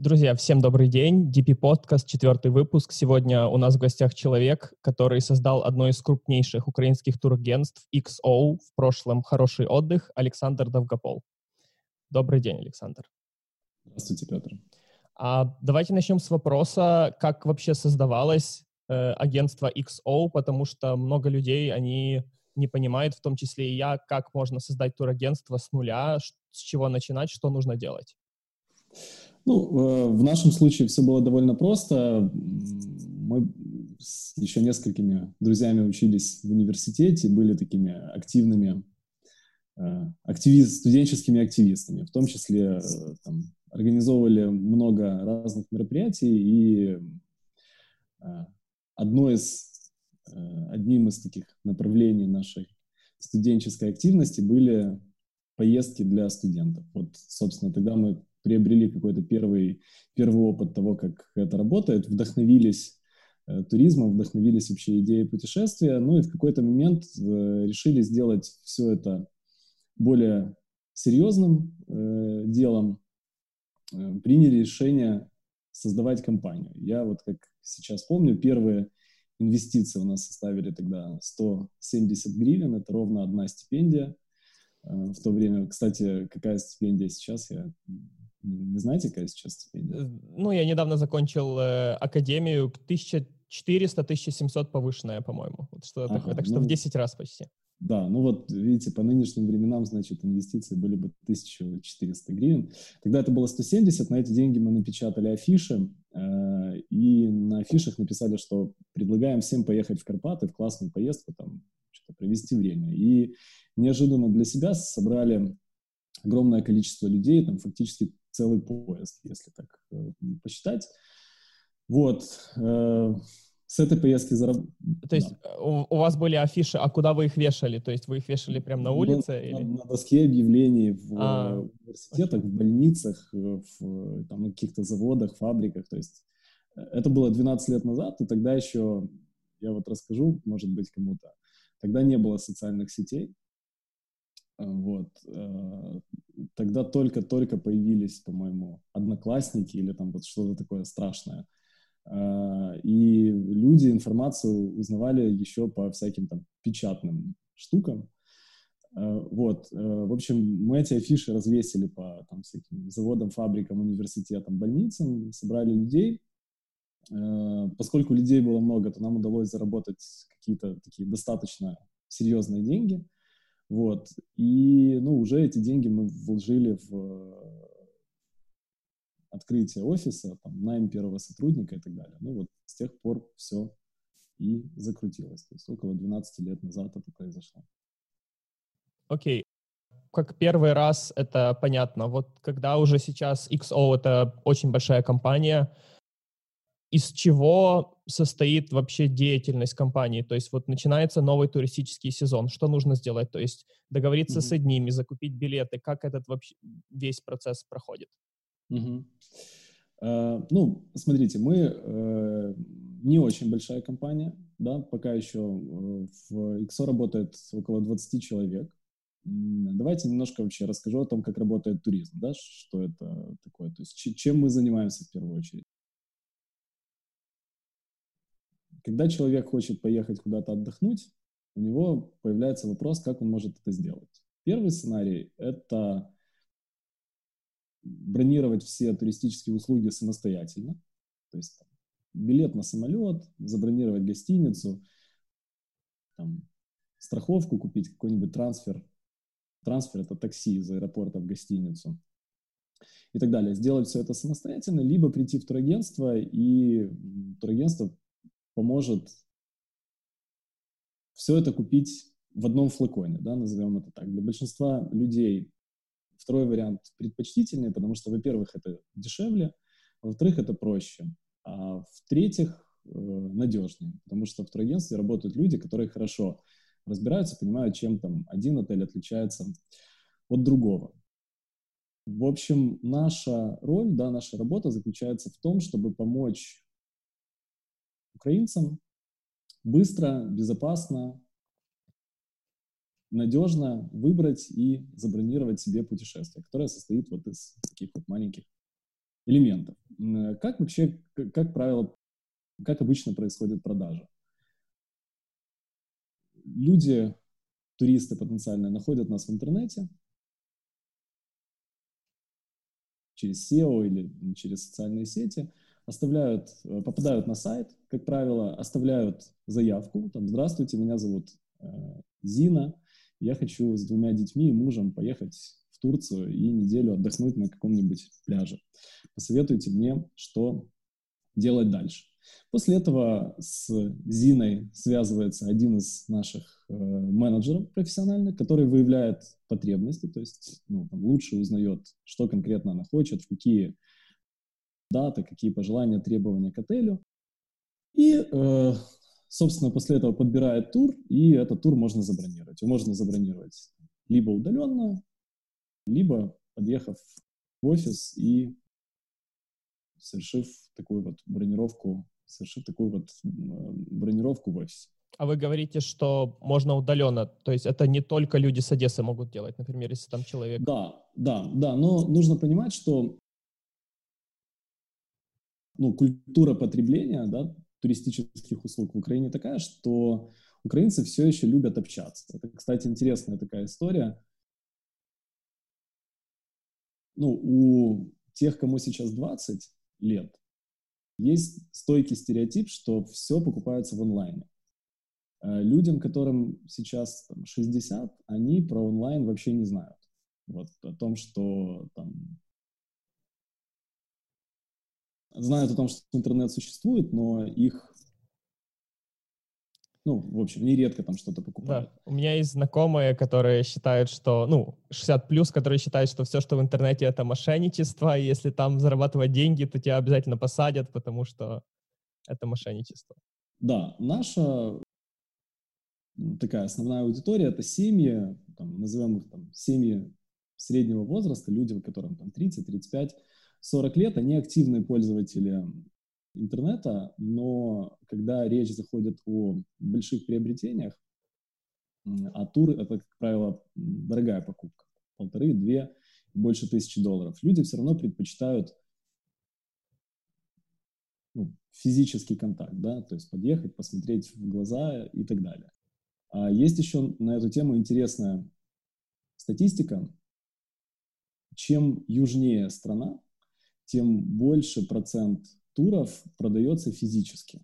Друзья, 0.00 0.36
всем 0.36 0.60
добрый 0.60 0.86
день. 0.86 1.28
DP 1.28 1.58
Podcast, 1.58 2.06
четвертый 2.06 2.52
выпуск. 2.52 2.92
Сегодня 2.92 3.46
у 3.46 3.56
нас 3.56 3.74
в 3.74 3.78
гостях 3.78 4.14
человек, 4.14 4.72
который 4.80 5.20
создал 5.20 5.64
одно 5.64 5.88
из 5.88 6.00
крупнейших 6.00 6.68
украинских 6.68 7.18
турагентств 7.18 7.84
XO, 7.92 8.58
в 8.58 8.74
прошлом 8.76 9.24
«Хороший 9.24 9.66
отдых», 9.66 10.12
Александр 10.14 10.70
Довгопол. 10.70 11.24
Добрый 12.10 12.38
день, 12.38 12.58
Александр. 12.58 13.10
Здравствуйте, 13.86 14.26
Петр. 14.26 14.50
А, 15.16 15.56
давайте 15.62 15.92
начнем 15.94 16.20
с 16.20 16.30
вопроса, 16.30 17.16
как 17.18 17.44
вообще 17.44 17.74
создавалось 17.74 18.62
э, 18.88 19.14
агентство 19.14 19.68
XO, 19.68 20.30
потому 20.32 20.64
что 20.64 20.94
много 20.96 21.28
людей, 21.28 21.72
они 21.74 22.22
не 22.54 22.68
понимают, 22.68 23.14
в 23.14 23.20
том 23.20 23.34
числе 23.34 23.68
и 23.68 23.74
я, 23.74 23.98
как 23.98 24.32
можно 24.32 24.60
создать 24.60 24.94
турагентство 24.94 25.56
с 25.56 25.72
нуля, 25.72 26.18
с 26.52 26.60
чего 26.60 26.88
начинать, 26.88 27.30
что 27.30 27.50
нужно 27.50 27.74
делать. 27.74 28.14
Ну, 29.48 29.62
э, 29.62 30.08
в 30.08 30.22
нашем 30.22 30.52
случае 30.52 30.88
все 30.88 31.02
было 31.02 31.22
довольно 31.22 31.54
просто. 31.54 32.30
Мы 32.34 33.50
с 33.98 34.36
еще 34.36 34.60
несколькими 34.60 35.32
друзьями 35.40 35.80
учились 35.80 36.40
в 36.44 36.50
университете, 36.50 37.30
были 37.30 37.56
такими 37.56 37.92
активными 38.14 38.84
э, 39.78 40.06
активист, 40.24 40.80
студенческими 40.80 41.40
активистами, 41.40 42.04
в 42.04 42.10
том 42.10 42.26
числе 42.26 42.78
э, 42.78 42.80
там, 43.24 43.40
организовывали 43.70 44.44
много 44.44 45.18
разных 45.24 45.64
мероприятий, 45.70 46.28
и 46.28 46.98
одно 48.96 49.30
из, 49.30 49.70
одним 50.70 51.08
из 51.08 51.20
таких 51.20 51.44
направлений 51.64 52.26
нашей 52.26 52.68
студенческой 53.18 53.90
активности 53.90 54.42
были 54.42 55.00
поездки 55.56 56.02
для 56.02 56.28
студентов. 56.28 56.84
Вот, 56.92 57.10
собственно, 57.14 57.72
тогда 57.72 57.94
мы 57.94 58.22
приобрели 58.48 58.90
какой-то 58.90 59.22
первый, 59.22 59.82
первый 60.14 60.40
опыт 60.40 60.74
того, 60.74 60.96
как 60.96 61.30
это 61.34 61.58
работает, 61.58 62.08
вдохновились 62.08 62.98
э, 63.46 63.62
туризмом, 63.64 64.14
вдохновились 64.14 64.70
вообще 64.70 65.00
идеей 65.00 65.28
путешествия, 65.28 65.98
ну 65.98 66.18
и 66.18 66.22
в 66.22 66.30
какой-то 66.30 66.62
момент 66.62 67.04
э, 67.04 67.66
решили 67.66 68.00
сделать 68.00 68.46
все 68.64 68.92
это 68.92 69.26
более 69.96 70.56
серьезным 70.94 71.76
э, 71.88 72.44
делом, 72.46 73.00
э, 73.92 74.18
приняли 74.24 74.60
решение 74.60 75.28
создавать 75.72 76.22
компанию. 76.22 76.72
Я 76.76 77.04
вот 77.04 77.20
как 77.26 77.36
сейчас 77.60 78.02
помню, 78.04 78.34
первые 78.34 78.88
инвестиции 79.38 80.00
у 80.00 80.04
нас 80.04 80.26
составили 80.26 80.70
тогда 80.70 81.18
170 81.20 82.34
гривен, 82.34 82.74
это 82.74 82.92
ровно 82.94 83.22
одна 83.22 83.46
стипендия. 83.46 84.16
В 84.82 85.20
то 85.22 85.32
время, 85.32 85.66
кстати, 85.66 86.28
какая 86.28 86.56
стипендия 86.58 87.08
сейчас, 87.08 87.50
я 87.50 87.70
не 88.42 88.78
знаете, 88.78 89.08
какая 89.08 89.26
сейчас 89.26 89.54
стипендия? 89.54 90.10
Ну, 90.36 90.52
я 90.52 90.64
недавно 90.64 90.96
закончил 90.96 91.58
э, 91.58 91.94
академию, 91.94 92.72
1400-1700 92.88 94.66
повышенная, 94.66 95.20
по-моему. 95.20 95.68
Вот 95.70 95.84
что 95.84 96.04
ага, 96.04 96.16
такое, 96.16 96.34
так 96.34 96.46
ну, 96.46 96.52
что 96.52 96.60
в 96.60 96.66
10 96.66 96.94
раз 96.94 97.14
почти. 97.14 97.46
Да, 97.80 98.08
ну 98.08 98.22
вот, 98.22 98.50
видите, 98.50 98.90
по 98.90 99.04
нынешним 99.04 99.46
временам, 99.46 99.86
значит, 99.86 100.24
инвестиции 100.24 100.74
были 100.74 100.96
бы 100.96 101.12
1400 101.24 102.32
гривен. 102.32 102.72
Тогда 103.02 103.20
это 103.20 103.30
было 103.30 103.46
170, 103.46 104.10
на 104.10 104.16
эти 104.16 104.32
деньги 104.32 104.58
мы 104.58 104.72
напечатали 104.72 105.28
афиши, 105.28 105.88
э, 106.12 106.78
и 106.90 107.28
на 107.28 107.58
афишах 107.60 107.98
написали, 107.98 108.36
что 108.36 108.72
предлагаем 108.94 109.40
всем 109.42 109.62
поехать 109.62 110.00
в 110.00 110.04
Карпаты, 110.04 110.48
в 110.48 110.52
классную 110.52 110.90
поездку, 110.90 111.32
там, 111.36 111.62
что-то 111.92 112.14
провести 112.14 112.56
время. 112.56 112.92
И 112.92 113.34
неожиданно 113.76 114.28
для 114.28 114.44
себя 114.44 114.74
собрали 114.74 115.56
огромное 116.24 116.62
количество 116.62 117.06
людей, 117.06 117.44
там 117.44 117.58
фактически 117.58 118.12
целый 118.38 118.60
поезд, 118.60 119.18
если 119.24 119.50
так 119.50 119.66
э, 119.90 120.12
посчитать. 120.42 120.88
Вот. 121.88 122.22
Э, 122.56 123.14
с 123.66 123.80
этой 123.80 123.98
поездки 123.98 124.34
зараб... 124.34 124.56
То 125.10 125.16
есть 125.16 125.30
да. 125.42 125.50
Э, 125.50 125.60
у, 125.60 125.86
у 125.90 125.96
вас 125.96 126.16
были 126.16 126.36
афиши, 126.36 126.78
а 126.78 126.88
куда 126.88 127.14
вы 127.14 127.26
их 127.26 127.36
вешали? 127.36 127.80
То 127.80 127.90
есть 127.90 128.06
вы 128.06 128.18
их 128.18 128.28
вешали 128.28 128.60
прямо 128.60 128.84
на 128.84 128.92
улице? 128.92 129.32
На, 129.32 129.40
или? 129.40 129.64
на 129.64 129.84
доске 129.84 130.24
объявлений 130.24 130.92
в 130.92 131.14
а, 131.16 131.58
университетах, 131.58 132.44
в 132.44 132.48
больницах, 132.48 133.28
в 133.32 134.24
там, 134.28 134.42
на 134.42 134.50
каких-то 134.50 134.84
заводах, 134.84 135.36
фабриках. 135.36 135.88
То 135.88 135.96
есть 135.96 136.22
это 136.76 137.10
было 137.10 137.30
12 137.30 137.68
лет 137.70 137.84
назад, 137.84 138.20
и 138.20 138.26
тогда 138.26 138.54
еще, 138.54 139.08
я 139.60 139.72
вот 139.72 139.88
расскажу, 139.88 140.40
может 140.44 140.70
быть, 140.70 140.90
кому-то, 140.90 141.32
тогда 141.80 142.02
не 142.02 142.18
было 142.18 142.36
социальных 142.36 142.92
сетей, 142.92 143.34
вот. 144.58 145.08
Э, 145.26 146.00
тогда 146.54 146.84
только-только 146.84 147.56
появились, 147.58 148.20
по-моему, 148.20 148.82
одноклассники 148.92 149.76
или 149.76 149.92
там 149.92 150.10
вот 150.10 150.24
что-то 150.24 150.56
такое 150.56 150.84
страшное. 150.84 151.46
Э, 152.06 152.78
и 152.82 153.30
люди 153.30 153.88
информацию 153.88 154.76
узнавали 154.76 155.30
еще 155.30 155.68
по 155.68 155.90
всяким 155.92 156.26
там 156.26 156.44
печатным 156.62 157.36
штукам. 157.54 158.08
Э, 158.96 159.20
вот. 159.30 159.68
В 159.70 160.12
общем, 160.12 160.64
мы 160.64 160.80
эти 160.80 160.94
афиши 160.94 161.32
развесили 161.32 161.86
по 161.86 162.26
там, 162.28 162.42
всяким 162.42 162.90
заводам, 162.90 163.30
фабрикам, 163.30 163.80
университетам, 163.80 164.58
больницам, 164.58 165.32
собрали 165.32 165.72
людей. 165.72 166.20
Поскольку 167.78 168.12
людей 168.12 168.42
было 168.42 168.60
много, 168.60 168.90
то 168.90 169.00
нам 169.00 169.16
удалось 169.16 169.48
заработать 169.48 170.04
какие-то 170.28 170.78
такие 170.84 171.08
достаточно 171.08 171.78
серьезные 172.08 172.62
деньги– 172.62 173.02
вот. 173.68 174.08
И, 174.36 174.98
ну, 175.00 175.18
уже 175.18 175.44
эти 175.44 175.58
деньги 175.58 175.88
мы 175.88 176.06
вложили 176.06 176.78
в 176.88 176.94
э, 176.94 177.68
открытие 179.30 179.84
офиса, 179.84 180.38
там, 180.42 180.62
найм 180.62 180.88
первого 180.88 181.18
сотрудника 181.18 181.74
и 181.74 181.80
так 181.80 181.94
далее. 181.94 182.16
Ну, 182.20 182.34
вот 182.34 182.46
с 182.66 182.74
тех 182.74 182.98
пор 183.00 183.26
все 183.36 183.70
и 184.38 184.64
закрутилось. 184.76 185.44
То 185.44 185.54
есть 185.54 185.68
около 185.68 185.94
12 185.94 186.38
лет 186.46 186.62
назад 186.62 186.96
это 186.96 187.10
произошло. 187.16 187.62
Окей. 189.08 189.40
Okay. 189.40 189.44
Как 190.10 190.38
первый 190.38 190.72
раз 190.72 191.12
это 191.16 191.56
понятно. 191.60 192.08
Вот 192.08 192.28
когда 192.40 192.78
уже 192.78 192.98
сейчас 192.98 193.50
XO— 193.50 193.94
это 193.96 194.40
очень 194.44 194.70
большая 194.70 195.02
компания, 195.02 195.70
из 196.90 197.12
чего 197.12 197.98
состоит 198.06 198.72
вообще 198.72 199.08
деятельность 199.08 199.74
компании? 199.74 200.22
То 200.22 200.34
есть 200.34 200.52
вот 200.52 200.68
начинается 200.68 201.20
новый 201.20 201.48
туристический 201.48 202.10
сезон. 202.10 202.48
Что 202.48 202.68
нужно 202.68 202.94
сделать? 202.94 203.30
То 203.30 203.38
есть 203.38 203.66
договориться 203.90 204.38
mm-hmm. 204.38 204.48
с 204.48 204.52
одними, 204.52 204.90
закупить 204.90 205.34
билеты. 205.34 205.78
Как 205.78 206.04
этот 206.04 206.26
вообще 206.28 206.54
весь 206.90 207.20
процесс 207.20 207.64
проходит? 207.64 208.08
Mm-hmm. 208.72 209.04
Uh, 210.00 210.46
ну, 210.50 210.88
смотрите, 210.94 211.38
мы 211.40 211.56
uh, 211.56 212.54
не 213.02 213.18
очень 213.18 213.50
большая 213.50 213.82
компания, 213.82 214.32
да, 214.58 214.78
пока 214.78 215.12
еще 215.12 215.40
uh, 215.40 216.08
в 216.30 216.62
XO 216.62 216.86
работает 216.86 217.34
около 217.52 217.80
20 217.80 218.22
человек. 218.22 218.70
Давайте 219.24 220.08
немножко 220.08 220.42
вообще 220.42 220.66
расскажу 220.66 221.00
о 221.00 221.06
том, 221.06 221.22
как 221.22 221.36
работает 221.36 221.82
туризм, 221.82 222.12
да, 222.14 222.32
что 222.34 222.84
это 222.84 223.36
такое, 223.42 223.70
то 223.70 223.82
есть 223.82 223.94
чем 224.16 224.38
мы 224.38 224.48
занимаемся 224.48 225.04
в 225.04 225.10
первую 225.10 225.36
очередь. 225.36 225.64
Когда 228.88 229.06
человек 229.06 229.50
хочет 229.50 229.82
поехать 229.82 230.18
куда-то 230.18 230.52
отдохнуть, 230.52 231.12
у 231.54 231.60
него 231.60 232.14
появляется 232.22 232.68
вопрос, 232.68 233.00
как 233.00 233.20
он 233.20 233.28
может 233.28 233.58
это 233.60 233.70
сделать. 233.70 234.22
Первый 234.44 234.70
сценарий– 234.70 235.30
это 235.36 236.10
бронировать 237.82 238.62
все 238.62 238.96
туристические 238.96 239.56
услуги 239.56 239.90
самостоятельно, 239.90 240.80
то 241.30 241.36
есть 241.36 241.58
там, 241.58 241.68
билет 242.14 242.54
на 242.54 242.62
самолет, 242.62 243.28
забронировать 243.38 244.06
гостиницу, 244.06 244.82
там, 246.16 246.48
страховку 246.96 247.58
купить, 247.58 247.90
какой-нибудь 247.90 248.32
трансфер. 248.32 248.82
Трансфер– 249.64 250.00
это 250.00 250.16
такси 250.16 250.60
из 250.60 250.70
аэропорта 250.70 251.18
в 251.18 251.26
гостиницу 251.26 252.00
и 253.12 253.18
так 253.18 253.30
далее. 253.30 253.54
Сделать 253.54 253.86
все 253.86 254.00
это 254.00 254.14
самостоятельно, 254.14 254.80
либо 254.80 255.10
прийти 255.10 255.38
в 255.38 255.44
турагентство, 255.44 256.16
и 256.16 256.90
турагентство 257.38 257.94
поможет 258.58 259.08
все 261.12 261.36
это 261.36 261.52
купить 261.52 262.12
в 262.34 262.44
одном 262.44 262.70
флаконе, 262.70 263.18
да, 263.20 263.36
назовем 263.36 263.76
это 263.76 263.92
так. 263.92 264.10
Для 264.10 264.20
большинства 264.20 264.88
людей 264.90 265.52
второй 266.16 266.44
вариант 266.44 266.80
предпочтительный, 266.96 267.70
потому 267.70 267.94
что, 267.94 268.10
во-первых, 268.10 268.50
это 268.54 268.80
дешевле, 268.96 269.54
во-вторых, 270.02 270.40
это 270.40 270.54
проще, 270.54 271.04
а 271.44 271.82
в-третьих, 271.82 272.68
э, 272.86 272.98
надежнее, 272.98 273.92
потому 274.02 274.26
что 274.26 274.44
в 274.44 274.50
турагентстве 274.50 274.96
работают 274.96 275.36
люди, 275.36 275.56
которые 275.56 275.88
хорошо 275.88 276.40
разбираются, 276.84 277.36
понимают, 277.36 277.76
чем 277.76 278.00
там 278.00 278.26
один 278.26 278.58
отель 278.58 278.82
отличается 278.82 279.44
от 280.28 280.42
другого. 280.42 280.92
В 282.06 282.24
общем, 282.24 282.80
наша 282.82 283.56
роль, 283.62 283.92
да, 283.92 284.10
наша 284.10 284.36
работа 284.36 284.72
заключается 284.72 285.30
в 285.30 285.38
том, 285.38 285.60
чтобы 285.60 285.94
помочь 285.94 286.64
украинцам 288.18 288.78
быстро, 289.64 290.24
безопасно, 290.28 291.20
надежно 293.10 293.88
выбрать 293.92 294.50
и 294.50 294.86
забронировать 294.96 295.60
себе 295.60 295.82
путешествие, 295.82 296.44
которое 296.44 296.68
состоит 296.68 297.08
вот 297.10 297.26
из 297.26 297.56
таких 297.62 297.90
вот 297.94 298.06
маленьких 298.06 298.44
элементов. 299.24 299.76
как 300.42 300.60
вообще, 300.60 301.00
как 301.14 301.54
правило, 301.54 301.96
как 302.64 302.80
обычно 302.80 303.14
происходит 303.14 303.62
продажа? 303.62 304.08
Люди, 306.44 307.14
туристы 307.76 308.16
потенциальные, 308.16 308.70
находят 308.70 309.08
нас 309.08 309.26
в 309.28 309.30
интернете 309.30 309.88
через 313.14 313.50
SEO 313.50 313.86
или 313.86 314.34
через 314.34 314.66
социальные 314.68 315.06
сети, 315.06 315.52
оставляют, 315.88 316.50
э, 316.64 316.82
попадают 316.82 317.26
на 317.26 317.34
сайт, 317.34 317.70
как 317.88 318.04
правило, 318.04 318.54
оставляют 318.54 319.22
заявку, 319.46 320.10
там, 320.10 320.28
здравствуйте, 320.28 320.76
меня 320.76 320.98
зовут 320.98 321.28
э, 321.60 321.66
Зина, 322.22 322.74
я 323.20 323.34
хочу 323.34 323.76
с 323.76 323.86
двумя 323.86 324.12
детьми 324.12 324.50
и 324.50 324.52
мужем 324.52 324.92
поехать 324.92 325.34
в 325.70 325.78
Турцию 325.80 326.30
и 326.30 326.50
неделю 326.50 326.94
отдохнуть 326.94 327.36
на 327.36 327.48
каком-нибудь 327.48 328.10
пляже. 328.26 328.60
Посоветуйте 329.14 329.70
мне, 329.70 330.04
что 330.14 330.66
делать 331.34 331.70
дальше. 331.70 332.04
После 332.50 332.76
этого 332.76 333.34
с 333.38 333.70
Зиной 334.06 334.68
связывается 334.74 335.46
один 335.46 335.78
из 335.78 336.06
наших 336.08 336.66
э, 336.68 336.74
менеджеров 336.74 337.72
профессиональных, 337.72 338.36
который 338.36 338.66
выявляет 338.66 339.22
потребности, 339.48 340.06
то 340.06 340.20
есть 340.20 340.62
ну, 340.68 340.86
там, 340.88 341.02
лучше 341.02 341.36
узнает, 341.36 341.86
что 342.04 342.28
конкретно 342.28 342.72
она 342.72 342.84
хочет, 342.84 343.22
в 343.22 343.28
какие 343.28 343.74
даты, 344.90 345.22
какие 345.22 345.50
пожелания, 345.50 346.00
требования 346.00 346.50
к 346.50 346.58
отелю. 346.58 347.02
И, 347.94 348.14
э, 348.14 348.72
собственно, 349.28 349.70
после 349.70 349.96
этого 349.96 350.12
подбирает 350.12 350.72
тур, 350.72 350.94
и 351.08 351.32
этот 351.32 351.62
тур 351.62 351.74
можно 351.74 352.02
забронировать. 352.02 352.62
Его 352.62 352.70
можно 352.70 352.94
забронировать 352.94 353.70
либо 354.08 354.30
удаленно, 354.30 355.02
либо 355.86 356.36
подъехав 356.54 356.96
в 357.62 357.66
офис 357.66 358.16
и 358.16 358.56
совершив 359.98 360.46
такую 360.76 361.02
вот 361.02 361.18
бронировку, 361.26 362.06
совершив 362.24 362.64
такую 362.64 362.90
вот 362.90 363.08
бронировку 363.22 364.50
в 364.50 364.56
офисе. 364.58 364.88
А 365.16 365.26
вы 365.26 365.36
говорите, 365.36 365.80
что 365.80 366.38
можно 366.40 366.74
удаленно, 366.76 367.26
то 367.26 367.50
есть 367.50 367.66
это 367.66 367.86
не 367.86 368.00
только 368.00 368.38
люди 368.38 368.60
с 368.60 368.70
Одессы 368.70 369.02
могут 369.02 369.30
делать, 369.30 369.58
например, 369.58 369.90
если 369.90 370.08
там 370.10 370.22
человек... 370.22 370.62
Да, 370.62 371.02
да, 371.16 371.44
да, 371.54 371.76
но 371.76 372.06
нужно 372.06 372.36
понимать, 372.36 372.72
что 372.72 373.18
ну, 375.78 375.94
культура 375.94 376.54
потребления 376.54 377.24
да, 377.26 377.54
туристических 377.80 378.64
услуг 378.64 378.94
в 378.94 378.98
Украине 378.98 379.30
такая, 379.30 379.58
что 379.58 380.34
украинцы 380.64 381.04
все 381.04 381.26
еще 381.26 381.46
любят 381.46 381.78
общаться. 381.78 382.24
Это, 382.36 382.48
кстати, 382.50 382.86
интересная 382.88 383.38
такая 383.38 383.64
история. 383.64 384.20
Ну, 387.16 387.32
у 387.42 388.12
тех, 388.34 388.58
кому 388.58 388.78
сейчас 388.78 389.12
20 389.12 389.72
лет, 390.00 390.34
есть 391.18 391.60
стойкий 391.72 392.16
стереотип, 392.16 392.68
что 392.68 393.04
все 393.04 393.40
покупается 393.40 393.96
в 393.96 394.02
онлайне. 394.02 394.48
Э, 395.42 395.62
людям, 395.62 396.00
которым 396.00 396.60
сейчас 396.68 397.26
там, 397.26 397.44
60, 397.44 398.16
они 398.26 398.62
про 398.62 398.80
онлайн 398.84 399.24
вообще 399.24 399.52
не 399.52 399.64
знают. 399.64 399.96
Вот 400.46 400.68
о 400.82 400.94
том, 400.94 401.16
что 401.16 401.88
там 401.94 402.38
знают 405.34 405.70
о 405.70 405.76
том, 405.76 405.88
что 405.88 406.02
интернет 406.12 406.50
существует, 406.50 407.12
но 407.12 407.44
их 407.44 407.92
ну, 410.08 410.20
в 410.20 410.40
общем, 410.40 410.64
нередко 410.64 411.02
там 411.02 411.18
что-то 411.18 411.42
покупают. 411.42 411.90
Да. 411.90 412.00
У 412.06 412.12
меня 412.12 412.34
есть 412.34 412.52
знакомые, 412.52 413.14
которые 413.14 413.62
считают, 413.62 414.08
что, 414.08 414.46
ну, 414.46 414.78
60 414.90 415.28
плюс, 415.28 415.50
которые 415.50 415.78
считают, 415.78 416.08
что 416.08 416.24
все, 416.24 416.40
что 416.40 416.56
в 416.56 416.62
интернете, 416.62 417.04
это 417.04 417.24
мошенничество, 417.24 418.16
и 418.16 418.24
если 418.24 418.48
там 418.48 418.80
зарабатывать 418.80 419.32
деньги, 419.32 419.66
то 419.66 419.78
тебя 419.78 419.98
обязательно 419.98 420.38
посадят, 420.38 420.90
потому 420.92 421.24
что 421.24 421.62
это 422.26 422.46
мошенничество. 422.46 423.16
Да, 423.60 423.96
наша 423.98 424.80
такая 426.40 426.64
основная 426.64 427.02
аудитория— 427.02 427.46
это 427.48 427.62
семьи, 427.62 428.34
там, 428.56 428.80
назовем 428.80 429.18
их 429.18 429.30
там, 429.30 429.52
семьи 429.52 430.10
среднего 430.56 431.04
возраста, 431.04 431.52
люди, 431.52 431.78
которым 431.80 432.16
там 432.16 432.30
30, 432.30 432.66
35, 432.66 433.14
40 433.60 433.96
лет, 433.96 434.18
они 434.18 434.36
активные 434.36 434.82
пользователи 434.82 435.64
интернета, 436.34 437.14
но 437.18 437.98
когда 438.08 438.48
речь 438.48 438.74
заходит 438.74 439.18
о 439.26 439.60
больших 439.78 440.26
приобретениях, 440.26 440.98
а 442.34 442.46
тур— 442.46 442.70
это, 442.78 442.98
как 442.98 443.18
правило, 443.18 443.62
дорогая 443.74 444.40
покупка, 444.40 444.84
полторы, 445.16 445.52
две, 445.52 445.94
больше 446.34 446.68
тысячи 446.68 447.02
долларов, 447.02 447.38
люди 447.42 447.62
все 447.62 447.76
равно 447.76 447.94
предпочитают 447.96 448.74
ну, 451.34 451.52
физический 451.72 452.36
контакт, 452.36 452.74
да, 452.74 453.02
то 453.02 453.14
есть 453.14 453.30
подъехать, 453.30 453.76
посмотреть 453.76 454.34
в 454.34 454.48
глаза 454.48 455.04
и 455.12 455.24
так 455.24 455.42
далее. 455.42 455.70
А 456.30 456.50
есть 456.50 456.78
еще 456.78 457.14
на 457.18 457.36
эту 457.36 457.48
тему 457.50 457.76
интересная 457.76 458.48
статистика. 459.36 460.08
Чем 461.54 462.04
южнее 462.06 462.70
страна, 462.70 463.20
тем 463.88 464.20
больше 464.20 464.86
процент 464.86 465.46
туров 465.72 466.22
продается 466.36 466.92
физически. 466.92 467.62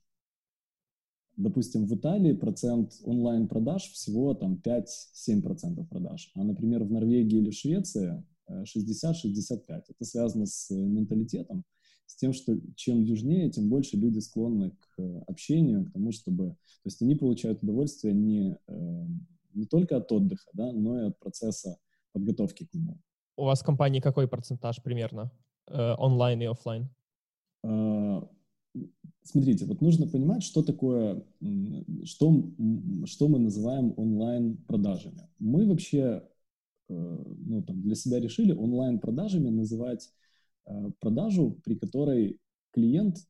Допустим, 1.36 1.86
в 1.86 1.94
Италии 1.94 2.32
процент 2.32 2.94
онлайн-продаж 3.04 3.90
всего 3.90 4.34
там 4.34 4.60
5-7% 4.64 5.86
продаж, 5.88 6.30
а, 6.34 6.44
например, 6.44 6.84
в 6.84 6.92
Норвегии 6.92 7.38
или 7.38 7.50
Швеции 7.50 8.24
60-65. 8.48 9.68
Э, 9.68 9.82
Это 9.88 10.04
связано 10.04 10.46
с 10.46 10.70
менталитетом, 10.70 11.64
с 12.06 12.16
тем, 12.16 12.32
что 12.32 12.56
чем 12.76 13.02
южнее, 13.02 13.50
тем 13.50 13.68
больше 13.68 13.96
люди 13.96 14.20
склонны 14.20 14.70
к 14.70 15.24
общению, 15.26 15.86
к 15.86 15.92
тому, 15.92 16.12
чтобы... 16.12 16.50
То 16.50 16.86
есть 16.86 17.02
они 17.02 17.16
получают 17.16 17.62
удовольствие 17.62 18.14
не, 18.14 18.56
э, 18.66 19.06
не 19.54 19.66
только 19.66 19.96
от 19.96 20.10
отдыха, 20.12 20.48
да, 20.54 20.72
но 20.72 21.02
и 21.02 21.06
от 21.08 21.18
процесса 21.18 21.78
подготовки 22.12 22.64
к 22.64 22.72
нему. 22.72 22.98
У 23.36 23.44
вас 23.44 23.62
в 23.62 23.64
компании 23.64 24.00
какой 24.00 24.28
процентаж 24.28 24.80
примерно 24.82 25.22
э, 25.22 25.43
онлайн 25.68 26.42
и 26.42 26.46
офлайн? 26.46 26.88
А, 27.62 28.28
смотрите, 29.22 29.64
вот 29.64 29.80
нужно 29.80 30.06
понимать, 30.06 30.42
что 30.42 30.62
такое, 30.62 31.24
что, 32.04 32.44
что 33.06 33.28
мы 33.28 33.38
называем 33.38 33.94
онлайн-продажами. 33.96 35.28
Мы 35.38 35.66
вообще 35.66 36.22
э, 36.88 37.24
ну, 37.38 37.62
там, 37.62 37.80
для 37.80 37.94
себя 37.94 38.20
решили 38.20 38.52
онлайн-продажами 38.52 39.48
называть 39.48 40.10
э, 40.66 40.90
продажу, 41.00 41.58
при 41.64 41.74
которой 41.74 42.38
клиент 42.72 43.26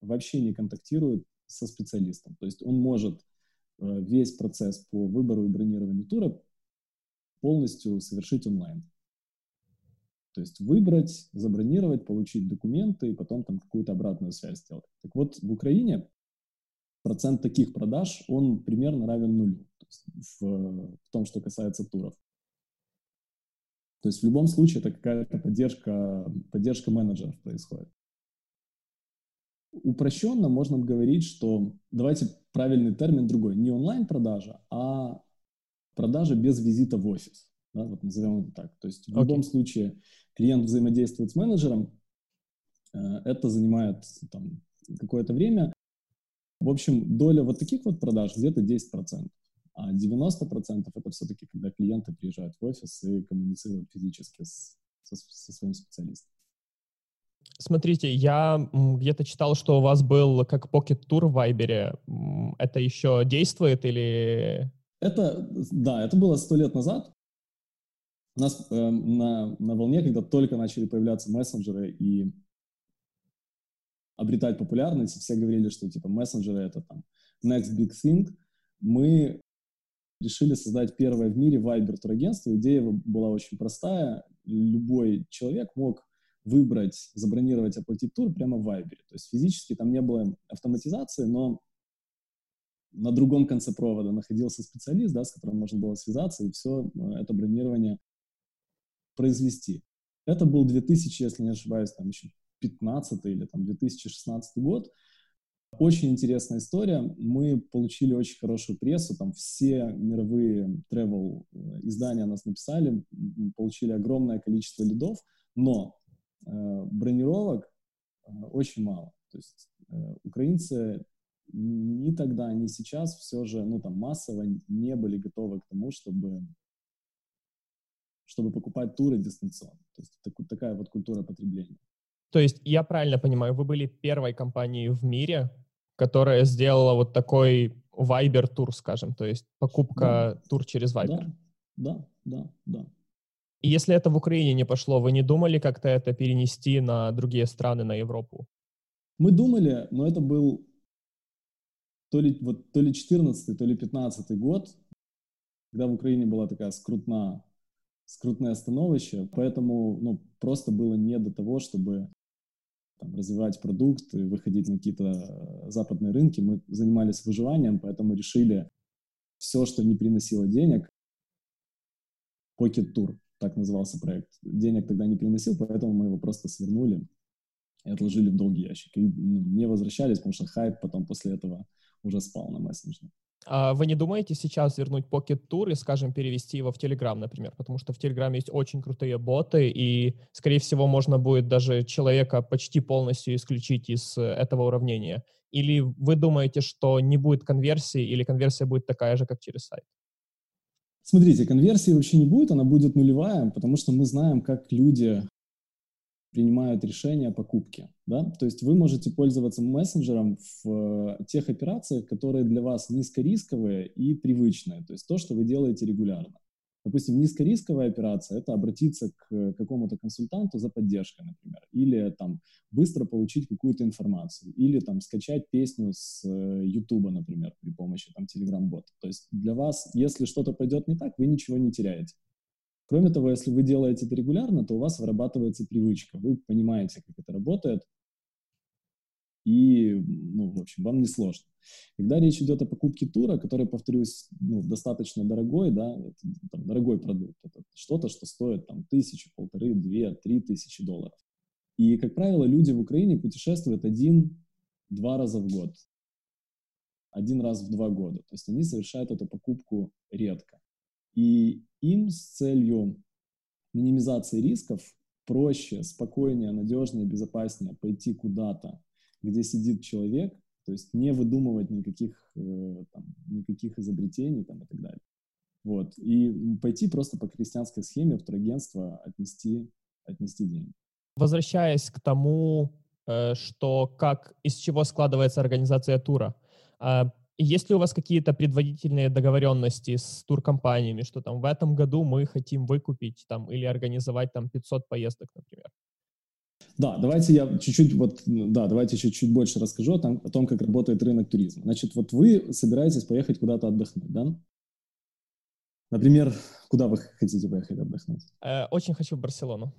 вообще 0.00 0.40
не 0.40 0.52
контактирует 0.52 1.24
со 1.46 1.66
специалистом. 1.66 2.36
То 2.40 2.46
есть 2.46 2.62
он 2.62 2.80
может 2.80 3.20
э, 3.78 4.00
весь 4.00 4.32
процесс 4.32 4.86
по 4.90 5.06
выбору 5.06 5.44
и 5.44 5.48
бронированию 5.48 6.06
тура 6.06 6.40
полностью 7.40 8.00
совершить 8.00 8.46
онлайн. 8.46 8.82
То 10.36 10.42
есть 10.42 10.60
выбрать, 10.60 11.30
забронировать, 11.32 12.04
получить 12.04 12.46
документы 12.46 13.08
и 13.08 13.14
потом 13.14 13.42
там 13.42 13.58
какую-то 13.58 13.92
обратную 13.92 14.32
связь 14.32 14.58
сделать. 14.58 14.84
Так 15.02 15.14
вот, 15.14 15.38
в 15.40 15.50
Украине 15.50 16.06
процент 17.02 17.40
таких 17.40 17.72
продаж, 17.72 18.22
он 18.28 18.62
примерно 18.62 19.06
равен 19.06 19.38
нулю 19.38 19.66
то 19.78 19.86
в, 20.40 20.98
в 20.98 21.10
том, 21.10 21.24
что 21.24 21.40
касается 21.40 21.88
туров. 21.88 22.12
То 24.02 24.10
есть 24.10 24.20
в 24.20 24.26
любом 24.26 24.46
случае 24.46 24.80
это 24.80 24.92
какая-то 24.92 25.38
поддержка, 25.38 26.30
поддержка 26.52 26.90
менеджеров 26.90 27.40
происходит. 27.40 27.88
Упрощенно 29.72 30.50
можно 30.50 30.76
говорить, 30.76 31.24
что 31.24 31.72
давайте 31.90 32.28
правильный 32.52 32.94
термин 32.94 33.26
другой, 33.26 33.56
не 33.56 33.70
онлайн-продажа, 33.70 34.60
а 34.68 35.22
продажа 35.94 36.34
без 36.34 36.62
визита 36.62 36.98
в 36.98 37.06
офис. 37.06 37.48
Да, 37.76 37.84
вот 37.84 38.02
назовем 38.02 38.40
это 38.40 38.52
так. 38.52 38.78
То 38.78 38.88
есть 38.88 39.06
в 39.06 39.10
okay. 39.10 39.20
любом 39.20 39.42
случае 39.42 40.00
клиент 40.32 40.64
взаимодействует 40.64 41.30
с 41.30 41.34
менеджером, 41.34 41.92
э, 42.94 42.98
это 43.26 43.50
занимает 43.50 44.02
там, 44.30 44.62
какое-то 44.98 45.34
время. 45.34 45.74
В 46.58 46.70
общем, 46.70 47.18
доля 47.18 47.42
вот 47.42 47.58
таких 47.58 47.84
вот 47.84 48.00
продаж 48.00 48.34
где-то 48.34 48.62
10%. 48.62 49.28
А 49.74 49.92
90% 49.92 50.90
это 50.94 51.10
все-таки, 51.10 51.46
когда 51.52 51.70
клиенты 51.70 52.14
приезжают 52.14 52.54
в 52.58 52.64
офис 52.64 53.04
и 53.04 53.22
коммуницируют 53.24 53.90
физически 53.92 54.42
с, 54.42 54.78
со, 55.02 55.16
со 55.16 55.52
своим 55.52 55.74
специалистом. 55.74 56.32
Смотрите, 57.58 58.10
я 58.10 58.70
где-то 58.72 59.22
читал, 59.24 59.54
что 59.54 59.78
у 59.78 59.82
вас 59.82 60.02
был 60.02 60.46
как 60.46 60.72
Pocket 60.72 61.06
Tour 61.06 61.26
в 61.26 61.32
Вайбере. 61.32 61.94
Это 62.58 62.80
еще 62.80 63.22
действует 63.26 63.84
или... 63.84 64.72
Это, 65.00 65.46
да, 65.70 66.02
это 66.06 66.16
было 66.16 66.36
сто 66.36 66.56
лет 66.56 66.74
назад. 66.74 67.12
У 68.36 68.40
нас 68.40 68.66
э, 68.70 68.74
на, 68.74 69.56
на 69.58 69.74
волне, 69.74 70.02
когда 70.02 70.22
только 70.22 70.56
начали 70.56 70.86
появляться 70.86 71.30
мессенджеры 71.30 71.90
и 71.90 72.32
обретать 74.16 74.58
популярность, 74.58 75.18
все 75.20 75.36
говорили, 75.36 75.68
что 75.70 75.88
типа 75.88 76.08
мессенджеры 76.08 76.60
это 76.60 76.82
там 76.82 77.02
next 77.44 77.76
big 77.76 77.90
thing, 77.92 78.28
мы 78.80 79.40
решили 80.20 80.54
создать 80.54 80.96
первое 80.96 81.30
в 81.30 81.36
мире 81.36 81.58
Viber 81.58 81.96
турагентство. 81.96 82.54
Идея 82.56 82.82
была 82.82 83.30
очень 83.30 83.58
простая. 83.58 84.24
Любой 84.44 85.26
человек 85.30 85.68
мог 85.74 86.06
выбрать, 86.44 87.10
забронировать, 87.14 87.76
оплатить 87.76 88.14
тур 88.14 88.32
прямо 88.32 88.56
в 88.58 88.68
Viber. 88.68 88.96
То 89.08 89.14
есть 89.14 89.28
физически 89.30 89.74
там 89.74 89.90
не 89.90 90.00
было 90.00 90.36
автоматизации, 90.48 91.24
но 91.24 91.60
на 92.92 93.12
другом 93.12 93.46
конце 93.46 93.72
провода 93.72 94.12
находился 94.12 94.62
специалист, 94.62 95.12
да, 95.12 95.24
с 95.24 95.32
которым 95.32 95.58
можно 95.58 95.78
было 95.78 95.94
связаться 95.94 96.44
и 96.44 96.50
все 96.50 96.90
э, 96.94 97.20
это 97.20 97.34
бронирование 97.34 97.98
произвести. 99.16 99.82
Это 100.26 100.44
был 100.44 100.64
2000, 100.64 101.22
если 101.22 101.42
не 101.42 101.50
ошибаюсь, 101.50 101.92
там 101.92 102.08
еще 102.08 102.30
15 102.60 103.24
или 103.26 103.46
там 103.46 103.64
2016 103.64 104.62
год. 104.62 104.90
Очень 105.78 106.10
интересная 106.10 106.58
история. 106.58 107.00
Мы 107.18 107.60
получили 107.60 108.14
очень 108.14 108.38
хорошую 108.38 108.78
прессу, 108.78 109.16
там 109.16 109.32
все 109.32 109.92
мировые 109.96 110.82
travel 110.90 111.44
э, 111.52 111.58
издания 111.82 112.24
нас 112.24 112.44
написали, 112.44 113.04
получили 113.56 113.92
огромное 113.92 114.38
количество 114.38 114.84
лидов, 114.84 115.18
но 115.54 115.96
э, 116.46 116.84
бронировок 116.90 117.64
э, 118.26 118.30
очень 118.52 118.84
мало. 118.84 119.12
То 119.30 119.38
есть 119.38 119.68
э, 119.90 120.14
украинцы 120.24 121.04
ни 121.52 122.12
тогда, 122.14 122.52
ни 122.52 122.66
сейчас 122.68 123.18
все 123.18 123.44
же, 123.44 123.64
ну 123.64 123.80
там 123.80 123.98
массово 123.98 124.44
не 124.68 124.96
были 124.96 125.18
готовы 125.18 125.60
к 125.60 125.66
тому, 125.68 125.90
чтобы 125.90 126.42
чтобы 128.26 128.50
покупать 128.50 128.96
туры 128.96 129.18
дистанционно. 129.18 129.78
То 129.94 130.02
есть 130.02 130.18
так, 130.22 130.34
такая 130.48 130.74
вот 130.74 130.88
культура 130.88 131.22
потребления. 131.22 131.78
То 132.30 132.40
есть 132.40 132.60
я 132.64 132.82
правильно 132.82 133.18
понимаю, 133.18 133.54
вы 133.54 133.64
были 133.64 133.86
первой 133.86 134.34
компанией 134.34 134.90
в 134.90 135.04
мире, 135.04 135.50
которая 135.96 136.44
сделала 136.44 136.94
вот 136.94 137.12
такой 137.12 137.82
Viber 137.92 138.46
тур, 138.46 138.74
скажем, 138.74 139.14
то 139.14 139.24
есть 139.24 139.46
покупка 139.58 140.04
да. 140.34 140.42
тур 140.48 140.64
через 140.64 140.94
Viber. 140.94 141.06
Да, 141.06 141.34
да, 141.76 142.08
да, 142.24 142.52
да. 142.66 142.86
И 143.62 143.68
если 143.68 143.94
это 143.94 144.10
в 144.10 144.16
Украине 144.16 144.54
не 144.54 144.66
пошло, 144.66 145.00
вы 145.00 145.12
не 145.12 145.22
думали 145.22 145.58
как-то 145.58 145.88
это 145.88 146.12
перенести 146.12 146.80
на 146.80 147.10
другие 147.12 147.46
страны, 147.46 147.84
на 147.84 147.94
Европу? 147.94 148.46
Мы 149.18 149.30
думали, 149.30 149.88
но 149.90 150.06
это 150.06 150.20
был 150.20 150.66
то 152.10 152.20
ли, 152.20 152.36
вот, 152.40 152.70
то 152.72 152.80
ли 152.80 152.92
14 152.92 153.58
то 153.58 153.64
ли 153.64 153.76
15 153.76 154.38
год, 154.38 154.68
когда 155.72 155.86
в 155.86 155.92
Украине 155.92 156.26
была 156.26 156.46
такая 156.46 156.70
скрутная, 156.70 157.42
скрутное 158.06 158.54
становище, 158.54 159.28
поэтому 159.32 159.98
ну, 160.00 160.22
просто 160.38 160.72
было 160.72 160.94
не 160.94 161.18
до 161.18 161.32
того, 161.32 161.58
чтобы 161.58 162.08
там, 162.98 163.14
развивать 163.14 163.60
продукт 163.60 164.14
и 164.14 164.22
выходить 164.22 164.68
на 164.68 164.76
какие-то 164.76 165.04
э, 165.04 165.70
западные 165.70 166.12
рынки. 166.12 166.40
Мы 166.40 166.62
занимались 166.68 167.24
выживанием, 167.24 167.78
поэтому 167.78 168.14
решили 168.14 168.68
все, 169.38 169.66
что 169.66 169.84
не 169.84 169.96
приносило 169.96 170.46
денег, 170.46 170.88
Pocket 172.58 172.94
Tour, 172.94 173.18
так 173.38 173.56
назывался 173.56 173.98
проект. 174.00 174.30
Денег 174.42 174.86
тогда 174.86 175.06
не 175.06 175.16
приносил, 175.16 175.56
поэтому 175.58 175.92
мы 175.92 176.06
его 176.06 176.18
просто 176.18 176.48
свернули 176.48 177.06
и 177.84 177.90
отложили 177.90 178.30
в 178.30 178.36
долгий 178.36 178.62
ящик. 178.62 178.96
И 178.96 179.00
ну, 179.00 179.40
не 179.40 179.66
возвращались, 179.66 180.18
потому 180.18 180.32
что 180.32 180.46
хайп 180.46 180.80
потом 180.80 181.06
после 181.06 181.34
этого 181.34 181.66
уже 182.02 182.20
спал 182.20 182.50
на 182.50 182.58
мессенджере. 182.60 183.10
А 183.48 183.74
вы 183.74 183.86
не 183.86 183.94
думаете 183.94 184.34
сейчас 184.34 184.76
вернуть 184.76 185.06
Pocket 185.08 185.40
Tour 185.48 185.70
и, 185.70 185.76
скажем, 185.76 186.12
перевести 186.12 186.58
его 186.58 186.72
в 186.72 186.82
Telegram, 186.82 187.14
например? 187.14 187.52
Потому 187.56 187.78
что 187.78 187.92
в 187.92 187.98
Telegram 187.98 188.34
есть 188.34 188.50
очень 188.52 188.82
крутые 188.82 189.18
боты, 189.18 189.70
и, 189.70 190.16
скорее 190.32 190.58
всего, 190.58 190.88
можно 190.88 191.18
будет 191.18 191.46
даже 191.46 191.84
человека 191.84 192.42
почти 192.42 192.80
полностью 192.80 193.36
исключить 193.36 193.88
из 193.88 194.18
этого 194.18 194.64
уравнения. 194.66 195.22
Или 195.52 195.78
вы 195.78 196.16
думаете, 196.16 196.60
что 196.60 196.98
не 196.98 197.16
будет 197.16 197.44
конверсии, 197.44 198.04
или 198.04 198.24
конверсия 198.24 198.66
будет 198.66 198.84
такая 198.84 199.16
же, 199.16 199.26
как 199.26 199.38
через 199.38 199.66
сайт? 199.66 199.84
Смотрите, 201.02 201.46
конверсии 201.46 201.92
вообще 201.92 202.16
не 202.16 202.26
будет, 202.26 202.50
она 202.50 202.64
будет 202.64 202.96
нулевая, 202.96 203.48
потому 203.52 203.76
что 203.76 203.92
мы 203.92 204.06
знаем, 204.06 204.40
как 204.40 204.64
люди 204.72 205.22
принимают 206.36 206.84
решение 206.84 207.30
о 207.30 207.32
покупке. 207.32 207.88
Да? 208.06 208.22
То 208.38 208.44
есть 208.44 208.62
вы 208.62 208.74
можете 208.74 209.10
пользоваться 209.10 209.62
мессенджером 209.62 210.36
в 210.36 211.18
э, 211.18 211.24
тех 211.26 211.48
операциях, 211.48 212.06
которые 212.06 212.44
для 212.44 212.60
вас 212.60 212.90
низкорисковые 212.90 213.86
и 213.86 214.14
привычные, 214.14 214.84
то 214.84 214.92
есть 214.92 215.08
то, 215.08 215.16
что 215.16 215.34
вы 215.34 215.44
делаете 215.44 215.86
регулярно. 215.86 216.34
Допустим, 216.84 217.18
низкорисковая 217.18 217.88
операция– 217.88 218.38
это 218.40 218.52
обратиться 218.52 219.10
к 219.16 219.54
какому-то 219.54 219.96
консультанту 219.96 220.58
за 220.58 220.68
поддержкой, 220.68 221.24
например, 221.26 221.60
или 221.72 222.14
там 222.18 222.40
быстро 222.70 223.06
получить 223.06 223.48
какую-то 223.48 223.82
информацию, 223.82 224.52
или 224.52 224.78
там 224.80 225.00
скачать 225.00 225.48
песню 225.50 225.94
с 225.94 226.22
YouTube, 226.28 227.06
э, 227.06 227.10
например, 227.12 227.54
при 227.62 227.70
помощи 227.70 228.12
там 228.14 228.26
Telegram-бота. 228.26 228.92
То 229.00 229.06
есть 229.06 229.26
для 229.32 229.54
вас, 229.54 229.90
если 229.94 230.26
что-то 230.26 230.52
пойдет 230.52 230.86
не 230.86 230.96
так, 230.96 231.14
вы 231.16 231.26
ничего 231.26 231.56
не 231.56 231.72
теряете. 231.72 232.14
Кроме 232.86 233.10
того, 233.10 233.30
если 233.30 233.50
вы 233.50 233.62
делаете 233.62 234.06
это 234.06 234.14
регулярно, 234.14 234.64
то 234.64 234.74
у 234.74 234.78
вас 234.78 234.98
вырабатывается 234.98 235.66
привычка. 235.66 236.18
Вы 236.18 236.36
понимаете, 236.36 237.02
как 237.06 237.18
это 237.18 237.32
работает, 237.32 237.82
и, 239.46 239.92
ну, 239.94 240.50
в 240.50 240.58
общем, 240.58 240.82
вам 240.82 241.00
не 241.00 241.06
сложно. 241.06 241.44
Когда 241.96 242.18
речь 242.18 242.42
идет 242.42 242.62
о 242.62 242.66
покупке 242.66 243.06
тура, 243.06 243.38
который, 243.38 243.64
повторюсь, 243.64 244.28
ну, 244.40 244.60
достаточно 244.60 245.24
дорогой, 245.24 245.70
да, 245.70 245.96
это, 245.96 246.16
там, 246.50 246.66
дорогой 246.66 246.98
продукт, 246.98 247.36
это 247.44 247.62
что-то, 247.72 248.08
что 248.08 248.26
стоит 248.26 248.66
там 248.66 248.84
тысячу, 248.90 249.30
полторы, 249.36 249.74
две, 249.74 250.14
три 250.16 250.40
тысячи 250.40 250.84
долларов. 250.84 251.16
И, 251.76 251.96
как 251.96 252.16
правило, 252.16 252.44
люди 252.44 252.72
в 252.72 252.80
Украине 252.80 253.18
путешествуют 253.18 253.84
один-два 253.84 255.16
раза 255.16 255.38
в 255.38 255.46
год. 255.46 255.72
Один 257.12 257.40
раз 257.40 257.62
в 257.62 257.70
два 257.70 257.88
года. 257.88 258.18
То 258.18 258.34
есть 258.34 258.48
они 258.48 258.64
совершают 258.64 259.12
эту 259.12 259.26
покупку 259.26 259.92
редко. 260.10 260.58
И 261.14 261.62
им 261.80 262.10
с 262.10 262.36
целью 262.36 263.02
минимизации 263.72 264.40
рисков 264.40 264.80
проще, 265.26 265.82
спокойнее, 265.82 266.52
надежнее, 266.52 267.06
безопаснее 267.06 267.74
пойти 267.74 268.14
куда-то, 268.14 268.80
где 269.22 269.42
сидит 269.42 269.82
человек, 269.82 270.34
то 270.64 270.72
есть 270.72 270.94
не 270.94 271.12
выдумывать 271.12 271.70
никаких, 271.70 272.16
э, 272.36 272.84
там, 272.92 273.04
никаких 273.28 273.78
изобретений 273.78 274.44
там, 274.44 274.62
и 274.62 274.66
так 274.66 274.80
далее. 274.80 275.00
Вот. 275.64 275.98
И 275.98 276.56
пойти 276.62 276.88
просто 276.88 277.18
по 277.18 277.28
крестьянской 277.28 277.82
схеме 277.82 278.16
в 278.16 278.24
турагентство 278.24 278.98
отнести, 279.04 279.68
отнести 280.04 280.46
деньги. 280.46 280.72
Возвращаясь 281.16 281.90
к 281.90 282.00
тому, 282.00 282.72
э, 283.06 283.34
что 283.34 283.88
как, 283.88 284.34
из 284.42 284.54
чего 284.54 284.84
складывается 284.84 285.40
организация 285.40 285.98
тура, 285.98 286.34
а, 286.78 287.12
есть 287.38 287.68
ли 287.68 287.76
у 287.76 287.78
вас 287.78 287.92
какие-то 287.92 288.32
предварительные 288.32 289.08
договоренности 289.08 289.96
с 289.96 290.24
туркомпаниями, 290.26 291.02
что 291.02 291.20
там 291.20 291.40
в 291.40 291.44
этом 291.44 291.74
году 291.74 292.04
мы 292.04 292.26
хотим 292.26 292.66
выкупить 292.66 293.24
там 293.28 293.50
или 293.50 293.64
организовать 293.64 294.32
там 294.32 294.48
500 294.48 294.88
поездок, 294.88 295.28
например? 295.34 295.66
Да, 296.78 296.98
давайте 296.98 297.32
я 297.34 297.58
чуть-чуть 297.58 297.94
вот, 297.94 298.22
да, 298.26 298.66
давайте 298.66 298.96
чуть-чуть 298.96 299.32
больше 299.32 299.58
расскажу 299.58 299.94
о 299.94 299.98
том, 299.98 300.20
о 300.24 300.30
том, 300.30 300.46
как 300.46 300.60
работает 300.60 301.02
рынок 301.02 301.28
туризма. 301.28 301.62
Значит, 301.64 301.94
вот 301.94 302.12
вы 302.12 302.52
собираетесь 302.52 303.04
поехать 303.04 303.38
куда-то 303.38 303.68
отдохнуть, 303.68 304.12
да? 304.12 304.38
Например, 305.90 306.34
куда 306.68 306.88
вы 306.88 306.96
хотите 306.96 307.48
поехать 307.48 307.78
отдохнуть? 307.78 308.22
Э, 308.42 308.64
очень 308.70 308.94
хочу 308.94 309.16
в 309.16 309.20
Барселону. 309.20 309.72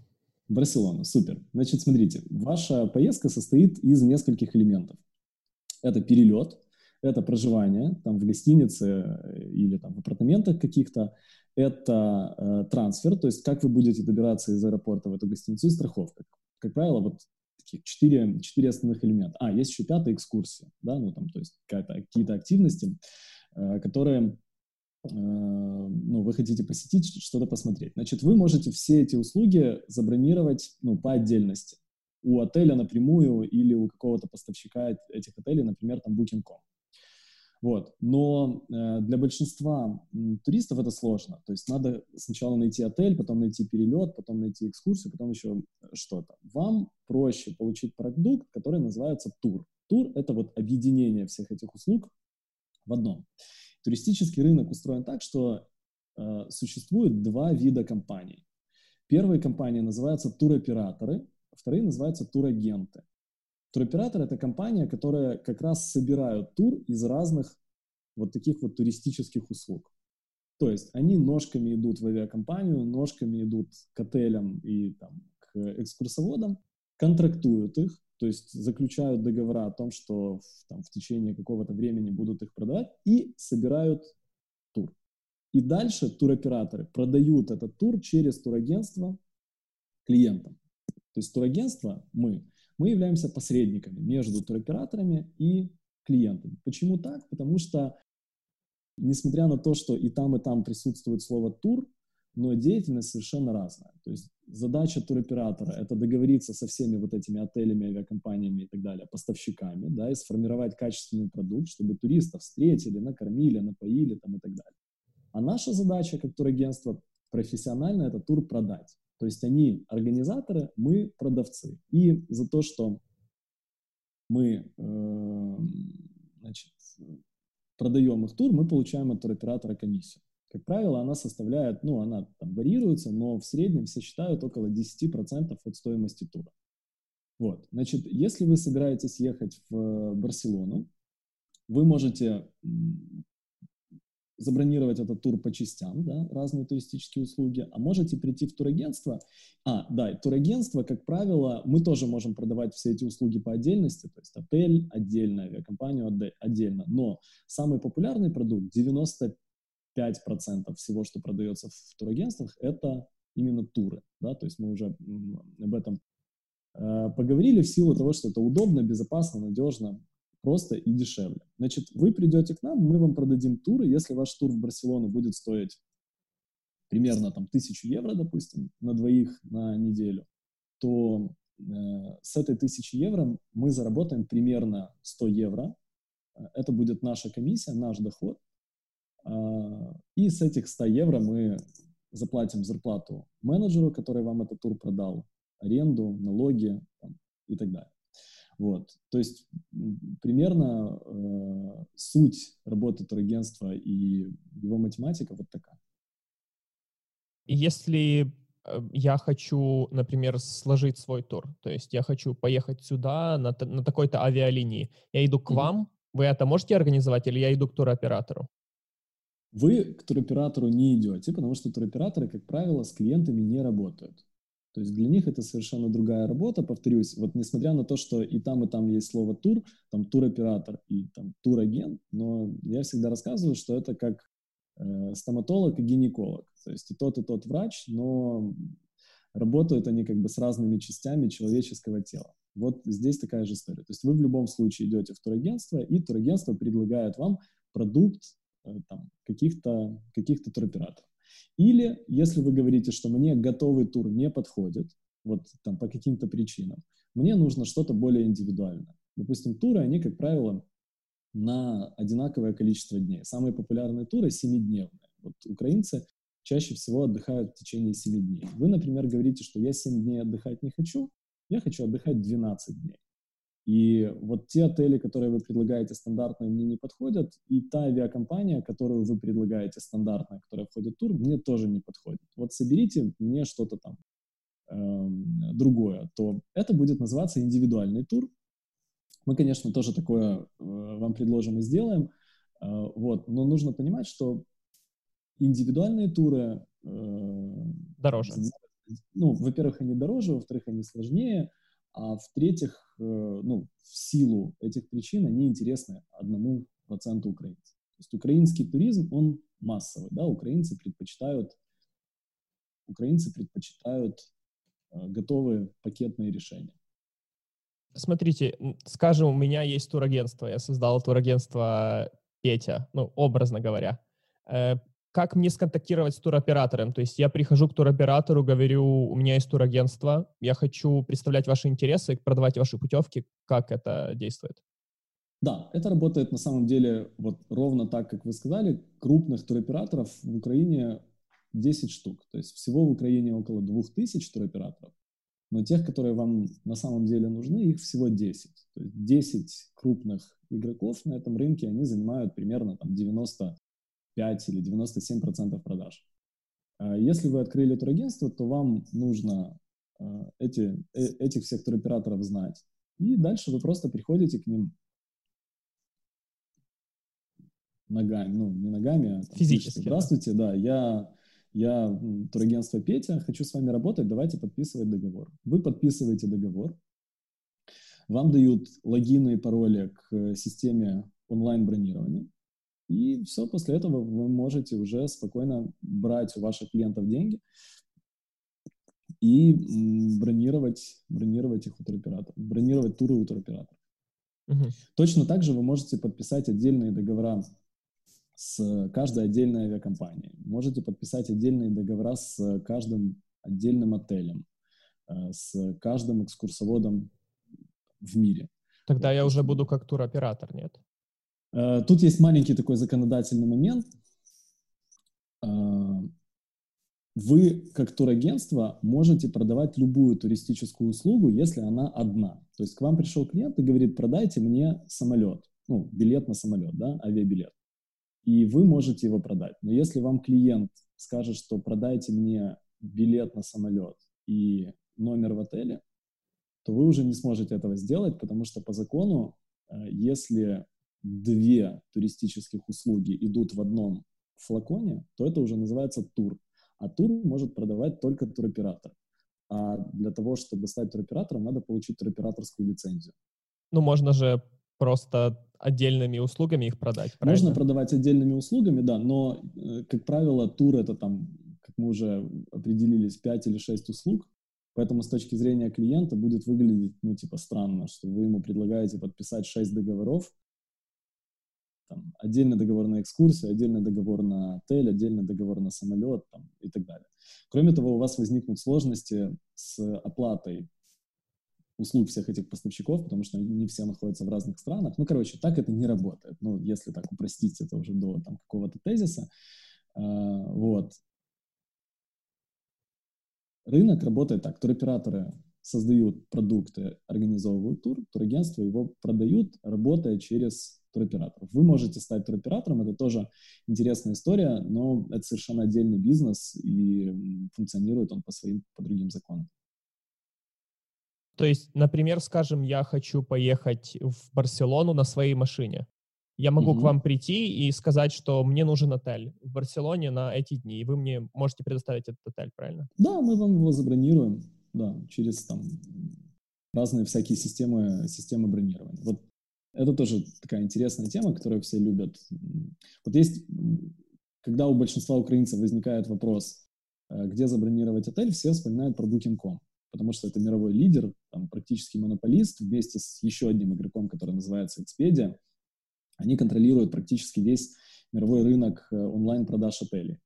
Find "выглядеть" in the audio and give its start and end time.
466.46-466.96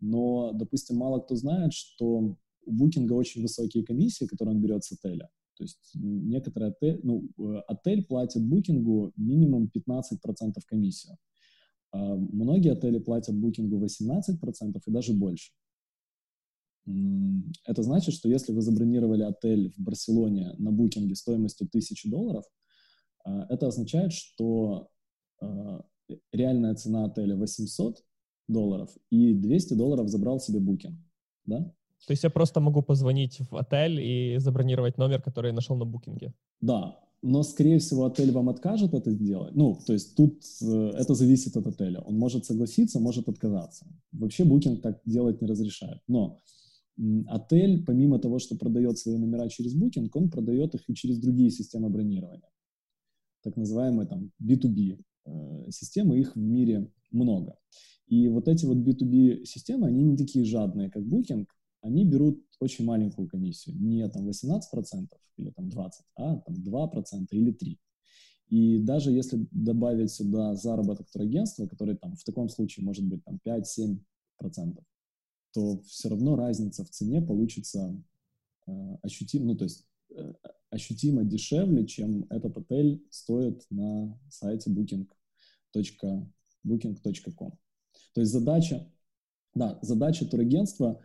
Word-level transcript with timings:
Но, 0.00 0.52
допустим, 0.52 0.96
мало 0.96 1.20
кто 1.20 1.34
знает, 1.36 1.72
что 1.72 2.36
у 2.64 2.72
букинга 2.72 3.14
очень 3.14 3.42
высокие 3.42 3.84
комиссии, 3.84 4.26
которые 4.26 4.54
он 4.54 4.62
берет 4.62 4.84
с 4.84 4.92
отеля. 4.92 5.28
То 5.58 5.64
есть 5.64 5.90
некоторые 5.94 6.70
отель, 6.70 7.00
ну, 7.02 7.28
э, 7.38 7.58
отель 7.66 8.04
платит 8.04 8.42
букингу 8.42 9.12
минимум 9.16 9.68
15% 9.68 10.64
комиссию. 10.66 11.16
А 11.90 12.14
многие 12.14 12.72
отели 12.72 12.98
платят 12.98 13.36
букингу 13.36 13.78
18% 13.78 14.80
и 14.86 14.90
даже 14.90 15.14
больше. 15.14 15.52
Это 17.66 17.82
значит, 17.82 18.14
что 18.14 18.28
если 18.28 18.52
вы 18.52 18.62
забронировали 18.62 19.22
отель 19.22 19.70
в 19.70 19.78
Барселоне 19.78 20.54
на 20.58 20.72
букинге 20.72 21.14
стоимостью 21.16 21.66
1000 21.66 22.08
долларов, 22.08 22.44
а, 23.24 23.46
это 23.50 23.66
означает, 23.66 24.12
что 24.12 24.88
а, 25.40 25.84
реальная 26.32 26.74
цена 26.74 27.04
отеля 27.04 27.36
800 27.36 28.02
долларов, 28.48 28.96
и 29.10 29.34
200 29.34 29.74
долларов 29.74 30.08
забрал 30.08 30.40
себе 30.40 30.60
букинг, 30.60 30.98
да? 31.44 31.74
То 32.06 32.12
есть 32.12 32.24
я 32.24 32.30
просто 32.30 32.60
могу 32.60 32.82
позвонить 32.82 33.40
в 33.50 33.56
отель 33.56 34.00
и 34.00 34.38
забронировать 34.38 34.98
номер, 34.98 35.20
который 35.22 35.48
я 35.48 35.54
нашел 35.54 35.76
на 35.76 35.84
букинге? 35.84 36.32
Да, 36.60 36.98
но, 37.22 37.42
скорее 37.42 37.78
всего, 37.78 38.04
отель 38.04 38.30
вам 38.30 38.48
откажет 38.48 38.94
это 38.94 39.10
сделать. 39.10 39.54
Ну, 39.54 39.78
то 39.86 39.92
есть 39.92 40.16
тут 40.16 40.42
э, 40.62 40.90
это 40.94 41.14
зависит 41.14 41.56
от 41.56 41.66
отеля. 41.66 42.00
Он 42.00 42.16
может 42.16 42.44
согласиться, 42.44 43.00
может 43.00 43.28
отказаться. 43.28 43.86
Вообще 44.12 44.44
букинг 44.44 44.80
так 44.82 45.00
делать 45.04 45.42
не 45.42 45.48
разрешает. 45.48 46.00
Но 46.06 46.40
Отель, 47.28 47.84
помимо 47.84 48.18
того, 48.18 48.40
что 48.40 48.56
продает 48.56 48.98
свои 48.98 49.16
номера 49.16 49.48
через 49.48 49.76
Booking, 49.76 50.10
он 50.14 50.30
продает 50.30 50.74
их 50.74 50.88
и 50.90 50.94
через 50.94 51.18
другие 51.18 51.50
системы 51.50 51.90
бронирования. 51.90 52.50
Так 53.42 53.56
называемые 53.56 54.08
там 54.08 54.32
B2B 54.42 54.98
э, 55.26 55.70
системы, 55.70 56.18
их 56.18 56.34
в 56.34 56.40
мире 56.40 56.90
много. 57.12 57.56
И 58.08 58.28
вот 58.28 58.48
эти 58.48 58.64
вот 58.66 58.78
B2B 58.78 59.44
системы, 59.44 59.86
они 59.86 60.02
не 60.02 60.16
такие 60.16 60.44
жадные, 60.44 60.90
как 60.90 61.04
Booking, 61.04 61.46
они 61.88 62.04
берут 62.04 62.44
очень 62.60 62.84
маленькую 62.84 63.28
комиссию, 63.28 63.76
не 63.76 64.08
там 64.08 64.28
18% 64.28 65.08
или 65.36 65.50
там 65.50 65.68
20%, 65.68 65.90
а 66.16 66.36
там 66.36 66.54
2% 66.54 67.26
или 67.32 67.52
3%. 67.52 67.78
И 68.48 68.78
даже 68.78 69.12
если 69.12 69.46
добавить 69.50 70.10
сюда 70.10 70.54
заработок 70.54 71.10
турагентства, 71.10 71.66
который 71.66 71.96
там 71.96 72.16
в 72.16 72.24
таком 72.24 72.48
случае 72.48 72.84
может 72.84 73.04
быть 73.04 73.22
там 73.24 73.38
5-7%, 73.44 73.98
то 75.52 75.80
все 75.82 76.08
равно 76.08 76.36
разница 76.36 76.84
в 76.84 76.90
цене 76.90 77.20
получится 77.20 77.94
э, 78.66 78.96
ощутимо, 79.02 79.46
ну, 79.46 79.56
то 79.56 79.64
есть 79.64 79.86
э, 80.14 80.32
ощутимо 80.70 81.24
дешевле, 81.24 81.86
чем 81.86 82.24
этот 82.30 82.56
отель 82.56 83.06
стоит 83.10 83.66
на 83.70 84.18
сайте 84.30 84.70
booking.com. 84.70 86.32
Booking 86.66 86.96
то 88.14 88.20
есть 88.20 88.32
задача, 88.32 88.90
да, 89.54 89.78
задача 89.82 90.26
турагентства 90.26 91.00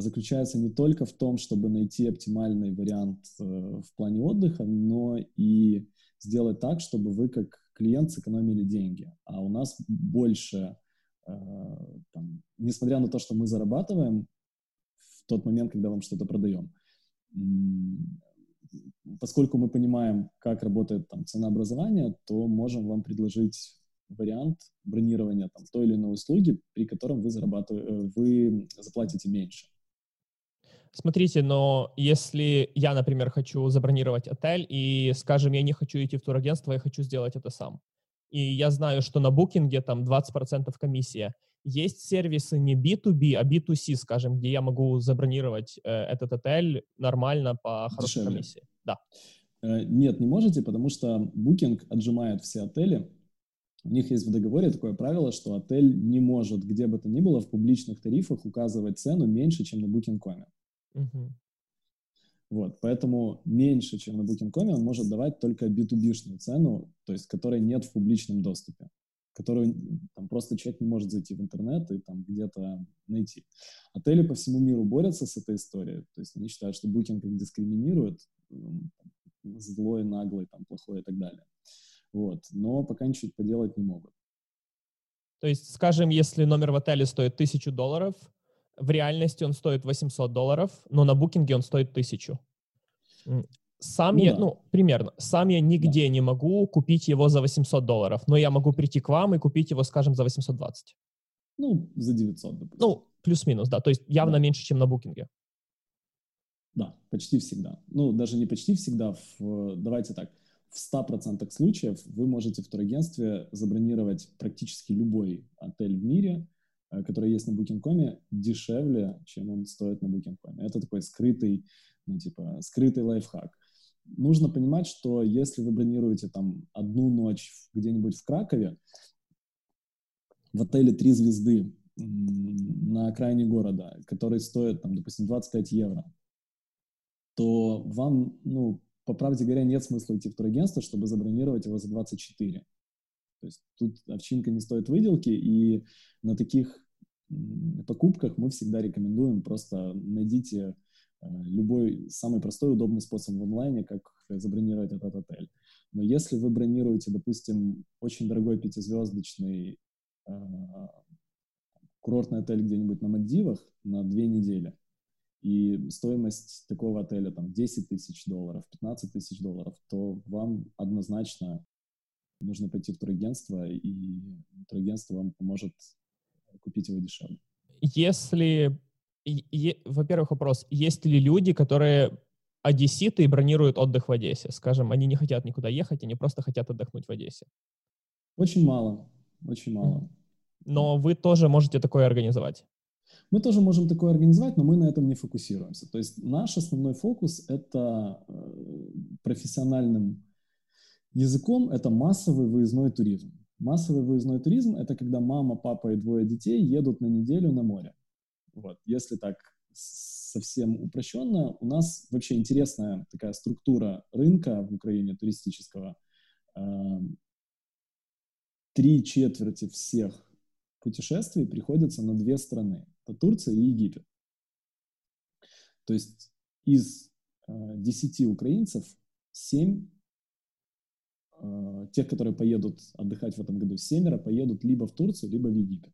заключается 0.00 0.58
не 0.58 0.70
только 0.70 1.04
в 1.04 1.12
том, 1.12 1.38
чтобы 1.38 1.68
найти 1.68 2.06
оптимальный 2.06 2.72
вариант 2.72 3.24
э, 3.40 3.44
в 3.44 3.94
плане 3.96 4.20
отдыха, 4.22 4.64
но 4.64 5.16
и 5.36 5.88
сделать 6.20 6.60
так, 6.60 6.80
чтобы 6.80 7.12
вы 7.12 7.28
как 7.28 7.62
клиент 7.74 8.10
сэкономили 8.10 8.64
деньги. 8.64 9.12
А 9.24 9.40
у 9.40 9.48
нас 9.48 9.76
больше 9.88 10.76
Э, 11.26 11.32
там, 12.12 12.42
несмотря 12.58 12.98
на 12.98 13.08
то, 13.08 13.18
что 13.18 13.34
мы 13.34 13.46
зарабатываем 13.46 14.26
в 14.98 15.26
тот 15.26 15.44
момент, 15.44 15.72
когда 15.72 15.90
вам 15.90 16.02
что-то 16.02 16.26
продаем, 16.26 16.72
поскольку 19.20 19.58
мы 19.58 19.68
понимаем, 19.68 20.30
как 20.38 20.62
работает 20.62 21.08
там 21.08 21.24
ценообразование, 21.24 22.16
то 22.26 22.46
можем 22.48 22.88
вам 22.88 23.02
предложить 23.02 23.78
вариант 24.08 24.58
бронирования 24.84 25.48
там, 25.54 25.64
той 25.72 25.86
или 25.86 25.94
иной 25.94 26.14
услуги, 26.14 26.60
при 26.74 26.86
котором 26.86 27.22
вы, 27.22 27.30
зарабатываете, 27.30 27.88
э, 27.88 28.10
вы 28.16 28.68
заплатите 28.78 29.28
меньше. 29.28 29.66
Смотрите, 30.92 31.42
но 31.42 31.92
если 31.96 32.70
я, 32.74 32.94
например, 32.94 33.30
хочу 33.30 33.66
забронировать 33.68 34.28
отель, 34.28 34.66
и, 34.68 35.12
скажем, 35.14 35.52
я 35.52 35.62
не 35.62 35.72
хочу 35.72 35.98
идти 35.98 36.18
в 36.18 36.22
турагентство, 36.22 36.72
я 36.72 36.78
хочу 36.78 37.02
сделать 37.02 37.34
это 37.34 37.48
сам, 37.48 37.80
и 38.30 38.40
я 38.40 38.70
знаю, 38.70 39.00
что 39.00 39.18
на 39.18 39.30
букинге 39.30 39.80
там 39.80 40.04
20% 40.04 40.70
комиссия, 40.78 41.34
есть 41.64 42.00
сервисы 42.00 42.58
не 42.58 42.74
B2B, 42.74 43.34
а 43.34 43.44
B2C, 43.44 43.94
скажем, 43.94 44.38
где 44.38 44.50
я 44.50 44.60
могу 44.60 44.98
забронировать 45.00 45.78
э, 45.84 45.90
этот 45.90 46.32
отель 46.32 46.84
нормально 46.98 47.56
по 47.56 47.88
хорошей 47.88 48.20
Дешевле. 48.20 48.30
комиссии. 48.30 48.62
Да. 48.84 48.98
Э, 49.62 49.84
нет, 49.84 50.20
не 50.20 50.26
можете, 50.26 50.62
потому 50.62 50.88
что 50.88 51.30
Booking 51.36 51.80
отжимает 51.88 52.42
все 52.42 52.62
отели. 52.62 53.08
У 53.84 53.90
них 53.90 54.10
есть 54.10 54.26
в 54.26 54.32
договоре 54.32 54.70
такое 54.70 54.94
правило, 54.94 55.32
что 55.32 55.54
отель 55.54 55.96
не 55.96 56.20
может 56.20 56.64
где 56.64 56.86
бы 56.86 56.98
то 56.98 57.08
ни 57.08 57.20
было 57.20 57.40
в 57.40 57.48
публичных 57.48 58.00
тарифах 58.00 58.44
указывать 58.44 58.98
цену 58.98 59.26
меньше, 59.26 59.64
чем 59.64 59.80
на 59.80 59.86
Booking.com. 59.86 60.46
Угу. 60.94 61.32
Вот, 62.50 62.80
поэтому 62.80 63.40
меньше, 63.46 63.96
чем 63.98 64.18
на 64.18 64.22
Booking.com, 64.22 64.68
он 64.68 64.82
может 64.82 65.08
давать 65.08 65.40
только 65.40 65.66
B2B-шную 65.66 66.38
цену, 66.38 66.92
то 67.06 67.14
есть 67.14 67.26
которой 67.26 67.60
нет 67.60 67.84
в 67.84 67.92
публичном 67.92 68.42
доступе, 68.42 68.90
которую 69.32 69.74
там 70.14 70.28
просто 70.28 70.58
человек 70.58 70.80
не 70.82 70.86
может 70.86 71.10
зайти 71.10 71.34
в 71.34 71.40
интернет 71.40 71.90
и 71.90 71.98
там 71.98 72.22
где-то 72.22 72.84
найти. 73.06 73.46
Отели 73.94 74.26
по 74.26 74.34
всему 74.34 74.58
миру 74.58 74.84
борются 74.84 75.24
с 75.26 75.38
этой 75.38 75.54
историей, 75.54 76.02
то 76.14 76.20
есть 76.20 76.36
они 76.36 76.48
считают, 76.48 76.76
что 76.76 76.88
Booking 76.88 77.26
их 77.26 77.36
дискриминирует, 77.36 78.20
злой, 79.44 80.04
наглый, 80.04 80.46
там, 80.46 80.64
плохой 80.66 81.00
и 81.00 81.02
так 81.02 81.16
далее. 81.18 81.44
Вот. 82.12 82.44
Но 82.52 82.84
пока 82.84 83.06
ничего 83.06 83.32
поделать 83.34 83.76
не 83.76 83.84
могут. 83.84 84.12
То 85.40 85.48
есть, 85.48 85.72
скажем, 85.72 86.10
если 86.10 86.44
номер 86.44 86.70
в 86.70 86.76
отеле 86.76 87.06
стоит 87.06 87.36
тысячу 87.36 87.72
долларов, 87.72 88.14
в 88.76 88.90
реальности 88.90 89.44
он 89.44 89.52
стоит 89.52 89.84
800 89.84 90.32
долларов, 90.32 90.70
но 90.90 91.04
на 91.04 91.14
букинге 91.14 91.54
он 91.54 91.62
стоит 91.62 91.92
тысячу. 91.92 92.38
Сам 93.78 94.16
ну, 94.16 94.22
я, 94.22 94.34
да. 94.34 94.38
ну, 94.38 94.62
примерно, 94.70 95.12
сам 95.18 95.48
я 95.48 95.60
нигде 95.60 96.02
да. 96.02 96.08
не 96.08 96.20
могу 96.20 96.66
купить 96.68 97.08
его 97.08 97.28
за 97.28 97.40
800 97.40 97.84
долларов, 97.84 98.22
но 98.28 98.36
я 98.36 98.50
могу 98.50 98.72
прийти 98.72 99.00
к 99.00 99.08
вам 99.08 99.34
и 99.34 99.38
купить 99.38 99.70
его, 99.70 99.82
скажем, 99.82 100.14
за 100.14 100.22
820. 100.22 100.96
Ну, 101.58 101.90
за 101.96 102.12
900, 102.12 102.58
допустим. 102.58 102.78
Ну, 102.78 103.08
плюс-минус, 103.22 103.68
да, 103.68 103.80
то 103.80 103.90
есть 103.90 104.02
явно 104.06 104.34
да. 104.34 104.38
меньше, 104.38 104.64
чем 104.64 104.78
на 104.78 104.86
букинге. 104.86 105.28
Да, 106.74 106.96
почти 107.10 107.38
всегда. 107.38 107.80
Ну, 107.88 108.12
даже 108.12 108.36
не 108.36 108.46
почти 108.46 108.74
всегда. 108.74 109.14
В, 109.38 109.76
давайте 109.76 110.14
так, 110.14 110.30
в 110.70 110.94
100% 110.94 111.50
случаев 111.50 112.00
вы 112.06 112.26
можете 112.26 112.62
в 112.62 112.68
турагентстве 112.68 113.48
забронировать 113.52 114.30
практически 114.38 114.92
любой 114.92 115.44
отель 115.58 115.96
в 115.98 116.02
мире, 116.02 116.46
который 117.04 117.30
есть 117.30 117.46
на 117.46 117.52
Booking.com, 117.52 118.18
дешевле, 118.30 119.20
чем 119.24 119.50
он 119.50 119.64
стоит 119.64 120.02
на 120.02 120.06
Booking.com. 120.06 120.60
Это 120.60 120.80
такой 120.80 121.02
скрытый, 121.02 121.64
ну, 122.06 122.18
типа, 122.18 122.58
скрытый 122.60 123.02
лайфхак. 123.02 123.50
Нужно 124.04 124.48
понимать, 124.48 124.86
что 124.86 125.22
если 125.22 125.62
вы 125.62 125.72
бронируете 125.72 126.28
там 126.28 126.66
одну 126.72 127.08
ночь 127.08 127.52
где-нибудь 127.72 128.16
в 128.16 128.24
Кракове, 128.24 128.76
в 130.52 130.62
отеле 130.62 130.92
три 130.92 131.12
звезды 131.12 131.72
на 131.96 133.08
окраине 133.08 133.46
города, 133.46 133.98
который 134.06 134.40
стоит, 134.40 134.82
там, 134.82 134.94
допустим, 134.94 135.26
25 135.26 135.72
евро, 135.72 136.04
то 137.34 137.82
вам, 137.82 138.38
ну, 138.44 138.82
по 139.04 139.14
правде 139.14 139.44
говоря, 139.44 139.64
нет 139.64 139.82
смысла 139.82 140.16
идти 140.16 140.28
в 140.28 140.36
турагентство, 140.36 140.82
чтобы 140.82 141.06
забронировать 141.06 141.66
его 141.66 141.78
за 141.78 141.88
24. 141.88 142.64
То 143.42 143.46
есть 143.48 143.60
тут 143.76 143.96
овчинка 144.08 144.52
не 144.52 144.60
стоит 144.60 144.88
выделки, 144.88 145.30
и 145.30 145.84
на 146.22 146.36
таких 146.36 146.86
покупках 147.88 148.38
мы 148.38 148.50
всегда 148.50 148.80
рекомендуем 148.80 149.42
просто 149.42 149.94
найдите 149.94 150.76
э, 151.22 151.26
любой 151.44 152.08
самый 152.08 152.40
простой 152.40 152.72
удобный 152.72 153.00
способ 153.00 153.34
в 153.34 153.42
онлайне, 153.42 153.82
как 153.82 154.02
забронировать 154.28 154.92
этот 154.92 155.16
отель. 155.16 155.50
Но 155.92 156.02
если 156.02 156.36
вы 156.36 156.50
бронируете, 156.50 157.10
допустим, 157.10 157.84
очень 158.00 158.28
дорогой 158.28 158.60
пятизвездочный 158.60 159.80
э, 160.28 160.32
курортный 161.98 162.40
отель 162.40 162.62
где-нибудь 162.62 163.02
на 163.02 163.08
Мальдивах 163.08 163.58
на 163.82 164.04
две 164.04 164.28
недели, 164.28 164.76
и 165.42 165.90
стоимость 165.90 166.66
такого 166.68 167.00
отеля 167.00 167.32
там 167.32 167.52
10 167.52 167.88
тысяч 167.88 168.24
долларов, 168.26 168.62
15 168.70 169.12
тысяч 169.12 169.40
долларов, 169.40 169.74
то 169.88 170.20
вам 170.26 170.66
однозначно 170.76 171.64
нужно 172.42 172.68
пойти 172.68 172.92
в 172.92 172.98
турагентство, 172.98 173.66
и 173.66 174.20
турагентство 174.68 175.14
вам 175.14 175.32
поможет 175.32 175.72
купить 176.62 176.88
его 176.88 177.00
дешевле. 177.00 177.38
Если, 177.80 178.78
во-первых, 179.84 180.30
вопрос, 180.30 180.66
есть 180.70 181.04
ли 181.04 181.18
люди, 181.18 181.52
которые 181.52 182.18
одесситы 182.62 183.24
и 183.24 183.26
бронируют 183.26 183.78
отдых 183.78 184.08
в 184.08 184.12
Одессе? 184.12 184.50
Скажем, 184.52 184.92
они 184.92 185.06
не 185.06 185.16
хотят 185.16 185.44
никуда 185.44 185.68
ехать, 185.68 186.04
они 186.04 186.14
просто 186.14 186.42
хотят 186.42 186.70
отдохнуть 186.70 187.06
в 187.06 187.10
Одессе. 187.10 187.46
Очень 188.36 188.64
мало, 188.64 189.08
очень 189.46 189.72
мало. 189.72 190.08
Но 190.64 190.96
вы 190.96 191.14
тоже 191.14 191.48
можете 191.48 191.80
такое 191.80 192.06
организовать. 192.06 192.64
Мы 193.30 193.40
тоже 193.40 193.60
можем 193.60 193.88
такое 193.88 194.12
организовать, 194.12 194.56
но 194.56 194.64
мы 194.64 194.76
на 194.76 194.84
этом 194.84 195.08
не 195.08 195.14
фокусируемся. 195.14 195.90
То 195.90 195.98
есть 195.98 196.22
наш 196.22 196.56
основной 196.56 196.94
фокус— 196.94 197.44
это 197.48 198.24
э, 198.28 198.88
профессиональным 199.22 200.22
языком, 201.14 201.70
это 201.70 201.90
массовый 201.90 202.46
выездной 202.48 202.90
туризм. 202.90 203.32
Массовый 203.58 204.02
выездной 204.02 204.40
туризм— 204.40 204.74
это 204.76 204.96
когда 204.96 205.20
мама, 205.20 205.56
папа 205.56 205.92
и 205.92 205.96
двое 205.96 206.26
детей 206.26 206.60
едут 206.62 207.00
на 207.00 207.06
неделю 207.06 207.52
на 207.52 207.62
море. 207.62 207.94
Вот. 208.54 208.78
Если 208.84 209.16
так 209.16 209.36
совсем 209.72 210.80
упрощенно, 210.80 211.52
у 211.60 211.66
нас 211.66 212.06
вообще 212.10 212.34
интересная 212.34 213.06
такая 213.10 213.32
структура 213.32 214.04
рынка 214.12 214.62
в 214.62 214.74
Украине 214.74 215.14
туристического. 215.14 215.96
Эм, 216.56 217.18
три 218.72 219.04
четверти 219.04 219.68
всех 219.68 220.26
путешествий 220.80 221.46
приходится 221.46 222.02
на 222.02 222.14
две 222.18 222.38
страны. 222.38 222.86
Это 223.04 223.16
Турция 223.16 223.54
и 223.54 223.60
Египет. 223.60 224.04
То 225.84 225.94
есть 225.94 226.32
из 226.64 227.10
э, 227.48 227.52
10 227.76 228.26
украинцев 228.26 228.84
7, 229.32 229.88
э, 231.42 231.86
тех, 231.92 232.08
которые 232.08 232.34
поедут 232.34 232.80
отдыхать 232.94 233.36
в 233.36 233.40
этом 233.40 233.58
году, 233.58 233.76
семеро 233.76 234.16
поедут 234.16 234.64
либо 234.64 234.86
в 234.86 234.92
Турцию, 234.92 235.30
либо 235.30 235.48
в 235.48 235.54
Египет. 235.54 235.92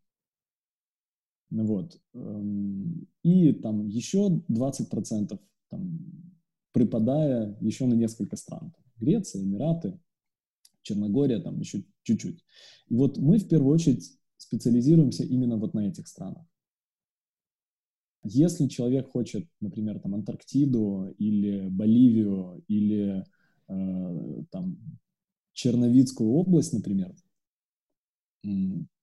Вот. 1.51 2.01
Эм, 2.15 3.09
и 3.23 3.53
там 3.53 3.89
еще 3.89 4.43
20% 4.49 5.39
там, 5.71 5.99
припадая 6.73 7.57
еще 7.61 7.87
на 7.87 7.95
несколько 7.95 8.37
стран. 8.37 8.73
Греция, 8.99 9.43
Эмираты, 9.43 9.99
Черногория, 10.83 11.41
там 11.41 11.59
еще 11.61 11.85
чуть-чуть. 12.03 12.45
И 12.89 12.95
вот 12.95 13.19
мы 13.19 13.39
в 13.39 13.49
первую 13.49 13.75
очередь 13.75 14.19
специализируемся 14.37 15.25
именно 15.25 15.57
вот 15.57 15.75
на 15.75 15.89
этих 15.89 16.07
странах. 16.07 16.47
Если 18.25 18.67
человек 18.67 19.09
хочет, 19.09 19.49
например, 19.61 20.01
там 20.01 20.15
Антарктиду 20.15 21.15
или 21.19 21.69
Боливию 21.69 22.63
или 22.69 23.25
э, 23.69 24.45
там 24.51 24.79
Черновицкую 25.59 26.31
область, 26.31 26.73
например, 26.73 27.12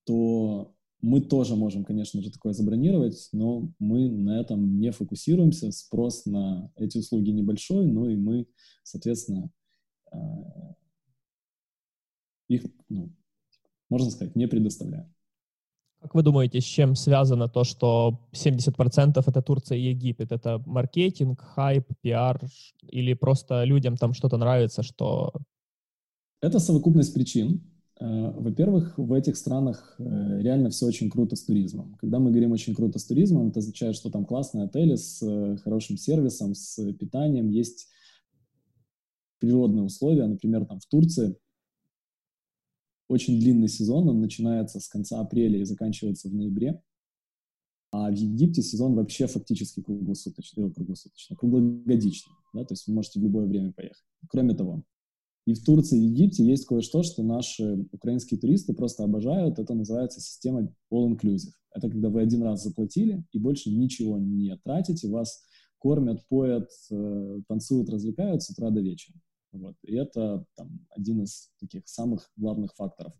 то 0.04 0.74
мы 1.02 1.20
тоже 1.20 1.54
можем, 1.54 1.84
конечно 1.84 2.22
же, 2.22 2.30
такое 2.30 2.54
забронировать, 2.54 3.28
но 3.32 3.70
мы 3.78 4.08
на 4.08 4.40
этом 4.40 4.80
не 4.80 4.90
фокусируемся. 4.90 5.70
Спрос 5.70 6.24
на 6.24 6.72
эти 6.76 6.96
услуги 6.96 7.28
небольшой, 7.28 7.84
но 7.84 8.08
и 8.08 8.16
мы, 8.16 8.46
соответственно, 8.84 9.50
э, 10.12 10.16
их, 12.48 12.64
ну, 12.88 13.12
можно 13.90 14.10
сказать, 14.10 14.34
не 14.34 14.48
предоставляем. 14.48 15.14
Как 16.00 16.14
вы 16.14 16.22
думаете, 16.22 16.62
с 16.62 16.64
чем 16.64 16.94
связано 16.94 17.48
то, 17.50 17.64
что 17.64 18.26
70% 18.32 19.22
это 19.26 19.42
Турция 19.42 19.76
и 19.76 19.90
Египет? 19.90 20.32
Это 20.32 20.62
маркетинг, 20.64 21.42
хайп, 21.42 21.86
пиар 22.00 22.40
или 22.80 23.12
просто 23.12 23.64
людям 23.64 23.98
там 23.98 24.14
что-то 24.14 24.38
нравится, 24.38 24.82
что... 24.82 25.34
Это 26.40 26.58
совокупность 26.58 27.14
причин. 27.14 27.62
Э, 27.98 28.30
во-первых, 28.32 28.98
в 28.98 29.12
этих 29.12 29.36
странах 29.36 29.96
э, 29.98 30.02
реально 30.42 30.70
все 30.70 30.86
очень 30.86 31.08
круто 31.08 31.34
с 31.34 31.44
туризмом. 31.44 31.94
Когда 31.98 32.18
мы 32.18 32.30
говорим 32.30 32.52
очень 32.52 32.74
круто 32.74 32.98
с 32.98 33.06
туризмом, 33.06 33.48
это 33.48 33.60
означает, 33.60 33.96
что 33.96 34.10
там 34.10 34.26
классные 34.26 34.64
отели 34.64 34.96
с 34.96 35.22
э, 35.22 35.56
хорошим 35.58 35.96
сервисом, 35.96 36.54
с 36.54 36.76
питанием, 36.92 37.48
есть 37.48 37.88
природные 39.38 39.84
условия. 39.84 40.26
Например, 40.26 40.66
там 40.66 40.78
в 40.78 40.86
Турции 40.86 41.36
очень 43.08 43.38
длинный 43.40 43.68
сезон, 43.68 44.08
он 44.08 44.20
начинается 44.20 44.80
с 44.80 44.88
конца 44.88 45.20
апреля 45.20 45.60
и 45.60 45.64
заканчивается 45.64 46.28
в 46.28 46.34
ноябре. 46.34 46.82
А 47.92 48.10
в 48.10 48.14
Египте 48.14 48.62
сезон 48.62 48.94
вообще 48.94 49.26
фактически 49.26 49.80
круглосуточный, 49.80 50.70
круглосуточный, 50.70 51.36
круглогодичный, 51.36 52.34
да, 52.52 52.64
то 52.64 52.74
есть 52.74 52.86
вы 52.88 52.94
можете 52.94 53.20
в 53.20 53.22
любое 53.22 53.46
время 53.46 53.72
поехать. 53.72 54.04
Кроме 54.28 54.54
того, 54.54 54.82
И 55.46 55.54
в 55.54 55.62
Турции, 55.64 55.96
и 55.98 56.08
Египте 56.08 56.44
есть 56.44 56.66
кое-что, 56.66 57.04
что 57.04 57.22
наши 57.22 57.86
украинские 57.92 58.38
туристы 58.38 58.74
просто 58.74 59.04
обожают. 59.04 59.60
Это 59.60 59.74
называется 59.74 60.20
система 60.20 60.72
all-inclusive. 60.92 61.52
Это 61.72 61.88
когда 61.88 62.08
вы 62.08 62.20
один 62.20 62.42
раз 62.42 62.64
заплатили 62.64 63.24
и 63.30 63.38
больше 63.38 63.70
ничего 63.70 64.18
не 64.18 64.56
тратите, 64.64 65.08
вас 65.08 65.40
кормят, 65.78 66.26
поят, 66.28 66.68
э, 66.90 67.40
танцуют, 67.46 67.88
развлекают 67.90 68.42
с 68.42 68.50
утра 68.50 68.70
до 68.70 68.80
вечера. 68.80 69.14
Вот. 69.52 69.76
И 69.84 69.94
это 69.94 70.44
там, 70.56 70.84
один 70.90 71.22
из 71.22 71.52
таких 71.60 71.86
самых 71.86 72.28
главных 72.36 72.74
факторов. 72.74 73.12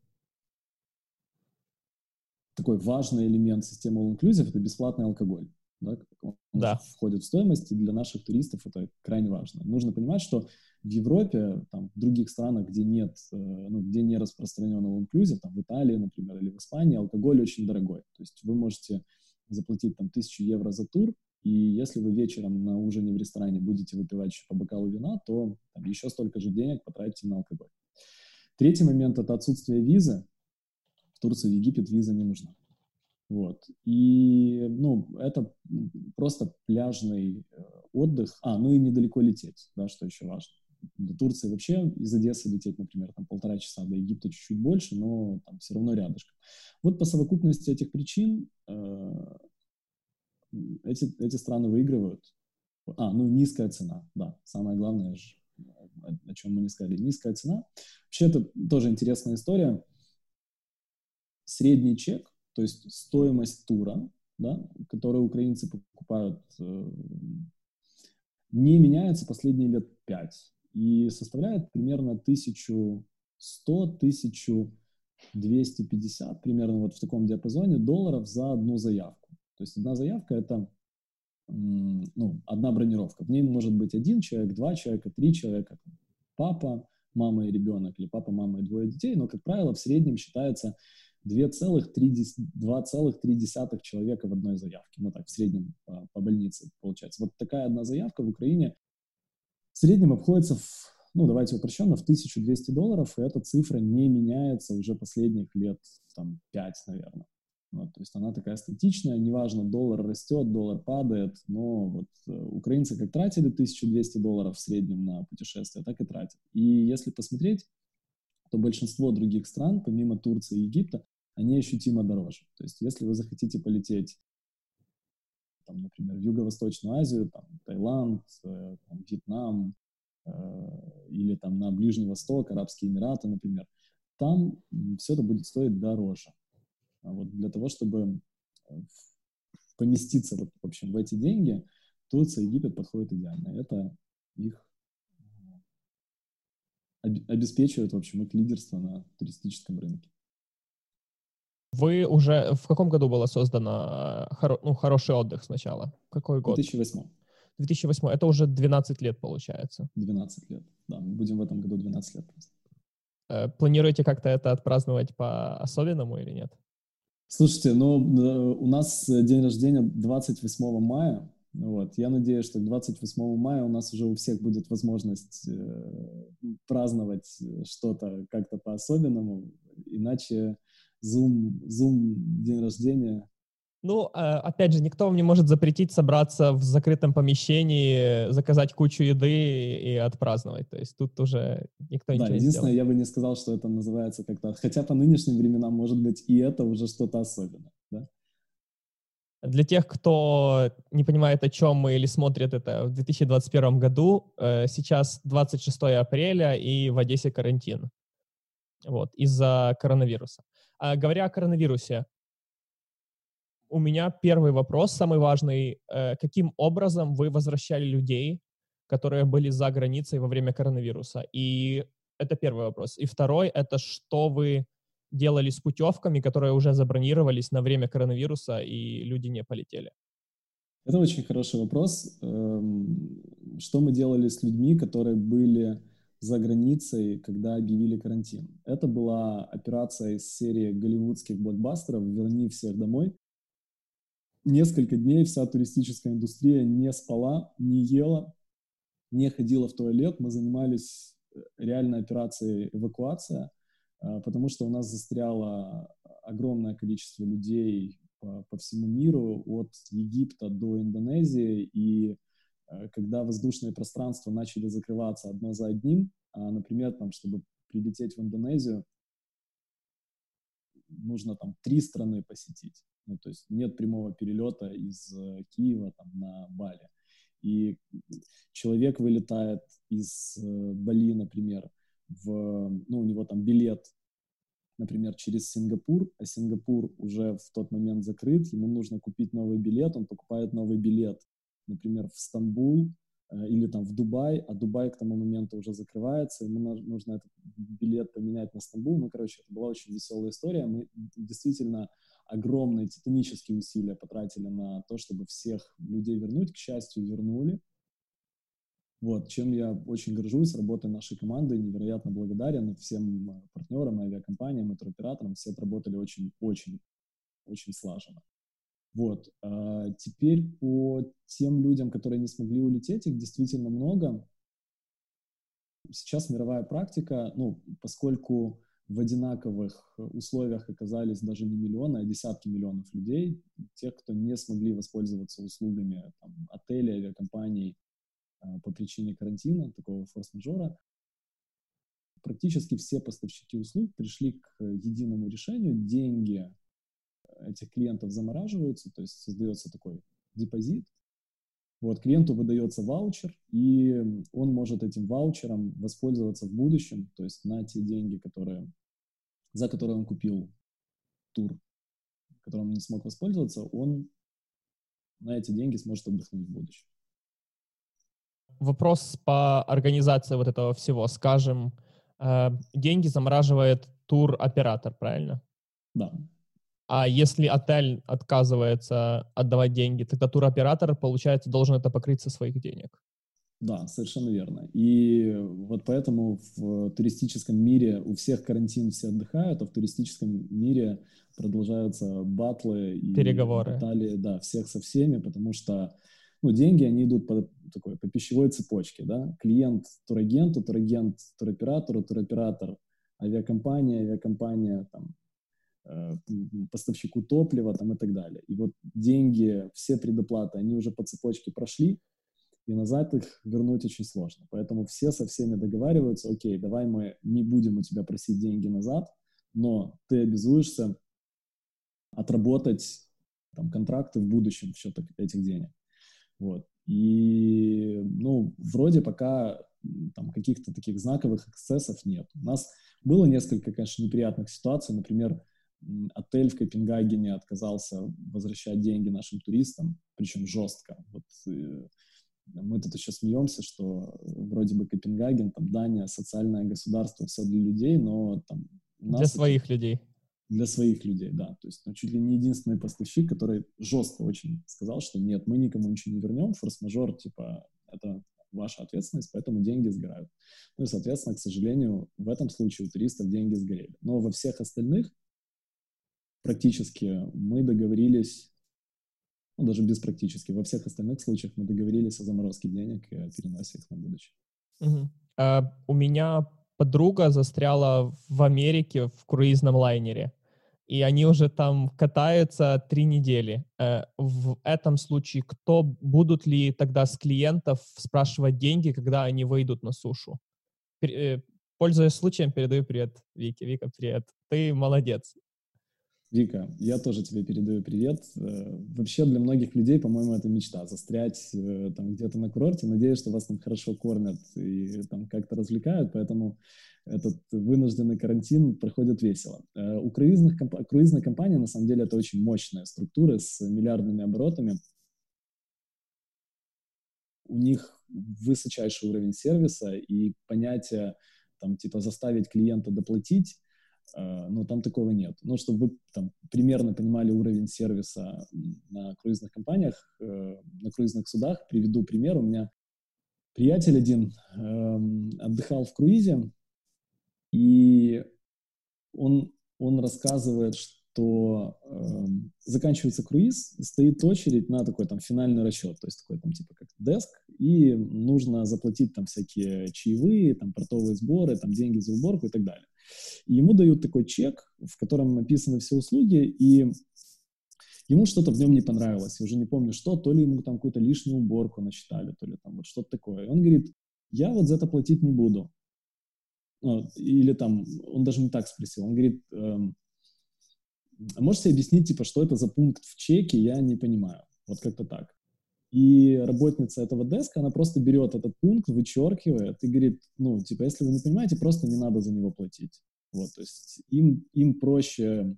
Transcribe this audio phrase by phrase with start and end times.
[2.55, 5.49] Такой важный элемент системы All Inclusive— это бесплатный алкоголь.
[5.81, 6.77] Да, он да.
[6.77, 9.63] входит в стоимость, и для наших туристов это крайне важно.
[9.65, 10.49] Нужно понимать, что
[10.83, 15.39] в Европе, там, в других странах, где нет, э, ну, где не распространен all inclusive,
[15.41, 18.01] там, в Италии, например, или в Испании, алкоголь очень дорогой.
[18.17, 19.03] То есть вы можете
[19.49, 23.97] заплатить там тысячу евро за тур, и если вы вечером на ужине в ресторане будете
[23.97, 27.69] выпивать еще по бокалу вина, то там, еще столько же денег потратите на алкоголь.
[28.57, 30.27] Третий момент— это отсутствие визы.
[31.13, 32.55] В Турции, в Египет виза не нужна.
[33.29, 33.65] Вот.
[33.85, 35.53] И, ну, это
[36.15, 37.63] просто пляжный э,
[37.93, 38.39] отдых.
[38.43, 40.53] А, ну и недалеко лететь, да, что еще важно.
[40.99, 45.41] До Турции вообще из Одессы лететь, например, там полтора часа, до Египта чуть-чуть больше, но
[45.45, 46.37] там все равно рядышком.
[46.83, 49.37] Вот по совокупности этих причин э,
[50.85, 52.23] эти, эти страны выигрывают.
[52.97, 55.17] А, ну низкая цена, да, самое главное,
[56.03, 57.65] о, о чем мы не сказали, низкая цена.
[58.05, 59.83] Вообще это тоже интересная история.
[61.45, 66.91] Средний чек то есть стоимость тура, да, который украинцы покупают, э,
[68.51, 73.05] не меняется последние лет пять и составляет примерно 1100-1250,
[76.43, 79.29] примерно вот в таком диапазоне долларов за одну заявку.
[79.59, 80.67] То есть одна заявка— это
[81.49, 83.23] ну, одна бронировка.
[83.23, 85.79] В ней может быть один человек, два человека, три человека,
[86.37, 90.17] папа, мама и ребенок, или папа, мама и двое детей, но, как правило, в среднем
[90.17, 90.75] считается
[91.27, 95.03] 2,3 человека в одной заявке.
[95.03, 97.25] Ну так, в среднем по, по больнице получается.
[97.25, 98.77] Вот такая одна заявка в Украине
[99.73, 100.63] в среднем обходится в,
[101.15, 105.81] ну давайте упрощенно, в 1200 долларов, и эта цифра не меняется уже последних лет,
[106.15, 107.27] там, 5, наверное.
[107.73, 112.97] Вот, то есть она такая статичная, неважно, доллар растет, доллар падает, но вот э, украинцы
[112.97, 116.41] как тратили 1200 долларов в среднем на путешествие, так и тратят.
[116.55, 117.67] И если посмотреть,
[118.51, 121.05] то большинство других стран, помимо Турции и Египта,
[121.37, 122.41] они ощутимо дороже.
[122.57, 124.19] То есть если вы захотите полететь,
[125.67, 129.75] там, например, в Юго-Восточную Азию, там, Таиланд, э, там, Вьетнам
[130.25, 130.31] э,
[131.09, 133.67] или там на Ближний Восток, Арабские Эмираты, например,
[134.19, 134.57] там
[134.99, 136.33] все это будет стоить дороже.
[137.03, 138.21] А вот для того, чтобы
[138.71, 138.81] э,
[139.77, 141.65] поместиться вот, в общем, в эти деньги,
[142.09, 143.49] Турция и Египет подходят идеально.
[143.59, 143.95] Это
[144.37, 144.63] их
[147.03, 150.11] обеспечивает, в общем, их лидерство на туристическом рынке.
[151.79, 152.55] Вы уже...
[152.55, 155.93] В каком году было создано хоро, ну, «Хороший отдых» сначала?
[156.11, 156.57] Какой год?
[156.57, 157.03] 2008.
[157.59, 158.09] 2008.
[158.09, 159.89] Это уже 12 лет, получается.
[159.97, 161.01] 12 лет, да.
[161.01, 162.53] Мы будем в этом году 12 лет просто.
[163.29, 166.53] Э, планируете как-то это отпраздновать по-особенному или нет?
[167.29, 171.29] Слушайте, ну, у нас день рождения 28 мая.
[171.53, 171.99] Вот.
[171.99, 176.25] Я надеюсь, что к 28 мая у нас уже у всех будет возможность э,
[176.69, 177.27] праздновать
[177.65, 179.51] что-то как-то по-особенному.
[179.87, 180.57] Иначе
[181.05, 183.29] Zoom, Zoom день рождения.
[183.83, 189.05] Ну, а, опять же, никто вам не может запретить собраться в закрытом помещении, заказать кучу
[189.05, 190.69] еды и отпраздновать.
[190.69, 192.77] То есть тут уже никто ничего да, не единственное, сделает.
[192.77, 194.55] я бы не сказал, что это называется как-то...
[194.55, 198.09] Хотя по нынешним временам, может быть, и это уже что-то особенное, да?
[199.43, 204.67] Для тех, кто не понимает, о чем мы или смотрит это в 2021 году, э,
[204.67, 207.91] сейчас 26 апреля и в Одессе карантин.
[208.85, 210.43] Вот, из-за коронавируса.
[210.79, 212.05] А, говоря о коронавирусе,
[213.69, 215.81] у меня первый вопрос, самый важный.
[215.89, 218.41] Э, каким образом вы возвращали людей,
[218.87, 221.25] которые были за границей во время коронавируса?
[221.33, 221.85] И
[222.19, 222.99] это первый вопрос.
[222.99, 224.67] И второй— это что вы
[225.11, 229.91] делали с путевками, которые уже забронировались на время коронавируса, и люди не полетели?
[230.85, 232.19] Это очень хороший вопрос.
[232.23, 233.23] Эм,
[233.59, 235.81] что мы делали с людьми, которые были
[236.21, 238.49] за границей, когда объявили карантин.
[238.65, 243.17] Это была операция из серии голливудских блокбастеров «Верни всех домой».
[244.45, 248.33] Несколько дней вся туристическая индустрия не спала, не ела,
[249.11, 250.21] не ходила в туалет.
[250.21, 253.51] Мы занимались э, реальной операцией эвакуация,
[254.03, 255.93] э, потому что у нас застряло
[256.23, 262.17] огромное количество людей по, по всему миру, от Египта до Индонезии, и
[262.93, 268.85] когда воздушные пространства начали закрываться одно за одним, а, например, там, чтобы прилететь в Индонезию,
[270.89, 272.85] нужно там три страны посетить.
[273.07, 276.89] Ну, то есть нет прямого перелета из э, Киева там, на Бали.
[277.43, 277.79] И
[278.53, 281.71] человек вылетает из э, Бали, например,
[282.09, 283.85] в, ну, у него там билет,
[284.79, 289.97] например, через Сингапур, а Сингапур уже в тот момент закрыт, ему нужно купить новый билет,
[289.97, 291.21] он покупает новый билет,
[291.67, 292.91] например, в Стамбул
[293.31, 297.31] э, или там в Дубай, а Дубай к тому моменту уже закрывается, ему нужно этот
[297.57, 298.99] билет поменять на Стамбул.
[298.99, 300.67] Ну, короче, это была очень веселая история.
[300.67, 301.89] Мы действительно
[302.27, 306.53] огромные титанические усилия потратили на то, чтобы всех людей вернуть.
[306.53, 307.61] К счастью, вернули.
[309.03, 314.77] Вот, чем я очень горжусь, работой нашей команды, невероятно благодарен всем э, партнерам, авиакомпаниям и
[314.77, 315.35] туроператорам.
[315.35, 316.81] Все отработали очень-очень,
[317.45, 318.23] очень слаженно.
[318.97, 319.29] Вот.
[319.43, 324.27] А теперь по тем людям, которые не смогли улететь, их действительно много.
[325.91, 332.93] Сейчас мировая практика, ну, поскольку в одинаковых условиях оказались даже не миллионы, а десятки миллионов
[332.95, 333.45] людей,
[333.75, 337.77] тех, кто не смогли воспользоваться услугами там, отелей, авиакомпаний,
[338.41, 340.79] а, по причине карантина, такого форс-мажора,
[342.23, 345.75] практически все поставщики услуг пришли к единому решению.
[345.75, 346.51] Деньги
[347.41, 350.03] этих клиентов замораживаются, то есть создается такой
[350.35, 350.85] депозит.
[351.81, 357.65] Вот, клиенту выдается ваучер, и он может этим ваучером воспользоваться в будущем, то есть на
[357.65, 358.71] те деньги, которые,
[359.53, 360.51] за которые он купил
[361.33, 361.59] тур,
[362.45, 364.09] которым он не смог воспользоваться, он
[365.21, 366.87] на эти деньги сможет отдохнуть в будущем
[368.61, 371.07] вопрос по организации вот этого всего.
[371.09, 371.73] Скажем,
[372.19, 375.43] э, деньги замораживает тур-оператор, правильно?
[375.95, 376.13] Да.
[376.89, 383.03] А если отель отказывается отдавать деньги, тогда туроператор, получается, должен это покрыть со своих денег.
[383.61, 384.69] Да, совершенно верно.
[384.75, 391.01] И вот поэтому в туристическом мире у всех карантин, все отдыхают, а в туристическом мире
[391.37, 393.75] продолжаются батлы и переговоры.
[393.75, 395.95] Баталии, да, всех со всеми, потому что
[396.43, 402.77] ну, деньги, они идут по, такой, по пищевой цепочке, да, клиент турагенту, турагент туроператору, туроператор
[403.23, 405.15] авиакомпания, авиакомпания, там,
[406.71, 408.43] поставщику топлива, там, и так далее.
[408.49, 412.01] И вот деньги, все предоплаты, они уже по цепочке прошли,
[412.67, 414.47] и назад их вернуть очень сложно.
[414.51, 419.09] Поэтому все со всеми договариваются, окей, давай мы не будем у тебя просить деньги назад,
[419.55, 420.97] но ты обязуешься
[422.11, 423.09] отработать
[423.55, 425.71] там, контракты в будущем в счет этих денег.
[426.39, 426.67] Вот.
[426.87, 429.63] И, ну, вроде пока
[430.15, 432.29] там каких-то таких знаковых эксцессов нет.
[432.35, 432.71] У нас
[433.05, 434.95] было несколько, конечно, неприятных ситуаций.
[434.95, 435.41] Например,
[436.15, 438.03] отель в Копенгагене отказался
[438.33, 440.97] возвращать деньги нашим туристам, причем жестко.
[441.13, 441.87] Вот э,
[442.47, 447.97] мы тут еще смеемся, что вроде бы Копенгаген, там Дания, социальное государство, все для людей,
[447.99, 448.69] но там...
[448.99, 450.01] Для своих людей
[450.49, 451.57] для своих людей, да.
[451.61, 455.59] То есть ну, чуть ли не единственный поставщик, который жестко очень сказал, что нет, мы
[455.59, 458.23] никому ничего не вернем, форс-мажор, типа, это
[458.53, 460.31] ваша ответственность, поэтому деньги сгорают.
[460.79, 463.97] Ну и, соответственно, к сожалению, в этом случае у туристов деньги сгорели.
[464.01, 465.11] Но во всех остальных
[466.47, 468.53] практически мы договорились,
[469.59, 473.31] ну, даже без практически, во всех остальных случаях мы договорились о заморозке денег и о
[473.31, 474.35] переносе их на будущее.
[474.81, 475.11] Угу.
[475.39, 480.33] А, у меня подруга застряла в Америке в круизном лайнере
[480.87, 483.65] и они уже там катаются три недели.
[483.79, 489.83] Э, в этом случае кто будут ли тогда с клиентов спрашивать деньги, когда они выйдут
[489.83, 490.39] на сушу?
[491.03, 491.41] Э,
[491.79, 493.67] пользуясь случаем, передаю привет Вике.
[493.67, 494.29] Вика, привет.
[494.49, 495.35] Ты молодец.
[496.33, 498.25] Вика, я тоже тебе передаю привет.
[498.37, 502.87] Э, вообще для многих людей, по-моему, это мечта застрять там где-то на курорте.
[502.87, 506.59] Надеюсь, что вас там хорошо кормят и там как-то развлекают, поэтому
[507.07, 509.63] этот вынужденный карантин проходит весело.
[509.75, 510.59] Э, у круизных,
[510.89, 514.81] круизной компании, на самом деле, это очень мощная структура с миллиардными оборотами.
[517.47, 521.15] У них высочайший уровень сервиса и понятие,
[521.61, 523.57] там, типа, заставить клиента доплатить,
[524.15, 525.37] э, ну, там такого нет.
[525.43, 528.47] Ну, чтобы вы там примерно понимали уровень сервиса
[528.91, 532.37] на круизных компаниях, э, на круизных судах, приведу пример.
[532.37, 532.71] У меня
[533.55, 536.51] приятель один эм, отдыхал в круизе,
[537.53, 538.23] и
[539.15, 542.27] он, он рассказывает, что э,
[542.65, 546.89] заканчивается круиз, стоит очередь на такой там финальный расчет, то есть такой там типа как
[546.99, 552.51] деск, и нужно заплатить там всякие чаевые, там портовые сборы, там деньги за уборку и
[552.51, 552.87] так далее.
[553.47, 556.87] И ему дают такой чек, в котором написаны все услуги, и
[558.09, 560.77] ему что-то в нем не понравилось, я уже не помню что, то ли ему там
[560.77, 563.45] какую-то лишнюю уборку насчитали, то ли там вот что-то такое.
[563.45, 563.93] И он говорит,
[564.31, 565.71] я вот за это платить не буду.
[566.83, 569.97] Ну, или там, он даже не так спросил, он говорит, эм,
[571.39, 574.43] можете объяснить, типа, что это за пункт в чеке, я не понимаю.
[574.67, 575.35] Вот как-то так.
[575.93, 581.05] И работница этого деска, она просто берет этот пункт, вычеркивает и говорит, ну, типа, если
[581.05, 583.01] вы не понимаете, просто не надо за него платить.
[583.33, 585.57] Вот, то есть им, им проще,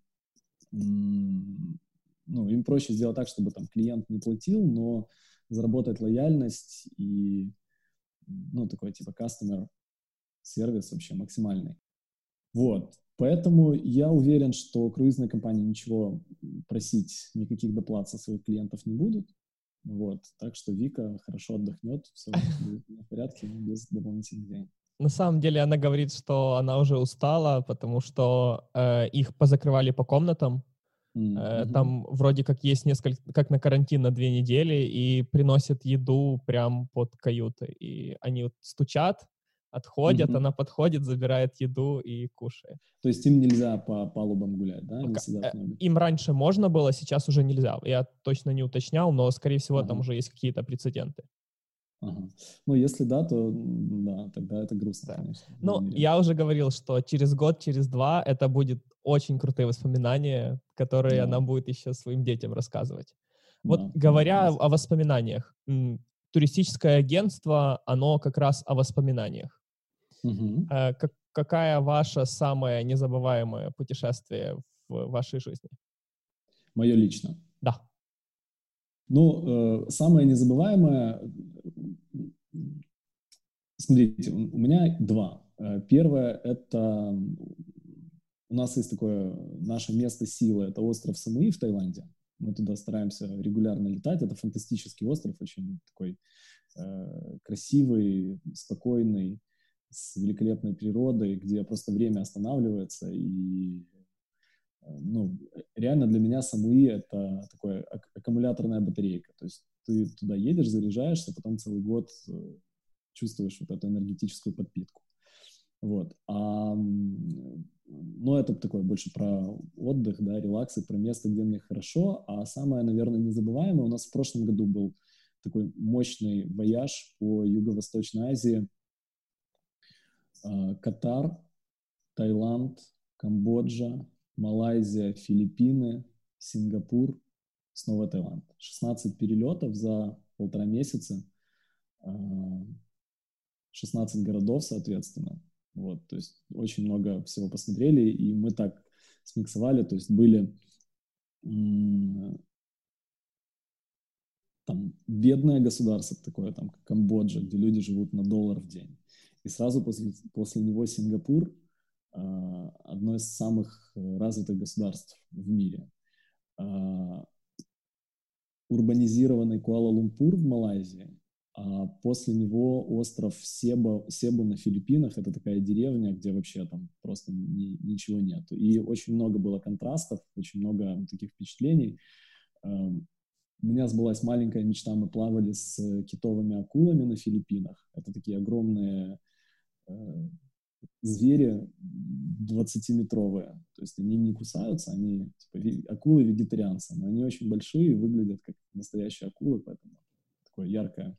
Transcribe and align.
ну, 0.71 1.79
им 2.27 2.65
проще 2.65 2.93
сделать 2.93 3.17
так, 3.17 3.29
чтобы 3.29 3.51
там 3.51 3.67
клиент 3.69 4.09
не 4.11 4.19
платил, 4.19 4.65
но 4.65 5.09
заработать 5.49 6.01
лояльность 6.01 6.89
и, 6.99 7.51
ну, 8.27 8.69
такой 8.69 8.93
типа 8.93 9.15
customer 9.19 9.67
сервис 10.43 10.93
вообще 10.93 11.15
максимальный. 11.15 11.77
Вот. 12.55 12.95
Поэтому 13.17 13.73
я 13.73 14.11
уверен, 14.11 14.53
что 14.53 14.91
круизные 14.91 15.29
компании 15.29 15.65
ничего 15.65 16.21
просить, 16.69 17.31
никаких 17.35 17.75
доплат 17.75 18.09
со 18.09 18.17
своих 18.17 18.45
клиентов 18.45 18.87
не 18.87 18.95
будут. 18.95 19.29
Вот. 19.85 20.21
Так 20.39 20.55
что 20.55 20.73
Вика 20.73 21.19
хорошо 21.25 21.57
отдохнет, 21.57 22.07
все 22.15 22.31
будет 22.61 22.85
в 22.89 23.09
порядке, 23.09 23.49
без 23.49 23.89
дополнительных 23.89 24.49
денег. 24.49 24.69
На 25.01 25.09
самом 25.09 25.41
деле 25.41 25.61
она 25.61 25.77
говорит, 25.77 26.13
что 26.13 26.57
она 26.57 26.79
уже 26.79 26.99
устала, 26.99 27.61
потому 27.61 28.01
что 28.01 28.69
э, 28.75 29.09
их 29.09 29.35
позакрывали 29.37 29.93
по 29.93 30.05
комнатам. 30.05 30.65
Mm-hmm. 31.17 31.73
Там 31.73 32.05
вроде 32.11 32.45
как 32.45 32.63
есть 32.63 32.85
несколько, 32.85 33.21
как 33.33 33.51
на 33.51 33.59
карантин 33.59 34.03
на 34.03 34.11
две 34.11 34.31
недели, 34.31 34.75
и 34.75 35.23
приносят 35.23 35.85
еду 35.85 36.41
прям 36.47 36.89
под 36.89 37.17
каюты. 37.17 37.67
И 37.81 38.17
они 38.21 38.45
вот 38.45 38.55
стучат, 38.61 39.25
отходят, 39.71 40.31
mm-hmm. 40.31 40.37
она 40.37 40.53
подходит, 40.53 41.05
забирает 41.05 41.61
еду 41.61 42.01
и 42.01 42.29
кушает. 42.35 42.79
То 43.03 43.09
есть 43.09 43.25
им 43.27 43.41
нельзя 43.41 43.77
по 43.79 44.07
палубам 44.07 44.57
гулять, 44.57 44.87
да? 44.87 44.99
Они 44.99 45.15
сидят 45.17 45.55
э, 45.55 45.59
Им 45.79 45.99
раньше 45.99 46.33
можно 46.33 46.69
было, 46.69 46.93
сейчас 46.93 47.29
уже 47.29 47.45
нельзя. 47.45 47.79
Я 47.85 48.07
точно 48.23 48.51
не 48.51 48.63
уточнял, 48.63 49.13
но, 49.13 49.31
скорее 49.31 49.59
всего, 49.59 49.79
ага. 49.79 49.89
там 49.89 50.01
уже 50.01 50.15
есть 50.15 50.31
какие-то 50.31 50.63
прецеденты. 50.63 51.23
Ага. 52.01 52.29
Ну, 52.67 52.75
если 52.75 53.05
да, 53.05 53.25
то 53.25 53.51
да, 53.53 54.31
тогда 54.35 54.63
это 54.63 54.75
грустно, 54.75 55.09
да. 55.09 55.23
конечно. 55.23 55.57
Ну, 55.61 55.91
я 55.91 56.19
уже 56.19 56.35
говорил, 56.35 56.71
что 56.71 57.01
через 57.01 57.35
год, 57.35 57.61
через 57.61 57.89
два 57.89 58.23
это 58.25 58.49
будет 58.49 58.83
очень 59.03 59.39
крутые 59.39 59.67
воспоминания, 59.67 60.61
которые 60.75 61.19
да. 61.19 61.25
она 61.25 61.41
будет 61.41 61.69
еще 61.69 61.93
своим 61.93 62.25
детям 62.25 62.53
рассказывать. 62.53 63.15
Вот 63.65 63.81
да, 63.81 63.91
говоря 63.95 64.51
да, 64.51 64.57
о 64.57 64.69
воспоминаниях, 64.69 65.55
туристическое 66.33 66.99
агентство, 66.99 67.83
оно 67.87 68.19
как 68.19 68.39
раз 68.39 68.63
о 68.67 68.75
воспоминаниях. 68.75 69.61
Угу. 70.23 70.67
Как, 70.69 71.13
какая 71.33 71.81
ваше 71.81 72.27
самое 72.27 72.83
незабываемое 72.85 73.71
путешествие 73.77 74.57
в 74.89 75.07
вашей 75.11 75.41
жизни? 75.41 75.71
Мое 76.75 76.95
лично? 76.95 77.37
Да. 77.61 77.81
Ну, 79.09 79.87
э, 79.87 79.91
самое 79.91 80.27
незабываемое, 80.27 81.21
смотрите, 83.77 84.31
у 84.31 84.59
меня 84.59 84.97
два. 85.01 85.43
Э, 85.59 85.81
первое— 85.81 86.35
это 86.45 87.17
у 88.51 88.55
нас 88.55 88.77
есть 88.77 88.91
такое 88.91 89.35
наше 89.61 89.93
место 89.93 90.27
силы, 90.27 90.67
это 90.67 90.81
остров 90.81 91.19
Самуи 91.19 91.51
в 91.51 91.59
Таиланде. 91.59 92.09
Мы 92.39 92.55
туда 92.55 92.77
стараемся 92.77 93.27
регулярно 93.27 93.89
летать. 93.89 94.23
Это 94.23 94.35
фантастический 94.35 95.07
остров, 95.07 95.37
очень 95.41 95.81
такой 95.87 96.19
э, 96.77 97.39
красивый, 97.43 98.41
спокойный, 98.55 99.41
с 99.91 100.17
великолепной 100.17 100.75
природой, 100.75 101.37
где 101.37 101.65
просто 101.65 101.93
время 101.93 102.21
останавливается. 102.21 103.11
И 103.11 103.81
э, 104.83 104.99
ну, 105.01 105.39
реально 105.75 106.07
для 106.07 106.21
меня 106.21 106.43
Самуи— 106.43 106.87
это 106.89 107.49
такая 107.51 107.83
ак- 107.83 108.11
аккумуляторная 108.15 108.81
батарейка. 108.81 109.33
То 109.39 109.47
есть 109.47 109.65
ты 109.85 110.07
туда 110.17 110.37
едешь, 110.37 110.69
заряжаешься, 110.69 111.35
потом 111.35 111.59
целый 111.59 111.81
год 111.81 112.09
э, 112.29 112.33
чувствуешь 113.15 113.59
вот 113.61 113.71
эту 113.71 113.89
энергетическую 113.89 114.55
подпитку. 114.55 115.03
Вот. 115.81 116.17
А, 116.27 116.75
но 116.75 118.39
это 118.39 118.55
такое 118.55 118.83
больше 118.83 119.13
про 119.13 119.57
отдых, 119.77 120.17
да, 120.23 120.41
релакс 120.41 120.77
и 120.79 120.85
про 120.85 120.97
место, 120.97 121.29
где 121.29 121.43
мне 121.43 121.59
хорошо. 121.59 122.25
А 122.27 122.45
самое, 122.47 122.83
наверное, 122.83 123.19
незабываемое 123.19 123.85
у 123.85 123.89
нас 123.89 124.07
в 124.07 124.13
прошлом 124.13 124.47
году 124.47 124.67
был 124.67 124.95
такой 125.43 125.73
мощный 125.77 126.47
вояж 126.53 127.15
по 127.19 127.45
Юго-Восточной 127.45 128.33
Азии. 128.33 128.69
А, 130.45 130.75
Катар, 130.77 131.39
Таиланд, 132.15 132.81
Камбоджа, 133.17 134.07
Малайзия, 134.37 135.13
Филиппины, 135.13 136.05
Сингапур, 136.39 137.19
снова 137.73 138.09
Таиланд. 138.09 138.45
16 138.59 139.17
перелетов 139.17 139.75
за 139.75 140.19
полтора 140.37 140.65
месяца, 140.65 141.23
16 143.71 144.23
а, 144.23 144.25
городов, 144.25 144.65
соответственно. 144.65 145.41
Вот, 145.75 146.07
то 146.09 146.17
есть 146.17 146.43
очень 146.53 146.85
много 146.85 147.23
всего 147.25 147.49
посмотрели, 147.49 148.11
и 148.11 148.35
мы 148.35 148.51
так 148.51 148.83
смиксовали, 149.23 149.85
то 149.85 149.95
есть 149.95 150.11
были 150.11 150.53
там 154.69 154.93
бедное 155.07 155.61
государство 155.61 156.17
такое, 156.23 156.53
там 156.53 156.71
Камбоджа, 156.85 157.41
где 157.41 157.57
люди 157.57 157.81
живут 157.81 158.13
на 158.13 158.23
доллар 158.23 158.61
в 158.61 158.69
день. 158.69 158.99
И 159.45 159.49
сразу 159.49 159.83
после, 159.83 160.13
после 160.35 160.63
него 160.63 160.85
Сингапур, 160.85 161.51
а, 162.13 162.69
одно 162.85 163.17
из 163.17 163.25
самых 163.25 163.93
развитых 163.95 164.59
государств 164.59 165.17
в 165.31 165.49
мире. 165.49 165.91
А, 166.59 167.25
урбанизированный 168.69 169.59
Куала-Лумпур 169.59 170.37
в 170.37 170.45
Малайзии, 170.45 171.19
после 172.03 172.35
него 172.35 172.87
остров 172.99 173.35
Себа, 173.35 174.05
Себу 174.09 174.45
на 174.45 174.57
Филиппинах. 174.57 175.19
Это 175.19 175.33
такая 175.33 175.61
деревня, 175.61 176.13
где 176.13 176.33
вообще 176.33 176.67
там 176.67 176.89
просто 177.03 177.33
ни, 177.33 177.77
ничего 177.83 178.21
нету. 178.21 178.55
И 178.55 178.79
очень 178.79 179.15
много 179.15 179.39
было 179.39 179.59
контрастов, 179.59 180.21
очень 180.37 180.61
много 180.61 181.07
таких 181.11 181.31
впечатлений. 181.31 181.99
Эм, 182.63 183.07
у 183.63 183.67
меня 183.67 183.89
сбылась 183.89 184.23
маленькая 184.23 184.63
мечта. 184.63 184.95
Мы 184.95 185.09
плавали 185.09 185.53
с 185.53 186.05
китовыми 186.05 186.61
акулами 186.61 187.05
на 187.05 187.17
Филиппинах. 187.17 187.89
Это 187.95 188.13
такие 188.13 188.39
огромные 188.39 189.19
э, 189.89 190.29
звери 191.03 191.69
20-метровые. 192.49 193.59
То 193.75 193.83
есть 193.83 193.99
они 193.99 194.17
не 194.17 194.33
кусаются, 194.33 194.93
они 194.93 195.33
типа 195.39 195.93
акулы-вегетарианцы, 195.93 196.95
но 196.97 197.09
они 197.09 197.25
очень 197.25 197.49
большие 197.49 197.93
и 197.93 197.95
выглядят 197.95 198.43
как 198.43 198.55
настоящие 198.75 199.29
акулы, 199.29 199.61
поэтому 199.61 199.95
такое 200.59 200.67
яркое, 200.67 201.17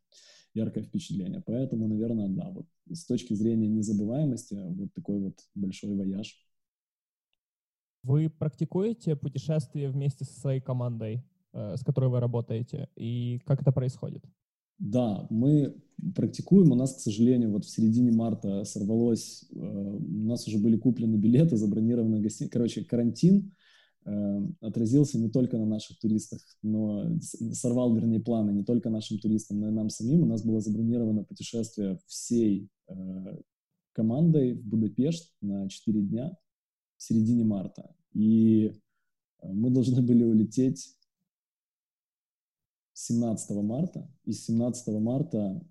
яркое 0.54 0.84
впечатление. 0.84 1.42
Поэтому, 1.46 1.88
наверное, 1.88 2.28
да, 2.28 2.50
вот 2.50 2.66
с 2.92 3.06
точки 3.06 3.34
зрения 3.34 3.68
незабываемости, 3.68 4.56
вот 4.56 4.94
такой 4.94 5.20
вот 5.20 5.36
большой 5.56 5.96
вояж. 5.96 6.36
Вы 8.04 8.30
практикуете 8.30 9.16
путешествия 9.16 9.90
вместе 9.90 10.26
со 10.26 10.40
своей 10.40 10.62
командой, 10.62 11.24
э, 11.54 11.76
с 11.78 11.84
которой 11.84 12.10
вы 12.10 12.20
работаете, 12.20 12.90
и 12.96 13.40
как 13.46 13.62
это 13.62 13.72
происходит? 13.72 14.24
Да, 14.78 15.28
мы 15.30 15.76
практикуем. 16.16 16.72
У 16.72 16.76
нас, 16.76 16.96
к 16.96 17.00
сожалению, 17.00 17.52
вот 17.52 17.66
в 17.66 17.70
середине 17.70 18.12
марта 18.12 18.64
сорвалось, 18.64 19.46
э, 19.52 19.58
у 19.58 20.28
нас 20.28 20.48
уже 20.48 20.58
были 20.58 20.78
куплены 20.78 21.18
билеты, 21.18 21.58
забронированы 21.58 22.22
гостиницы. 22.22 22.52
Короче, 22.52 22.86
карантин 22.86 23.52
отразился 24.62 25.20
не 25.20 25.30
только 25.30 25.58
на 25.58 25.66
наших 25.66 26.00
туристах, 26.00 26.42
но 26.62 27.20
сорвал, 27.54 27.94
вернее, 27.94 28.20
планы 28.20 28.52
не 28.52 28.64
только 28.64 28.90
нашим 28.90 29.20
туристам, 29.20 29.60
но 29.60 29.70
и 29.70 29.72
нам 29.72 29.90
самим. 29.90 30.24
У 30.24 30.26
нас 30.26 30.44
было 30.44 30.62
забронировано 30.62 31.24
путешествие 31.24 32.00
всей 32.08 32.70
э, 32.88 32.94
командой 33.92 34.54
в 34.54 34.66
Будапешт 34.66 35.34
на 35.42 35.70
4 35.70 36.02
дня 36.02 36.38
в 36.98 37.04
середине 37.04 37.44
марта. 37.44 37.96
И 38.14 38.74
э, 39.42 39.52
мы 39.52 39.70
должны 39.70 40.02
были 40.02 40.24
улететь 40.24 40.96
17 42.94 43.52
марта, 43.64 44.10
и 44.26 44.34
с 44.34 44.46
17 44.46 44.88
марта 45.00 45.62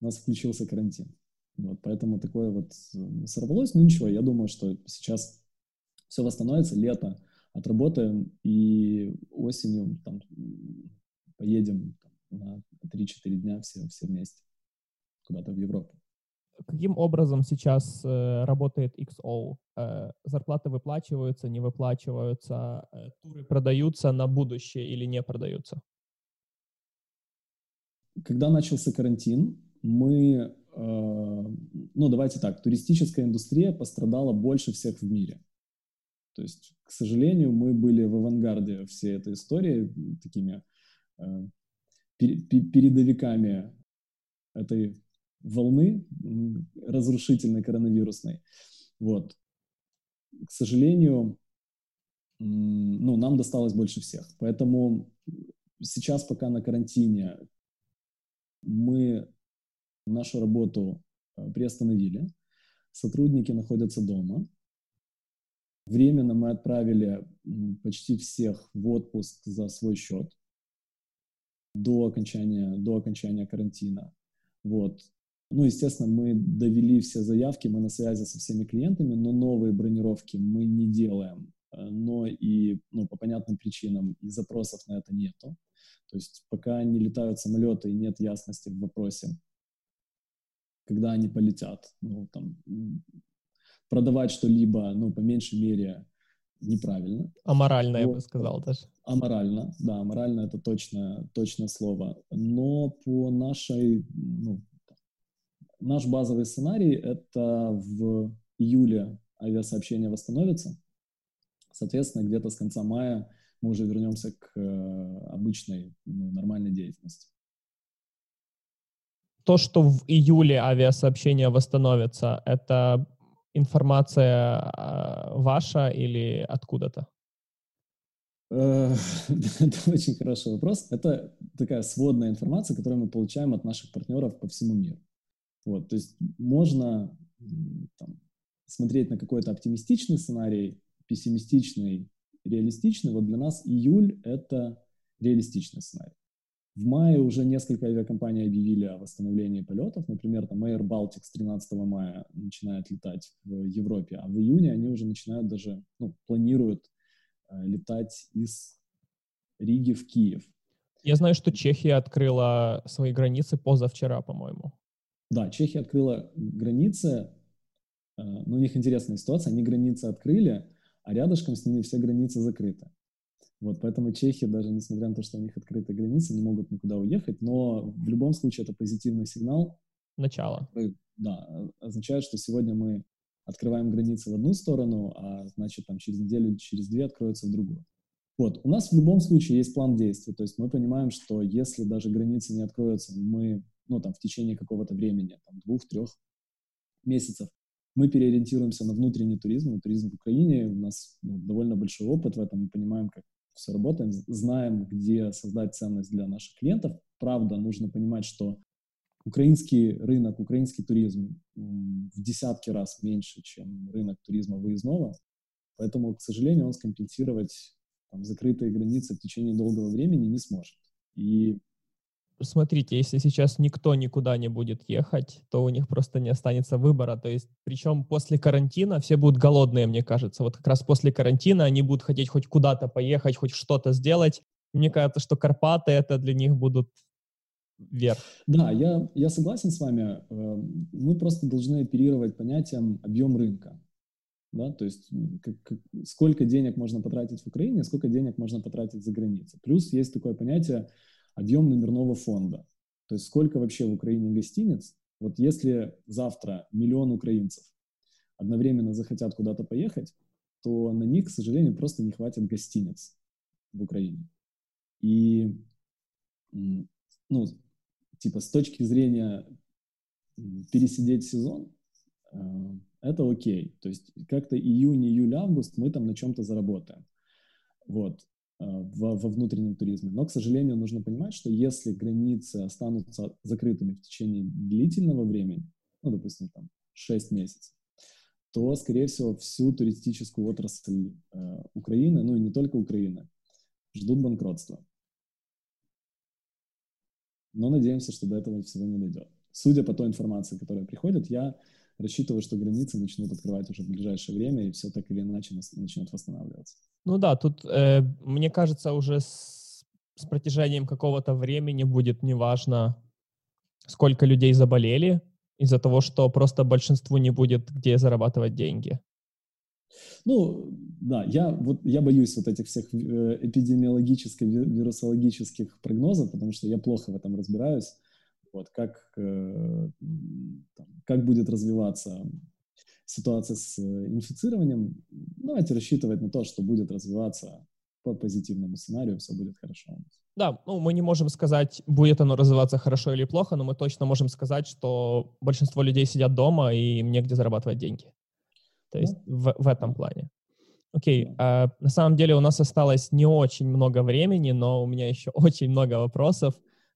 у 0.00 0.04
нас 0.04 0.18
включился 0.18 0.66
карантин. 0.66 1.14
Вот, 1.56 1.80
поэтому 1.82 2.18
такое 2.18 2.50
вот 2.50 2.72
сорвалось, 3.26 3.74
но 3.74 3.82
ничего, 3.82 4.08
я 4.08 4.22
думаю, 4.22 4.48
что 4.48 4.76
сейчас 4.86 5.43
все 6.08 6.22
восстановится, 6.22 6.76
лето 6.76 7.18
отработаем, 7.52 8.32
и 8.42 9.14
осенью 9.30 9.98
там, 10.04 10.20
поедем 11.36 11.96
на 12.30 12.62
3-4 12.86 13.30
дня 13.36 13.60
все, 13.60 13.86
все 13.88 14.06
вместе 14.06 14.42
куда-то 15.26 15.52
в 15.52 15.56
Европу. 15.56 15.94
Каким 16.66 16.98
образом 16.98 17.42
сейчас 17.42 18.04
э, 18.04 18.44
работает 18.44 18.94
XO? 18.98 19.56
Э, 19.76 20.10
зарплаты 20.24 20.70
выплачиваются, 20.70 21.48
не 21.48 21.60
выплачиваются, 21.60 22.86
э, 22.92 23.10
туры 23.22 23.44
продаются 23.44 24.12
на 24.12 24.26
будущее 24.28 24.86
или 24.86 25.04
не 25.06 25.22
продаются? 25.22 25.80
Когда 28.24 28.50
начался 28.50 28.92
карантин, 28.92 29.60
мы, 29.82 30.54
э, 30.76 31.46
ну 31.94 32.08
давайте 32.08 32.38
так, 32.38 32.62
туристическая 32.62 33.24
индустрия 33.24 33.72
пострадала 33.72 34.32
больше 34.32 34.72
всех 34.72 34.98
в 34.98 35.10
мире. 35.10 35.40
То 36.34 36.42
есть, 36.42 36.74
к 36.82 36.90
сожалению, 36.90 37.52
мы 37.52 37.72
были 37.72 38.04
в 38.04 38.14
авангарде 38.16 38.86
всей 38.86 39.16
этой 39.16 39.34
истории, 39.34 39.92
такими 40.22 40.62
э, 41.18 41.48
передовиками 42.18 43.72
этой 44.54 45.00
волны 45.40 46.06
разрушительной 46.86 47.62
коронавирусной. 47.62 48.42
Вот. 48.98 49.36
К 50.46 50.50
сожалению, 50.50 51.38
ну, 52.38 53.16
нам 53.16 53.36
досталось 53.36 53.72
больше 53.72 54.00
всех. 54.00 54.28
Поэтому 54.38 55.10
сейчас, 55.80 56.24
пока 56.24 56.48
на 56.48 56.62
карантине, 56.62 57.38
мы 58.62 59.28
нашу 60.06 60.40
работу 60.40 61.02
э, 61.36 61.50
приостановили. 61.52 62.26
Сотрудники 62.92 63.52
находятся 63.52 64.02
дома. 64.02 64.48
Временно 65.86 66.34
мы 66.34 66.50
отправили 66.50 67.26
почти 67.82 68.16
всех 68.16 68.70
в 68.72 68.88
отпуск 68.88 69.44
за 69.44 69.68
свой 69.68 69.96
счет 69.96 70.32
до 71.74 72.06
окончания, 72.06 72.78
до 72.78 72.96
окончания 72.96 73.46
карантина. 73.46 74.14
Вот. 74.62 75.00
Ну, 75.50 75.64
естественно, 75.64 76.08
мы 76.08 76.34
довели 76.34 77.00
все 77.00 77.22
заявки, 77.22 77.68
мы 77.68 77.80
на 77.80 77.88
связи 77.88 78.24
со 78.24 78.38
всеми 78.38 78.64
клиентами, 78.64 79.14
но 79.14 79.32
новые 79.32 79.72
бронировки 79.72 80.36
мы 80.36 80.64
не 80.64 80.90
делаем. 80.90 81.52
Э, 81.72 81.88
но 81.90 82.26
и 82.26 82.80
ну, 82.90 83.06
по 83.06 83.16
понятным 83.16 83.58
причинам 83.58 84.16
и 84.20 84.30
запросов 84.30 84.86
на 84.86 84.98
это 84.98 85.14
нету. 85.14 85.56
То 86.10 86.16
есть 86.16 86.44
пока 86.48 86.82
не 86.84 86.98
летают 86.98 87.38
самолеты 87.38 87.90
и 87.90 87.94
нет 87.94 88.20
ясности 88.20 88.68
в 88.68 88.78
вопросе, 88.78 89.28
когда 90.86 91.12
они 91.12 91.28
полетят. 91.28 91.84
Ну, 92.00 92.28
там, 92.32 92.56
продавать 93.88 94.30
что-либо, 94.30 94.92
ну, 94.94 95.12
по 95.12 95.20
меньшей 95.20 95.60
мере, 95.60 96.04
неправильно. 96.60 97.30
Аморально, 97.44 97.98
вот. 97.98 98.06
я 98.06 98.14
бы 98.14 98.20
сказал 98.20 98.62
даже. 98.62 98.80
Аморально, 99.04 99.74
да, 99.78 100.00
аморально 100.00 100.42
это 100.42 100.58
точно, 100.58 101.28
точное 101.34 101.68
слово. 101.68 102.16
Но 102.30 102.90
по 103.04 103.30
нашей, 103.30 104.06
ну, 104.14 104.62
наш 105.80 106.06
базовый 106.06 106.46
сценарий— 106.46 106.94
это 106.94 107.70
в 107.70 108.34
июле 108.58 109.18
авиасообщение 109.40 110.10
восстановится. 110.10 110.76
Соответственно, 111.72 112.26
где-то 112.26 112.50
с 112.50 112.56
конца 112.56 112.82
мая 112.82 113.28
мы 113.60 113.70
уже 113.70 113.84
вернемся 113.84 114.32
к 114.32 114.52
э, 114.56 115.18
обычной, 115.30 115.94
ну, 116.04 116.30
нормальной 116.30 116.70
деятельности. 116.70 117.28
То, 119.44 119.58
что 119.58 119.82
в 119.82 120.04
июле 120.06 120.56
авиасообщение 120.56 121.50
восстановится, 121.50 122.42
это 122.46 123.06
информация 123.54 124.58
а, 124.58 125.32
ваша 125.36 125.88
или 125.88 126.44
откуда-то? 126.48 127.08
Э, 128.50 128.94
это 129.60 129.90
очень 129.90 130.14
хороший 130.14 130.52
вопрос. 130.52 130.88
Это 130.90 131.34
такая 131.56 131.82
сводная 131.82 132.30
информация, 132.30 132.76
которую 132.76 133.00
мы 133.00 133.08
получаем 133.08 133.54
от 133.54 133.64
наших 133.64 133.90
партнеров 133.92 134.38
по 134.38 134.48
всему 134.48 134.74
миру. 134.74 134.98
Вот, 135.64 135.88
то 135.88 135.96
есть 135.96 136.16
можно 136.38 137.16
там, 137.98 138.20
смотреть 138.66 139.10
на 139.10 139.16
какой-то 139.16 139.50
оптимистичный 139.50 140.18
сценарий, 140.18 140.82
пессимистичный, 141.06 142.10
реалистичный. 142.44 143.12
Вот 143.12 143.24
для 143.24 143.38
нас 143.38 143.66
июль— 143.66 144.20
это 144.24 144.82
реалистичный 145.20 145.80
сценарий. 145.80 146.16
В 146.76 146.84
мае 146.84 147.20
уже 147.20 147.44
несколько 147.44 147.86
авиакомпаний 147.86 148.46
объявили 148.46 148.86
о 148.86 148.98
восстановлении 148.98 149.60
полетов. 149.60 150.08
Например, 150.08 150.46
там 150.46 150.64
Air 150.64 150.80
Baltic 150.80 151.22
с 151.22 151.30
13 151.30 151.72
мая 151.72 152.26
начинает 152.32 152.90
летать 152.90 153.32
в 153.44 153.64
Европе, 153.64 154.16
а 154.16 154.26
в 154.26 154.40
июне 154.40 154.72
они 154.72 154.88
уже 154.88 155.06
начинают 155.06 155.46
даже, 155.46 155.84
ну, 156.00 156.14
планируют 156.26 156.84
э, 157.48 157.64
летать 157.64 158.28
из 158.32 158.80
Риги 159.60 159.92
в 159.92 160.04
Киев. 160.04 160.42
Я 161.04 161.14
знаю, 161.14 161.34
что 161.34 161.52
Чехия 161.52 161.94
открыла 161.94 162.82
свои 162.86 163.12
границы 163.12 163.56
позавчера, 163.56 164.20
по-моему. 164.20 164.72
Да, 165.30 165.50
Чехия 165.50 165.80
открыла 165.80 166.32
границы, 166.34 167.30
э, 168.16 168.22
но 168.22 168.56
у 168.56 168.58
них 168.58 168.76
интересная 168.76 169.16
ситуация. 169.16 169.52
Они 169.52 169.62
границы 169.62 170.06
открыли, 170.06 170.66
а 171.04 171.14
рядышком 171.14 171.54
с 171.54 171.66
ними 171.66 171.82
все 171.82 171.98
границы 171.98 172.40
закрыты. 172.40 172.90
Вот, 173.64 173.80
поэтому 173.80 174.12
чехи, 174.12 174.46
даже 174.46 174.70
несмотря 174.70 175.08
на 175.08 175.14
то, 175.14 175.22
что 175.22 175.38
у 175.38 175.40
них 175.40 175.56
открытые 175.56 175.96
границы, 175.96 176.34
не 176.34 176.42
могут 176.42 176.70
никуда 176.70 176.98
уехать, 176.98 177.40
но 177.40 177.80
в 177.92 178.08
любом 178.10 178.34
случае 178.34 178.64
это 178.64 178.74
позитивный 178.74 179.24
сигнал. 179.24 179.78
Начало. 180.18 180.68
Который, 180.74 180.98
да, 181.16 181.48
означает, 181.80 182.24
что 182.24 182.36
сегодня 182.36 182.74
мы 182.74 183.02
открываем 183.46 183.90
границы 183.90 184.30
в 184.30 184.34
одну 184.34 184.52
сторону, 184.52 185.14
а 185.16 185.46
значит 185.46 185.86
там 185.86 185.96
через 185.96 186.18
неделю, 186.18 186.54
через 186.58 186.88
две 186.88 187.06
откроются 187.06 187.46
в 187.46 187.52
другую. 187.52 187.82
Вот, 188.36 188.60
у 188.64 188.68
нас 188.68 188.92
в 188.92 188.96
любом 188.96 189.20
случае 189.20 189.56
есть 189.56 189.72
план 189.72 189.96
действий, 189.96 190.34
то 190.34 190.42
есть 190.42 190.58
мы 190.58 190.68
понимаем, 190.68 191.10
что 191.10 191.40
если 191.40 191.84
даже 191.84 192.10
границы 192.10 192.52
не 192.52 192.60
откроются, 192.60 193.18
мы, 193.18 193.64
ну 193.88 193.98
там 193.98 194.12
в 194.12 194.18
течение 194.18 194.58
какого-то 194.58 194.94
времени, 194.94 195.38
там 195.46 195.58
двух-трех 195.60 196.14
месяцев, 197.06 197.48
мы 197.94 198.10
переориентируемся 198.10 198.84
на 198.84 198.92
внутренний 198.92 199.38
туризм, 199.38 199.72
на 199.72 199.80
туризм 199.80 200.10
в 200.10 200.14
Украине, 200.16 200.66
у 200.66 200.74
нас 200.74 201.16
ну, 201.22 201.38
довольно 201.38 201.76
большой 201.76 202.08
опыт 202.08 202.36
в 202.36 202.40
этом, 202.40 202.64
мы 202.64 202.68
понимаем, 202.68 203.08
как 203.08 203.24
все 203.54 203.72
работаем, 203.72 204.12
знаем, 204.12 204.84
где 204.84 205.32
создать 205.32 205.74
ценность 205.74 206.10
для 206.10 206.26
наших 206.26 206.58
клиентов. 206.58 206.98
Правда, 207.18 207.56
нужно 207.56 207.88
понимать, 207.88 208.24
что 208.24 208.58
украинский 209.24 209.92
рынок, 209.96 210.38
украинский 210.40 210.84
туризм 210.84 211.40
в 211.54 212.22
десятки 212.22 212.70
раз 212.70 213.02
меньше, 213.02 213.42
чем 213.42 213.90
рынок 213.90 214.18
туризма 214.22 214.56
выездного. 214.58 215.16
Поэтому, 215.76 216.14
к 216.14 216.20
сожалению, 216.20 216.66
он 216.66 216.72
скомпенсировать 216.72 217.74
там, 218.10 218.24
закрытые 218.24 218.70
границы 218.70 219.14
в 219.14 219.18
течение 219.18 219.56
долгого 219.56 219.90
времени 219.90 220.26
не 220.26 220.38
сможет. 220.38 220.76
И 221.16 221.58
смотрите, 222.42 222.96
если 222.96 223.18
сейчас 223.18 223.58
никто 223.58 223.94
никуда 223.94 224.36
не 224.36 224.48
будет 224.48 224.82
ехать, 224.88 225.40
то 225.50 225.62
у 225.62 225.68
них 225.68 225.88
просто 225.88 226.20
не 226.20 226.30
останется 226.30 226.78
выбора. 226.78 227.16
То 227.16 227.28
есть, 227.28 227.48
причем 227.64 228.04
после 228.04 228.38
карантина 228.38 229.00
все 229.00 229.16
будут 229.16 229.40
голодные, 229.40 229.86
мне 229.86 230.02
кажется. 230.02 230.42
Вот 230.42 230.56
как 230.56 230.66
раз 230.66 230.82
после 230.82 231.12
карантина 231.12 231.64
они 231.64 231.82
будут 231.82 232.02
хотеть 232.02 232.28
хоть 232.28 232.46
куда-то 232.46 232.88
поехать, 232.88 233.36
хоть 233.36 233.52
что-то 233.52 233.92
сделать. 233.92 234.42
Мне 234.72 234.90
кажется, 234.90 235.20
что 235.20 235.36
Карпаты 235.36 235.92
это 235.92 236.18
для 236.18 236.34
них 236.34 236.56
будут 236.56 236.88
вверх. 237.78 238.18
Да, 238.46 238.70
я, 238.70 239.08
я 239.14 239.28
согласен 239.28 239.70
с 239.70 239.80
вами. 239.80 240.20
Эм, 240.30 240.88
мы 240.92 241.16
просто 241.16 241.46
должны 241.46 241.82
оперировать 241.82 242.36
понятием 242.36 243.00
объем 243.02 243.36
рынка. 243.36 243.80
Да, 244.52 244.72
то 244.72 244.84
есть 244.84 245.10
как, 245.42 245.60
как, 245.64 245.78
сколько 246.04 246.44
денег 246.44 246.76
можно 246.76 247.00
потратить 247.00 247.42
в 247.42 247.46
Украине, 247.48 247.82
сколько 247.82 248.06
денег 248.08 248.38
можно 248.38 248.60
потратить 248.60 249.04
за 249.04 249.10
границей. 249.10 249.58
Плюс 249.64 249.92
есть 249.92 250.12
такое 250.12 250.34
понятие 250.34 250.88
объем 251.34 251.68
номерного 251.68 252.14
фонда. 252.14 252.66
То 253.06 253.16
есть 253.16 253.26
сколько 253.26 253.58
вообще 253.58 253.86
в 253.86 253.92
Украине 253.92 254.30
гостиниц. 254.30 254.94
Вот 255.20 255.38
если 255.38 255.94
завтра 256.06 256.66
миллион 256.72 257.12
украинцев 257.12 257.64
одновременно 258.36 258.94
захотят 258.94 259.34
куда-то 259.34 259.64
поехать, 259.64 260.14
то 260.62 260.92
на 260.92 261.04
них, 261.04 261.26
к 261.26 261.30
сожалению, 261.30 261.76
просто 261.76 262.02
не 262.02 262.10
хватит 262.10 262.46
гостиниц 262.46 263.16
в 263.72 263.82
Украине. 263.82 264.28
И, 265.00 265.54
ну, 266.50 267.46
типа, 268.18 268.40
с 268.40 268.48
точки 268.50 268.82
зрения 268.82 269.46
пересидеть 270.72 271.24
сезон, 271.24 271.72
э, 272.32 272.78
это 273.02 273.30
окей. 273.30 273.76
То 273.80 273.90
есть 273.90 274.10
как-то 274.28 274.58
июнь, 274.58 275.04
июль, 275.04 275.34
август 275.34 275.76
мы 275.76 275.90
там 275.90 276.06
на 276.06 276.16
чем-то 276.16 276.42
заработаем. 276.42 277.04
Вот. 277.86 278.26
Э, 278.64 278.82
во, 278.94 279.14
во 279.14 279.28
внутреннем 279.28 279.76
туризме. 279.76 280.10
Но, 280.10 280.24
к 280.24 280.30
сожалению, 280.30 280.76
нужно 280.76 281.02
понимать, 281.02 281.34
что 281.34 281.50
если 281.50 281.92
границы 281.92 282.56
останутся 282.64 283.36
закрытыми 283.42 283.94
в 283.94 284.00
течение 284.00 284.42
длительного 284.44 285.24
времени, 285.24 285.70
ну, 286.02 286.10
допустим, 286.10 286.48
там 286.48 286.70
6 286.94 287.30
месяцев, 287.30 287.74
то, 288.52 288.74
скорее 288.76 289.06
всего, 289.06 289.36
всю 289.36 289.72
туристическую 289.72 290.46
отрасль 290.46 291.12
э, 291.32 291.62
Украины, 291.74 292.22
ну 292.22 292.36
и 292.36 292.40
не 292.40 292.50
только 292.50 292.76
Украины, 292.76 293.28
ждут 293.92 294.20
банкротства. 294.20 294.82
Но 297.52 297.68
надеемся, 297.68 298.12
что 298.12 298.26
до 298.26 298.36
этого 298.36 298.62
всего 298.62 298.86
не 298.86 298.96
дойдет. 298.96 299.28
Судя 299.52 299.82
по 299.82 299.92
той 299.92 300.06
информации, 300.06 300.56
которая 300.56 300.86
приходит, 300.86 301.28
я 301.28 301.54
рассчитываю, 301.98 302.42
что 302.42 302.56
границы 302.56 302.98
начнут 302.98 303.32
открывать 303.32 303.70
уже 303.70 303.82
в 303.82 303.88
ближайшее 303.88 304.36
время, 304.36 304.66
и 304.66 304.72
все 304.72 304.90
так 304.90 305.04
или 305.10 305.20
иначе 305.20 305.54
начнет 305.76 306.12
восстанавливаться. 306.12 306.76
Ну 307.04 307.18
да, 307.18 307.36
тут, 307.36 307.64
э, 307.64 308.02
мне 308.24 308.50
кажется, 308.50 308.92
уже 308.92 309.20
с, 309.20 309.84
с 310.16 310.26
протяжением 310.26 310.86
какого-то 310.86 311.34
времени 311.34 311.84
будет 311.84 312.22
неважно, 312.22 312.96
сколько 313.86 314.26
людей 314.26 314.52
заболели, 314.52 315.20
из-за 315.58 315.78
того, 315.78 316.00
что 316.00 316.28
просто 316.30 316.64
большинству 316.64 317.16
не 317.18 317.30
будет 317.30 317.70
где 317.70 317.98
зарабатывать 317.98 318.54
деньги. 318.54 318.98
Ну, 320.24 320.70
да, 321.00 321.24
я, 321.24 321.50
вот, 321.50 321.80
я 321.84 322.00
боюсь 322.00 322.36
вот 322.36 322.48
этих 322.48 322.66
всех 322.66 322.92
э, 322.92 323.38
эпидемиологических, 323.42 324.46
вирусологических 324.46 325.80
прогнозов, 325.80 326.32
потому 326.32 326.52
что 326.52 326.66
я 326.66 326.78
плохо 326.78 327.12
в 327.12 327.16
этом 327.16 327.36
разбираюсь. 327.36 327.94
Вот, 328.54 328.70
как, 328.70 329.12
э, 329.16 329.88
как 331.04 331.24
будет 331.24 331.48
развиваться 331.48 332.24
ситуация 333.04 333.56
с 333.56 333.78
э, 333.78 333.82
инфицированием, 333.82 334.94
давайте 335.10 335.74
рассчитывать 335.74 336.20
на 336.22 336.30
то, 336.30 336.44
что 336.44 336.62
будет 336.62 336.90
развиваться 336.92 337.66
по 338.04 338.14
позитивному 338.14 338.76
сценарию, 338.76 339.18
все 339.18 339.34
будет 339.34 339.56
хорошо. 339.58 339.96
Да, 340.36 340.58
ну 340.66 340.78
мы 340.78 340.92
не 340.92 341.02
можем 341.02 341.28
сказать, 341.28 341.82
будет 341.86 342.20
оно 342.20 342.36
развиваться 342.36 342.78
хорошо 342.78 343.12
или 343.12 343.24
плохо, 343.24 343.56
но 343.56 343.64
мы 343.64 343.74
точно 343.74 344.06
можем 344.06 344.28
сказать, 344.28 344.68
что 344.68 345.36
большинство 345.40 345.82
людей 345.82 346.06
сидят 346.06 346.34
дома 346.34 346.72
и 346.72 347.00
им 347.00 347.10
негде 347.10 347.34
зарабатывать 347.34 347.78
деньги. 347.78 348.12
То 348.90 348.98
есть 349.00 349.14
да. 349.14 349.22
в, 349.26 349.54
в 349.58 349.66
этом 349.66 349.94
плане. 349.94 350.30
Окей, 350.92 351.24
okay. 351.24 351.34
а, 351.38 351.70
на 351.80 351.88
самом 351.88 352.14
деле 352.14 352.36
у 352.36 352.40
нас 352.40 352.60
осталось 352.60 353.10
не 353.10 353.26
очень 353.26 353.66
много 353.66 354.04
времени, 354.04 354.52
но 354.52 354.84
у 354.84 354.86
меня 354.86 355.08
еще 355.08 355.30
очень 355.34 355.70
много 355.70 355.94
вопросов, 355.94 356.54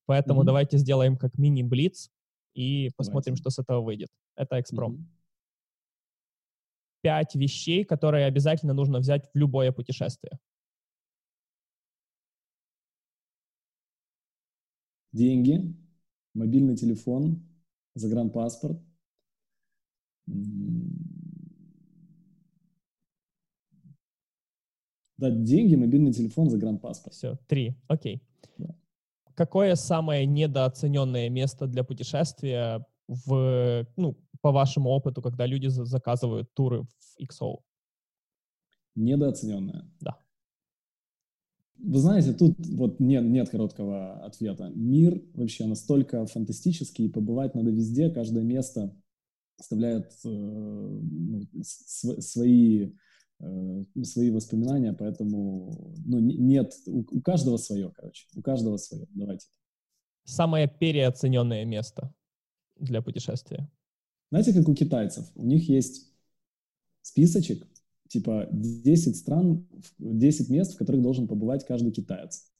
поэтому 0.09 0.41
mm-hmm. 0.41 0.47
давайте 0.47 0.79
сделаем 0.79 1.17
как 1.19 1.37
мини-блиц 1.37 2.11
и 2.55 2.91
посмотрим, 2.97 3.35
давайте. 3.35 3.43
что 3.43 3.51
с 3.51 3.59
этого 3.59 3.83
выйдет. 3.83 4.09
Это 4.37 4.59
экспром. 4.59 4.95
Mm-hmm. 4.95 5.05
Пять 7.03 7.35
вещей, 7.35 7.85
которые 7.85 8.25
обязательно 8.25 8.73
нужно 8.73 9.01
взять 9.01 9.27
в 9.27 9.37
любое 9.37 9.71
путешествие. 9.71 10.39
Деньги, 15.13 15.77
мобильный 16.35 16.75
телефон, 16.75 17.47
загранпаспорт, 17.95 18.81
дать 25.19 25.45
деньги, 25.45 25.75
мобильный 25.75 26.13
телефон, 26.15 26.49
загранпаспорт. 26.49 27.15
Все, 27.15 27.39
три, 27.47 27.77
окей. 27.89 28.23
Какое 29.39 29.77
самое 29.77 30.27
недооцененное 30.27 31.29
место 31.29 31.69
для 31.69 31.85
путешествия 31.85 32.85
в, 33.07 33.87
ну, 33.97 34.17
по 34.41 34.51
вашему 34.51 34.91
опыту, 34.91 35.23
когда 35.23 35.47
люди 35.47 35.69
заказывают 35.69 36.53
туры 36.55 36.83
в 36.83 37.23
XO? 37.23 37.59
Недооцененное? 38.97 39.89
Да. 40.01 40.19
Вы 41.77 42.01
знаете, 42.01 42.33
тут 42.33 42.57
вот 42.67 42.99
нет, 42.99 43.23
нет 43.23 43.49
короткого 43.49 44.25
ответа. 44.25 44.73
Мир 44.75 45.23
вообще 45.35 45.67
настолько 45.67 46.27
фантастический, 46.27 47.05
и 47.07 47.09
побывать 47.09 47.55
надо 47.55 47.71
везде, 47.71 48.11
каждое 48.11 48.43
место 48.43 48.93
оставляет 49.57 50.11
э, 50.25 50.29
ну, 50.29 51.43
свои 51.63 52.87
Э, 52.87 52.91
свои 54.03 54.31
воспоминания, 54.31 54.93
поэтому 54.93 55.95
ну, 56.05 56.19
нет, 56.19 56.75
у, 56.87 57.01
у 57.01 57.21
каждого 57.21 57.57
свое, 57.57 57.93
короче, 57.95 58.27
у 58.35 58.43
каждого 58.43 58.77
свое. 58.77 59.07
Давайте. 59.11 59.47
Самое 60.25 60.69
переоцененное 60.69 61.65
место 61.65 62.13
для 62.79 63.01
путешествия? 63.01 63.71
Знаете, 64.31 64.53
как 64.53 64.69
у 64.69 64.75
китайцев? 64.75 65.31
У 65.35 65.47
них 65.47 65.69
есть 65.69 66.13
списочек, 67.03 67.67
типа 68.09 68.49
10 68.51 69.17
стран, 69.17 69.67
10 69.99 70.51
мест, 70.51 70.75
в 70.75 70.79
которых 70.79 71.03
должен 71.03 71.29
побывать 71.29 71.65
каждый 71.67 71.93
китаец. 71.93 72.51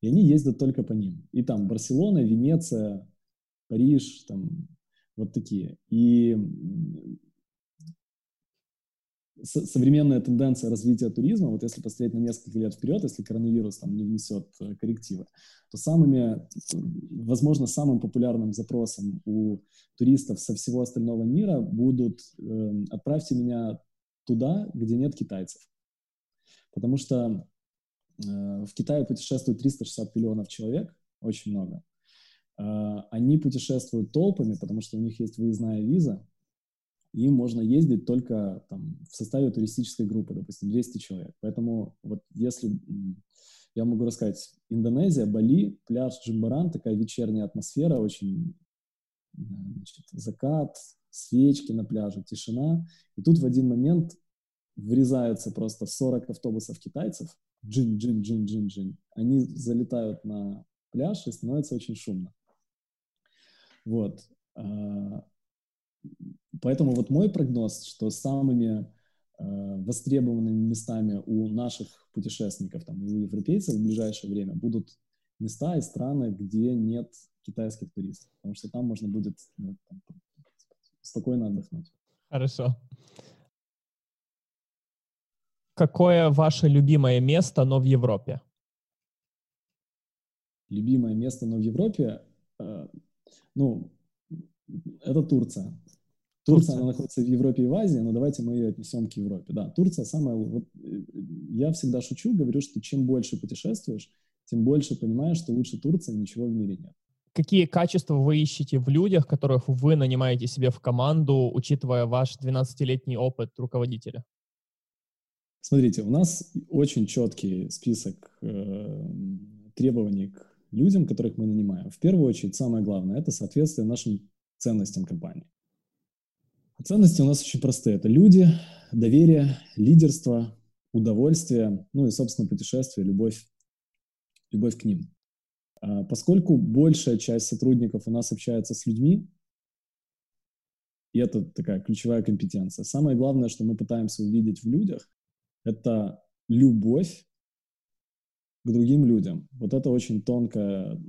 И 0.00 0.08
они 0.08 0.26
ездят 0.26 0.58
только 0.58 0.82
по 0.82 0.92
ним. 0.92 1.28
И 1.32 1.42
там 1.42 1.68
Барселона, 1.68 2.18
Венеция, 2.18 3.08
Париж, 3.68 4.24
там 4.26 4.68
вот 5.16 5.32
такие. 5.32 5.78
И 5.88 6.36
современная 9.44 10.20
тенденция 10.20 10.70
развития 10.70 11.10
туризма, 11.10 11.48
вот 11.48 11.62
если 11.62 11.80
посмотреть 11.80 12.14
на 12.14 12.18
несколько 12.18 12.58
лет 12.58 12.74
вперед, 12.74 13.02
если 13.02 13.22
коронавирус 13.22 13.78
там 13.78 13.96
не 13.96 14.04
внесет 14.04 14.48
э, 14.60 14.74
коррективы, 14.76 15.26
то 15.70 15.78
самыми, 15.78 16.46
возможно, 17.24 17.66
самым 17.66 17.98
популярным 18.00 18.52
запросом 18.52 19.22
у 19.24 19.58
туристов 19.96 20.38
со 20.38 20.54
всего 20.54 20.82
остального 20.82 21.24
мира 21.24 21.60
будут 21.60 22.20
э, 22.38 22.84
«отправьте 22.90 23.34
меня 23.34 23.80
туда, 24.24 24.70
где 24.74 24.96
нет 24.96 25.14
китайцев». 25.14 25.62
Потому 26.72 26.96
что 26.96 27.46
э, 28.18 28.64
в 28.64 28.72
Китае 28.74 29.04
путешествует 29.04 29.58
360 29.58 30.14
миллионов 30.14 30.48
человек, 30.48 30.94
очень 31.20 31.52
много. 31.52 31.82
Э, 32.58 33.02
они 33.10 33.38
путешествуют 33.38 34.12
толпами, 34.12 34.56
потому 34.60 34.80
что 34.80 34.98
у 34.98 35.00
них 35.00 35.18
есть 35.20 35.38
выездная 35.38 35.80
виза, 35.80 36.26
им 37.12 37.34
можно 37.34 37.60
ездить 37.60 38.06
только 38.06 38.64
там, 38.68 38.98
в 39.10 39.14
составе 39.16 39.50
туристической 39.50 40.06
группы, 40.06 40.34
допустим, 40.34 40.70
200 40.70 40.98
человек. 40.98 41.34
Поэтому 41.40 41.96
вот 42.02 42.22
если 42.34 42.78
я 43.74 43.84
могу 43.84 44.04
рассказать, 44.04 44.54
Индонезия, 44.68 45.26
Бали, 45.26 45.78
пляж 45.86 46.20
Джимбаран, 46.24 46.70
такая 46.70 46.94
вечерняя 46.94 47.44
атмосфера, 47.44 47.98
очень 47.98 48.54
значит, 49.34 50.06
закат, 50.12 50.76
свечки 51.10 51.72
на 51.72 51.84
пляже, 51.84 52.22
тишина. 52.22 52.86
И 53.16 53.22
тут 53.22 53.38
в 53.38 53.46
один 53.46 53.68
момент 53.68 54.16
врезаются 54.76 55.50
просто 55.52 55.86
40 55.86 56.30
автобусов 56.30 56.78
китайцев, 56.78 57.36
джин, 57.64 57.96
джин, 57.96 58.22
джин, 58.22 58.44
джин, 58.46 58.66
джин. 58.66 58.98
Они 59.14 59.40
залетают 59.40 60.24
на 60.24 60.64
пляж 60.90 61.26
и 61.26 61.32
становится 61.32 61.74
очень 61.74 61.94
шумно. 61.94 62.32
Вот. 63.84 64.28
Поэтому 66.60 66.94
вот 66.94 67.10
мой 67.10 67.30
прогноз, 67.30 67.84
что 67.84 68.10
самыми 68.10 68.86
э, 69.38 69.82
востребованными 69.84 70.68
местами 70.68 71.22
у 71.24 71.48
наших 71.48 71.88
путешественников 72.12 72.84
там, 72.84 73.02
и 73.02 73.12
у 73.12 73.18
европейцев 73.20 73.74
в 73.74 73.82
ближайшее 73.82 74.30
время 74.30 74.54
будут 74.54 74.98
места 75.38 75.76
и 75.76 75.80
страны, 75.80 76.30
где 76.30 76.74
нет 76.74 77.12
китайских 77.42 77.92
туристов, 77.92 78.30
потому 78.36 78.54
что 78.54 78.70
там 78.70 78.84
можно 78.84 79.08
будет 79.08 79.38
ну, 79.56 79.76
там, 79.88 80.02
спокойно 81.00 81.46
отдохнуть. 81.46 81.92
Хорошо. 82.28 82.76
Какое 85.74 86.30
ваше 86.30 86.68
любимое 86.68 87.20
место, 87.20 87.64
но 87.64 87.80
в 87.80 87.84
Европе? 87.84 88.40
Любимое 90.68 91.14
место, 91.14 91.46
но 91.46 91.56
в 91.56 91.60
Европе? 91.60 92.22
Э, 92.58 92.86
ну, 93.54 93.90
это 95.00 95.22
Турция. 95.22 95.72
Турция, 96.44 96.76
она 96.76 96.86
находится 96.86 97.20
в 97.20 97.26
Европе 97.26 97.62
и 97.62 97.66
в 97.66 97.74
Азии, 97.74 97.98
но 97.98 98.12
давайте 98.12 98.42
мы 98.42 98.54
ее 98.54 98.68
отнесем 98.68 99.08
к 99.08 99.12
Европе. 99.12 99.52
Да, 99.52 99.70
Турция 99.70 100.04
самая... 100.04 100.34
Вот, 100.34 100.64
э, 100.74 101.02
я 101.50 101.72
всегда 101.72 102.00
шучу, 102.00 102.34
говорю, 102.34 102.60
что 102.60 102.80
чем 102.80 103.06
больше 103.06 103.40
путешествуешь, 103.40 104.10
тем 104.46 104.64
больше 104.64 104.98
понимаешь, 104.98 105.38
что 105.38 105.52
лучше 105.52 105.80
Турции 105.80 106.12
ничего 106.12 106.46
в 106.46 106.52
мире 106.52 106.76
нет. 106.76 106.92
Какие 107.32 107.64
качества 107.64 108.16
вы 108.16 108.38
ищете 108.38 108.78
в 108.78 108.88
людях, 108.88 109.26
которых 109.26 109.68
вы 109.68 109.96
нанимаете 109.96 110.46
себе 110.46 110.70
в 110.70 110.80
команду, 110.80 111.50
учитывая 111.54 112.06
ваш 112.06 112.36
12-летний 112.36 113.16
опыт 113.16 113.50
руководителя? 113.56 114.24
Смотрите, 115.60 116.02
у 116.02 116.10
нас 116.10 116.52
очень 116.68 117.06
четкий 117.06 117.70
список 117.70 118.36
э, 118.42 119.08
требований 119.74 120.28
к 120.28 120.44
людям, 120.72 121.06
которых 121.06 121.38
мы 121.38 121.46
нанимаем. 121.46 121.90
В 121.90 121.98
первую 121.98 122.26
очередь, 122.26 122.56
самое 122.56 122.84
главное, 122.84 123.18
это 123.18 123.30
соответствие 123.30 123.86
нашим 123.86 124.28
ценностям 124.58 125.04
компании. 125.04 125.46
Ценности 126.84 127.22
у 127.22 127.26
нас 127.26 127.42
очень 127.42 127.60
простые. 127.60 127.96
Это 127.96 128.08
люди, 128.08 128.48
доверие, 128.92 129.58
лидерство, 129.76 130.56
удовольствие, 130.92 131.86
ну 131.92 132.06
и, 132.06 132.10
собственно, 132.10 132.48
путешествие, 132.48 133.06
любовь, 133.06 133.46
любовь 134.50 134.76
к 134.76 134.84
ним. 134.84 135.12
А 135.80 136.04
поскольку 136.04 136.56
большая 136.56 137.18
часть 137.18 137.46
сотрудников 137.46 138.06
у 138.06 138.10
нас 138.10 138.32
общается 138.32 138.74
с 138.74 138.86
людьми, 138.86 139.28
и 141.12 141.18
это 141.18 141.42
такая 141.42 141.80
ключевая 141.80 142.22
компетенция, 142.22 142.84
самое 142.84 143.16
главное, 143.16 143.48
что 143.48 143.64
мы 143.64 143.76
пытаемся 143.76 144.22
увидеть 144.22 144.62
в 144.62 144.68
людях, 144.68 145.10
это 145.64 146.22
любовь 146.48 147.26
к 148.64 148.70
другим 148.70 149.04
людям. 149.04 149.48
Вот 149.52 149.74
это 149.74 149.90
очень 149.90 150.22
тонкая 150.22 151.00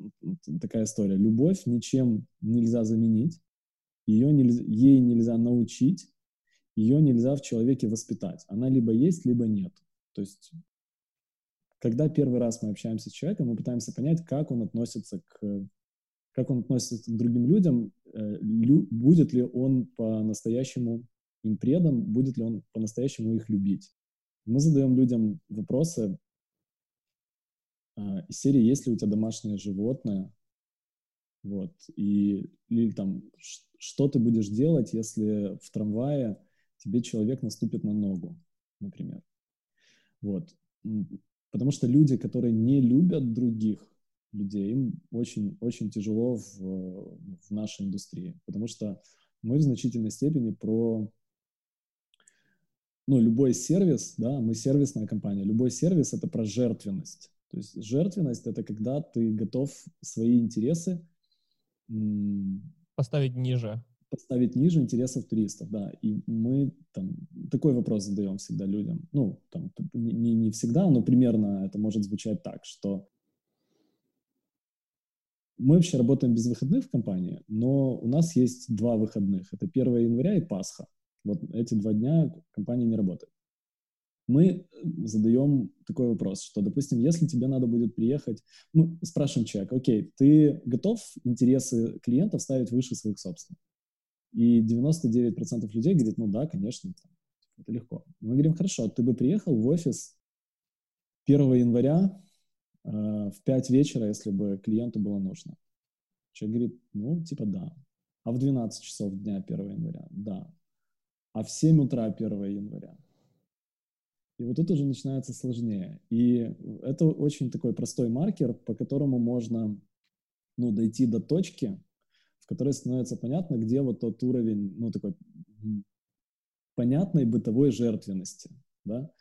такая 0.59 0.83
история. 0.83 1.15
Любовь 1.15 1.65
ничем 1.65 2.27
нельзя 2.41 2.83
заменить 2.83 3.41
ее 4.05 4.31
нельзя, 4.31 4.63
ей 4.63 4.99
нельзя 4.99 5.37
научить, 5.37 6.09
ее 6.75 7.01
нельзя 7.01 7.35
в 7.35 7.41
человеке 7.41 7.87
воспитать. 7.87 8.45
Она 8.47 8.69
либо 8.69 8.91
есть, 8.91 9.25
либо 9.25 9.45
нет. 9.45 9.73
То 10.13 10.21
есть, 10.21 10.51
когда 11.79 12.09
первый 12.09 12.39
раз 12.39 12.61
мы 12.61 12.69
общаемся 12.71 13.09
с 13.09 13.13
человеком, 13.13 13.47
мы 13.47 13.55
пытаемся 13.55 13.93
понять, 13.93 14.25
как 14.25 14.51
он 14.51 14.63
относится 14.63 15.21
к, 15.27 15.67
как 16.31 16.49
он 16.49 16.59
относится 16.59 17.11
к 17.11 17.15
другим 17.15 17.47
людям, 17.47 17.91
э, 18.13 18.37
лю, 18.41 18.87
будет 18.89 19.33
ли 19.33 19.43
он 19.43 19.87
по-настоящему 19.87 21.05
им 21.43 21.57
предан, 21.57 22.03
будет 22.03 22.37
ли 22.37 22.43
он 22.43 22.63
по-настоящему 22.71 23.35
их 23.35 23.49
любить. 23.49 23.91
Мы 24.45 24.59
задаем 24.59 24.95
людям 24.95 25.39
вопросы 25.49 26.17
э, 27.95 28.01
из 28.27 28.39
серии 28.39 28.61
«Есть 28.61 28.87
ли 28.87 28.93
у 28.93 28.97
тебя 28.97 29.09
домашнее 29.09 29.57
животное?» 29.57 30.31
Вот. 31.43 31.73
И, 31.95 32.49
или 32.69 32.91
там, 32.91 33.23
что 33.77 34.07
ты 34.07 34.19
будешь 34.19 34.47
делать, 34.47 34.93
если 34.93 35.57
в 35.61 35.69
трамвае 35.71 36.39
тебе 36.77 37.01
человек 37.01 37.41
наступит 37.41 37.83
на 37.83 37.93
ногу, 37.93 38.37
например. 38.79 39.21
Вот. 40.21 40.55
Потому 41.51 41.71
что 41.71 41.85
люди, 41.85 42.17
которые 42.17 42.53
не 42.53 42.81
любят 42.81 43.33
других 43.33 43.87
людей, 44.31 44.71
им 44.71 45.01
очень, 45.11 45.57
очень 45.59 45.91
тяжело 45.91 46.37
в, 46.37 46.59
в 46.59 47.51
нашей 47.51 47.85
индустрии. 47.85 48.39
Потому 48.45 48.67
что 48.67 49.01
мы 49.41 49.57
в 49.57 49.61
значительной 49.61 50.11
степени 50.11 50.51
про 50.51 51.11
ну, 53.05 53.19
любой 53.19 53.53
сервис, 53.53 54.15
да, 54.17 54.39
мы 54.39 54.55
сервисная 54.55 55.05
компания, 55.05 55.43
любой 55.43 55.71
сервис— 55.71 56.13
это 56.15 56.27
про 56.27 56.45
жертвенность. 56.45 57.31
То 57.49 57.57
есть 57.57 57.83
жертвенность— 57.83 58.45
это 58.47 58.63
когда 58.63 59.01
ты 59.01 59.31
готов 59.31 59.71
свои 60.01 60.39
интересы 60.39 61.05
поставить 62.95 63.35
ниже. 63.35 63.83
Поставить 64.09 64.55
ниже 64.55 64.79
интересов 64.79 65.25
туристов, 65.25 65.69
да. 65.71 65.91
И 66.01 66.21
мы 66.27 66.71
там 66.91 67.15
такой 67.49 67.73
вопрос 67.73 68.03
задаем 68.03 68.37
всегда 68.37 68.65
людям. 68.65 69.07
Ну, 69.11 69.41
там, 69.49 69.71
не, 69.93 70.33
не 70.33 70.51
всегда, 70.51 70.87
но 70.87 71.01
примерно 71.01 71.65
это 71.65 71.79
может 71.79 72.03
звучать 72.03 72.43
так, 72.43 72.63
что 72.63 73.07
мы 75.57 75.75
вообще 75.75 75.97
работаем 75.97 76.35
без 76.35 76.47
выходных 76.47 76.85
в 76.85 76.89
компании, 76.89 77.41
но 77.47 77.97
у 77.97 78.07
нас 78.07 78.35
есть 78.35 78.73
два 78.75 78.97
выходных. 78.97 79.53
Это 79.53 79.65
1 79.65 79.97
января 79.97 80.35
и 80.35 80.41
Пасха. 80.41 80.87
Вот 81.23 81.41
эти 81.53 81.73
два 81.73 81.93
дня 81.93 82.33
компания 82.51 82.85
не 82.85 82.95
работает. 82.95 83.32
Мы 84.27 84.45
э, 84.45 84.63
задаем 85.05 85.71
такой 85.85 86.07
вопрос, 86.07 86.43
что, 86.43 86.61
допустим, 86.61 86.99
если 86.99 87.27
тебе 87.27 87.47
надо 87.47 87.67
будет 87.67 87.95
приехать, 87.95 88.41
ну, 88.73 88.97
спрашиваем 89.03 89.45
человека, 89.45 89.75
окей, 89.75 90.11
ты 90.15 90.61
готов 90.65 90.99
интересы 91.23 91.99
клиентов 91.99 92.41
ставить 92.41 92.71
выше 92.71 92.95
своих 92.95 93.19
собственных? 93.19 93.59
И 94.33 94.61
99% 94.61 95.69
людей 95.71 95.93
говорит, 95.93 96.17
ну 96.17 96.27
да, 96.27 96.47
конечно, 96.47 96.93
это 97.57 97.71
легко. 97.71 98.03
Мы 98.19 98.33
говорим, 98.33 98.53
хорошо, 98.53 98.87
ты 98.89 99.03
бы 99.03 99.13
приехал 99.13 99.55
в 99.55 99.67
офис 99.67 100.17
1 101.25 101.53
января 101.53 102.21
э, 102.83 102.89
в 102.89 103.41
5 103.43 103.69
вечера, 103.69 104.07
если 104.07 104.31
бы 104.31 104.59
клиенту 104.63 104.99
было 104.99 105.19
нужно. 105.19 105.55
Человек 106.31 106.57
говорит, 106.57 106.81
ну, 106.93 107.23
типа 107.23 107.45
да. 107.45 107.75
А 108.23 108.31
в 108.31 108.39
12 108.39 108.83
часов 108.83 109.13
дня 109.13 109.43
1 109.45 109.69
января? 109.69 110.07
Да. 110.09 110.51
А 111.33 111.43
в 111.43 111.51
7 111.51 111.79
утра 111.81 112.05
1 112.05 112.43
января? 112.45 112.97
И 114.37 114.43
вот 114.43 114.55
тут 114.55 114.71
уже 114.71 114.83
начинается 114.83 115.33
сложнее. 115.33 116.01
И 116.09 116.55
это 116.81 117.05
очень 117.05 117.51
такой 117.51 117.73
простой 117.73 118.09
маркер, 118.09 118.53
по 118.53 118.73
которому 118.73 119.19
можно 119.19 119.79
ну, 120.57 120.71
дойти 120.71 121.05
до 121.05 121.19
точки, 121.19 121.81
в 122.39 122.47
которой 122.47 122.73
становится 122.73 123.15
понятно, 123.15 123.55
где 123.55 123.81
вот 123.81 123.99
тот 123.99 124.21
уровень, 124.23 124.73
ну, 124.77 124.91
такой 124.91 125.15
понятной 126.75 127.25
бытовой 127.25 127.71
жертвенности, 127.71 128.49
да, 128.83 129.11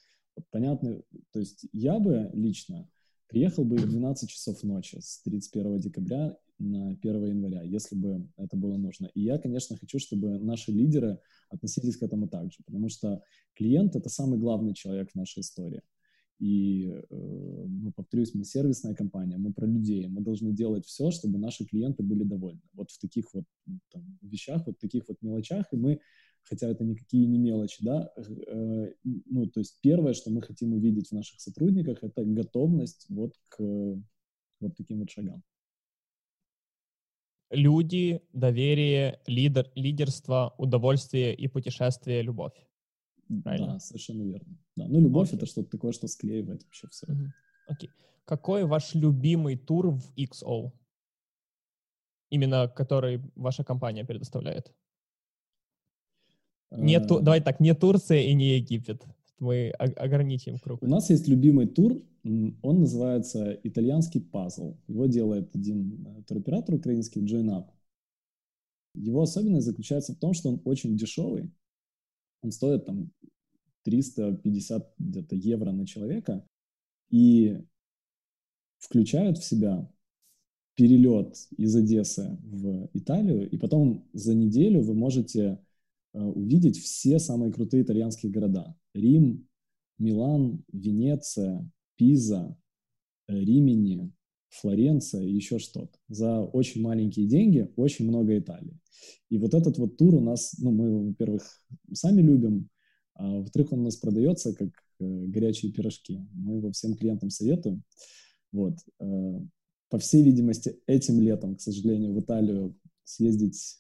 понятный, 0.51 1.05
то 1.33 1.41
есть 1.41 1.67
я 1.73 1.99
бы 1.99 2.31
лично 2.33 2.89
приехал 3.29 3.65
бы 3.65 3.77
в 3.77 3.89
12 3.89 4.29
часов 4.29 4.63
ночи 4.63 4.99
с 5.01 5.21
31 5.23 5.81
декабря 5.81 6.37
на 6.63 6.93
1 6.93 7.27
января, 7.27 7.63
если 7.63 7.97
бы 7.97 8.29
это 8.37 8.57
было 8.57 8.77
нужно. 8.77 9.11
И 9.15 9.21
я, 9.21 9.39
конечно, 9.39 9.77
хочу, 9.77 9.99
чтобы 9.99 10.39
наши 10.39 10.71
лидеры 10.71 11.19
относились 11.51 11.97
к 11.97 12.03
этому 12.03 12.29
так 12.29 12.53
же, 12.53 12.59
потому 12.65 12.89
что 12.89 13.23
клиент— 13.55 13.97
это 13.97 14.09
самый 14.09 14.39
главный 14.39 14.75
человек 14.75 15.11
в 15.11 15.17
нашей 15.17 15.41
истории. 15.41 15.83
И, 16.39 16.89
э, 16.89 17.65
ну, 17.69 17.93
повторюсь, 17.93 18.35
мы 18.35 18.45
сервисная 18.45 18.95
компания, 18.95 19.37
мы 19.39 19.53
про 19.53 19.67
людей, 19.67 20.09
мы 20.09 20.23
должны 20.23 20.53
делать 20.53 20.87
все, 20.87 21.11
чтобы 21.11 21.39
наши 21.39 21.65
клиенты 21.65 22.03
были 22.03 22.25
довольны. 22.25 22.63
Вот 22.73 22.91
в 22.91 22.99
таких 22.99 23.33
вот 23.33 23.45
там, 23.93 24.19
вещах, 24.23 24.67
вот 24.67 24.79
таких 24.79 25.09
вот 25.09 25.19
мелочах, 25.23 25.73
и 25.73 25.77
мы, 25.77 26.01
хотя 26.43 26.69
это 26.69 26.85
никакие 26.85 27.27
не 27.27 27.39
мелочи, 27.39 27.85
да, 27.85 28.13
э, 28.17 28.93
ну, 29.05 29.47
то 29.47 29.61
есть 29.61 29.79
первое, 29.83 30.15
что 30.15 30.31
мы 30.31 30.43
хотим 30.43 30.73
увидеть 30.73 31.09
в 31.09 31.13
наших 31.13 31.41
сотрудниках, 31.41 32.03
это 32.03 32.25
готовность 32.25 33.07
вот 33.09 33.35
к 33.49 33.61
вот 34.61 34.77
таким 34.77 35.01
вот 35.01 35.11
шагам 35.11 35.45
люди, 37.53 38.21
доверие, 38.33 39.21
лидер, 39.27 39.71
лидерство, 39.75 40.55
удовольствие 40.59 41.35
и 41.35 41.49
путешествие, 41.49 42.23
любовь. 42.23 42.55
Правильно? 43.45 43.75
Да, 43.75 43.79
совершенно 43.79 44.23
верно. 44.23 44.59
Да. 44.77 44.87
Ну, 44.89 45.01
любовь 45.01 45.33
okay.— 45.33 45.37
это 45.37 45.47
что-то 45.47 45.71
такое, 45.71 45.93
что 45.93 46.09
склеивает 46.09 46.65
вообще 46.65 46.89
все. 46.89 47.07
Окей. 47.67 47.89
Okay. 47.89 47.93
Какой 48.25 48.65
ваш 48.65 48.95
любимый 48.95 49.57
тур 49.57 49.91
в 49.91 50.13
XO? 50.17 50.73
Именно 52.31 52.69
который 52.69 53.21
ваша 53.35 53.65
компания 53.65 54.05
предоставляет? 54.05 54.73
Не 56.71 57.01
ту... 57.01 57.21
Давай 57.21 57.41
так, 57.43 57.61
не 57.61 57.75
Турция 57.75 58.23
и 58.23 58.35
не 58.35 58.57
Египет. 58.57 59.05
Мы 59.39 59.71
ограничим 59.71 60.59
круг. 60.59 60.83
У 60.83 60.87
нас 60.87 61.11
есть 61.11 61.29
любимый 61.29 61.67
тур, 61.67 62.01
он 62.25 62.81
называется 62.81 63.59
«Итальянский 63.65 64.21
пазл». 64.21 64.77
Его 64.87 65.07
делает 65.07 65.55
один 65.57 66.07
э, 66.07 66.23
туроператор 66.23 66.77
украинский, 66.77 67.21
JoinUp. 67.21 67.69
Его 68.95 69.23
особенность 69.23 69.67
заключается 69.67 70.15
в 70.15 70.19
том, 70.19 70.33
что 70.33 70.51
он 70.51 70.63
очень 70.65 70.97
дешевый. 70.97 71.51
Он 72.43 72.53
стоит 72.53 72.85
там 72.85 73.11
350 73.85 74.95
где-то 74.99 75.35
евро 75.35 75.73
на 75.73 75.87
человека 75.87 76.47
и 77.11 77.59
включает 78.79 79.39
в 79.39 79.45
себя 79.45 79.91
перелет 80.75 81.37
из 81.57 81.75
Одессы 81.77 82.39
в 82.43 82.89
Италию, 82.95 83.49
и 83.51 83.59
потом 83.59 84.09
за 84.13 84.35
неделю 84.35 84.83
вы 84.83 84.95
можете 84.95 85.59
э, 86.13 86.21
увидеть 86.21 86.79
все 86.79 87.19
самые 87.19 87.53
крутые 87.53 87.83
итальянские 87.83 88.33
города. 88.33 88.77
Рим, 88.95 89.49
Милан, 89.99 90.65
Венеция, 90.73 91.71
Пиза, 91.97 92.57
э, 93.29 93.39
Римени, 93.39 94.13
Флоренция 94.49 95.23
и 95.23 95.33
еще 95.33 95.59
что-то. 95.59 95.99
За 96.09 96.43
очень 96.43 96.83
маленькие 96.83 97.27
деньги 97.27 97.73
очень 97.77 98.07
много 98.07 98.39
Италии. 98.39 98.79
И 99.31 99.39
вот 99.39 99.55
этот 99.55 99.79
вот 99.79 99.97
тур 99.97 100.17
у 100.17 100.21
нас, 100.21 100.59
ну, 100.59 100.71
мы, 100.71 101.09
во-первых, 101.09 101.43
сами 101.93 102.21
любим, 102.21 102.69
а 103.15 103.39
во-вторых, 103.39 103.73
он 103.73 103.81
у 103.81 103.85
нас 103.85 103.97
продается 103.97 104.55
как 104.55 104.69
э, 105.01 105.27
горячие 105.27 105.73
пирожки. 105.73 106.21
Мы 106.35 106.57
его 106.57 106.71
всем 106.73 106.97
клиентам 106.97 107.31
советуем. 107.31 107.83
Вот. 108.53 108.79
Э, 109.01 109.41
по 109.89 109.99
всей 109.99 110.23
видимости, 110.23 110.79
этим 110.87 111.21
летом, 111.21 111.57
к 111.57 111.61
сожалению, 111.61 112.15
в 112.15 112.21
Италию 112.21 112.79
съездить, 113.05 113.79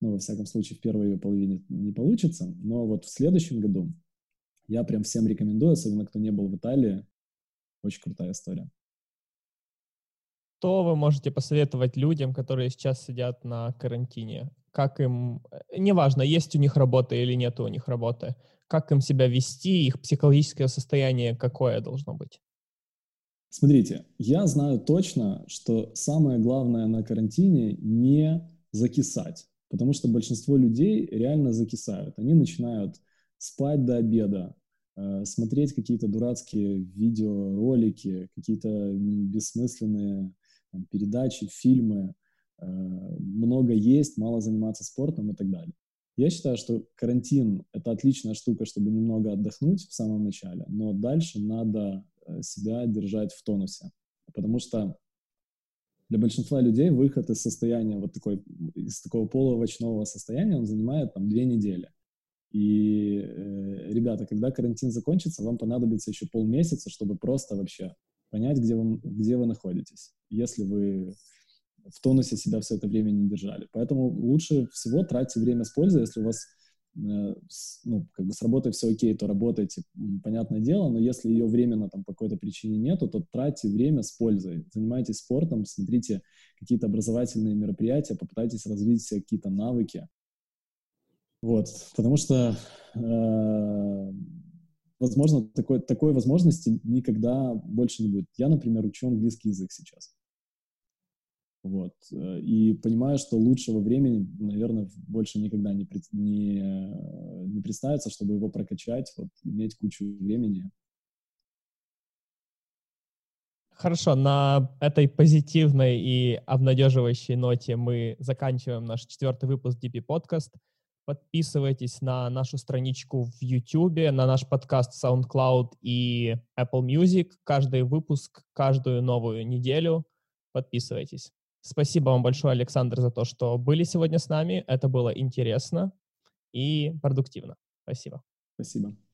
ну, 0.00 0.12
во 0.12 0.18
всяком 0.18 0.46
случае, 0.46 0.78
в 0.78 0.80
первой 0.80 1.10
ее 1.10 1.18
половине 1.18 1.62
не 1.68 1.92
получится. 1.92 2.54
Но 2.62 2.86
вот 2.86 3.04
в 3.04 3.10
следующем 3.10 3.60
году 3.60 3.92
я 4.68 4.84
прям 4.84 5.02
всем 5.02 5.26
рекомендую, 5.26 5.72
особенно 5.72 6.06
кто 6.06 6.18
не 6.18 6.30
был 6.30 6.48
в 6.48 6.56
Италии. 6.56 7.06
Очень 7.84 8.00
крутая 8.00 8.32
история. 8.32 8.68
Что 10.58 10.82
вы 10.82 10.96
можете 10.96 11.30
посоветовать 11.30 11.96
людям, 11.96 12.32
которые 12.32 12.70
сейчас 12.70 13.04
сидят 13.04 13.44
на 13.44 13.72
карантине? 13.72 14.50
Как 14.72 14.98
им, 15.00 15.42
э, 15.50 15.60
неважно, 15.76 16.22
есть 16.22 16.56
у 16.56 16.58
них 16.58 16.76
работа 16.76 17.14
или 17.14 17.34
нет 17.34 17.60
у 17.60 17.68
них 17.68 17.86
работы, 17.86 18.34
как 18.66 18.90
им 18.90 19.02
себя 19.02 19.28
вести, 19.28 19.86
их 19.86 20.00
психологическое 20.00 20.68
состояние 20.68 21.36
какое 21.36 21.80
должно 21.82 22.14
быть? 22.14 22.40
Смотрите, 23.50 24.06
я 24.18 24.46
знаю 24.46 24.80
точно, 24.80 25.44
что 25.46 25.94
самое 25.94 26.38
главное 26.38 26.86
на 26.86 27.02
карантине 27.02 27.74
не 27.74 28.50
закисать, 28.72 29.46
потому 29.68 29.92
что 29.92 30.08
большинство 30.08 30.56
людей 30.56 31.06
реально 31.06 31.52
закисают. 31.52 32.18
Они 32.18 32.32
начинают 32.32 32.96
спать 33.36 33.84
до 33.84 33.96
обеда, 33.98 34.56
смотреть 35.24 35.74
какие-то 35.74 36.06
дурацкие 36.06 36.78
видеоролики, 36.78 38.28
какие-то 38.34 38.92
бессмысленные 38.94 40.32
там, 40.74 40.86
передачи, 40.90 41.46
фильмы, 41.46 42.14
э, 42.58 42.66
много 42.66 43.72
есть, 43.72 44.18
мало 44.18 44.40
заниматься 44.40 44.84
спортом 44.84 45.30
и 45.30 45.34
так 45.34 45.48
далее. 45.48 45.74
Я 46.16 46.30
считаю, 46.30 46.56
что 46.56 46.84
карантин— 46.96 47.64
это 47.72 47.92
отличная 47.92 48.34
штука, 48.34 48.64
чтобы 48.66 48.90
немного 48.90 49.32
отдохнуть 49.32 49.86
в 49.88 49.94
самом 49.94 50.24
начале, 50.24 50.64
но 50.68 50.92
дальше 50.92 51.40
надо 51.40 52.04
э, 52.26 52.42
себя 52.42 52.86
держать 52.86 53.32
в 53.32 53.42
тонусе, 53.44 53.90
потому 54.32 54.58
что 54.58 54.96
для 56.08 56.18
большинства 56.18 56.60
людей 56.60 56.90
выход 56.90 57.30
из 57.30 57.40
состояния 57.40 57.98
вот 57.98 58.12
такой, 58.12 58.42
из 58.74 59.00
такого 59.00 59.26
полуовощного 59.26 60.04
состояния, 60.04 60.56
он 60.56 60.66
занимает 60.66 61.14
там 61.14 61.28
две 61.28 61.44
недели. 61.44 61.88
И, 62.54 63.18
э, 63.18 63.92
ребята, 63.92 64.26
когда 64.26 64.52
карантин 64.52 64.92
закончится, 64.92 65.42
вам 65.42 65.58
понадобится 65.58 66.12
еще 66.12 66.26
полмесяца, 66.30 66.88
чтобы 66.88 67.16
просто 67.16 67.56
вообще 67.56 67.96
понять, 68.30 68.58
где 68.58 68.76
вы, 68.76 69.00
где 69.02 69.36
вы 69.36 69.46
находитесь, 69.46 70.12
если 70.30 70.62
вы 70.62 71.16
в 71.84 72.00
тонусе 72.00 72.36
себя 72.36 72.60
все 72.60 72.76
это 72.76 72.86
время 72.86 73.10
не 73.10 73.28
держали. 73.28 73.66
Поэтому 73.72 74.06
лучше 74.06 74.68
всего 74.68 75.02
тратьте 75.02 75.40
время 75.40 75.64
с 75.64 75.70
пользой, 75.70 76.02
если 76.02 76.20
у 76.20 76.26
вас 76.26 76.46
э, 76.96 77.34
ну, 77.86 78.06
как 78.12 78.24
бы 78.24 78.32
с 78.32 78.40
работой 78.40 78.70
все 78.70 78.92
окей, 78.92 79.16
то 79.16 79.26
работайте, 79.26 79.82
понятное 80.22 80.60
дело, 80.60 80.88
но 80.90 81.00
если 81.00 81.30
ее 81.30 81.48
временно 81.48 81.90
там 81.90 82.04
по 82.04 82.12
какой-то 82.12 82.36
причине 82.36 82.78
нету, 82.78 83.08
то 83.08 83.26
тратьте 83.32 83.68
время 83.68 84.04
с 84.04 84.12
пользой. 84.12 84.64
Занимайтесь 84.72 85.16
спортом, 85.16 85.64
смотрите 85.64 86.22
какие-то 86.60 86.86
образовательные 86.86 87.56
мероприятия, 87.56 88.14
попытайтесь 88.14 88.64
развить 88.64 89.02
все 89.02 89.16
какие-то 89.16 89.50
навыки, 89.50 90.06
вот, 91.44 91.66
потому 91.94 92.16
что, 92.16 92.56
э, 92.94 94.12
возможно, 94.98 95.46
такой, 95.48 95.78
такой 95.80 96.14
возможности 96.14 96.80
никогда 96.84 97.52
больше 97.54 98.02
не 98.02 98.08
будет. 98.08 98.24
Я, 98.38 98.48
например, 98.48 98.86
учу 98.86 99.08
английский 99.08 99.50
язык 99.50 99.70
сейчас. 99.70 100.14
Вот. 101.62 101.92
Э, 102.12 102.40
и 102.40 102.72
понимаю, 102.72 103.18
что 103.18 103.36
лучшего 103.36 103.80
времени, 103.80 104.26
наверное, 104.40 104.88
больше 105.06 105.38
никогда 105.38 105.74
не, 105.74 105.86
не, 106.12 106.62
не 107.46 107.60
представится, 107.60 108.08
чтобы 108.08 108.32
его 108.32 108.48
прокачать, 108.48 109.12
вот, 109.18 109.28
иметь 109.44 109.76
кучу 109.76 110.16
времени. 110.20 110.70
Хорошо, 113.68 114.14
на 114.14 114.74
этой 114.80 115.08
позитивной 115.08 116.00
и 116.00 116.40
обнадеживающей 116.46 117.34
ноте 117.36 117.76
мы 117.76 118.16
заканчиваем 118.18 118.86
наш 118.86 119.04
четвертый 119.04 119.46
выпуск 119.46 119.78
DP 119.78 120.00
подкаст. 120.00 120.54
Подписывайтесь 121.06 122.00
на 122.00 122.30
нашу 122.30 122.56
страничку 122.56 123.24
в 123.24 123.42
YouTube, 123.42 124.10
на 124.10 124.26
наш 124.26 124.48
подкаст 124.48 125.04
SoundCloud 125.04 125.72
и 125.82 126.36
Apple 126.58 126.80
Music. 126.82 127.32
Каждый 127.44 127.82
выпуск, 127.82 128.42
каждую 128.54 129.02
новую 129.02 129.46
неделю. 129.46 130.06
Подписывайтесь. 130.52 131.30
Спасибо 131.60 132.10
вам 132.10 132.22
большое, 132.22 132.52
Александр, 132.52 133.00
за 133.00 133.10
то, 133.10 133.24
что 133.24 133.58
были 133.58 133.84
сегодня 133.84 134.18
с 134.18 134.28
нами. 134.28 134.64
Это 134.66 134.88
было 134.88 135.10
интересно 135.10 135.92
и 136.52 136.94
продуктивно. 137.02 137.56
Спасибо. 137.82 138.22
Спасибо. 138.54 138.96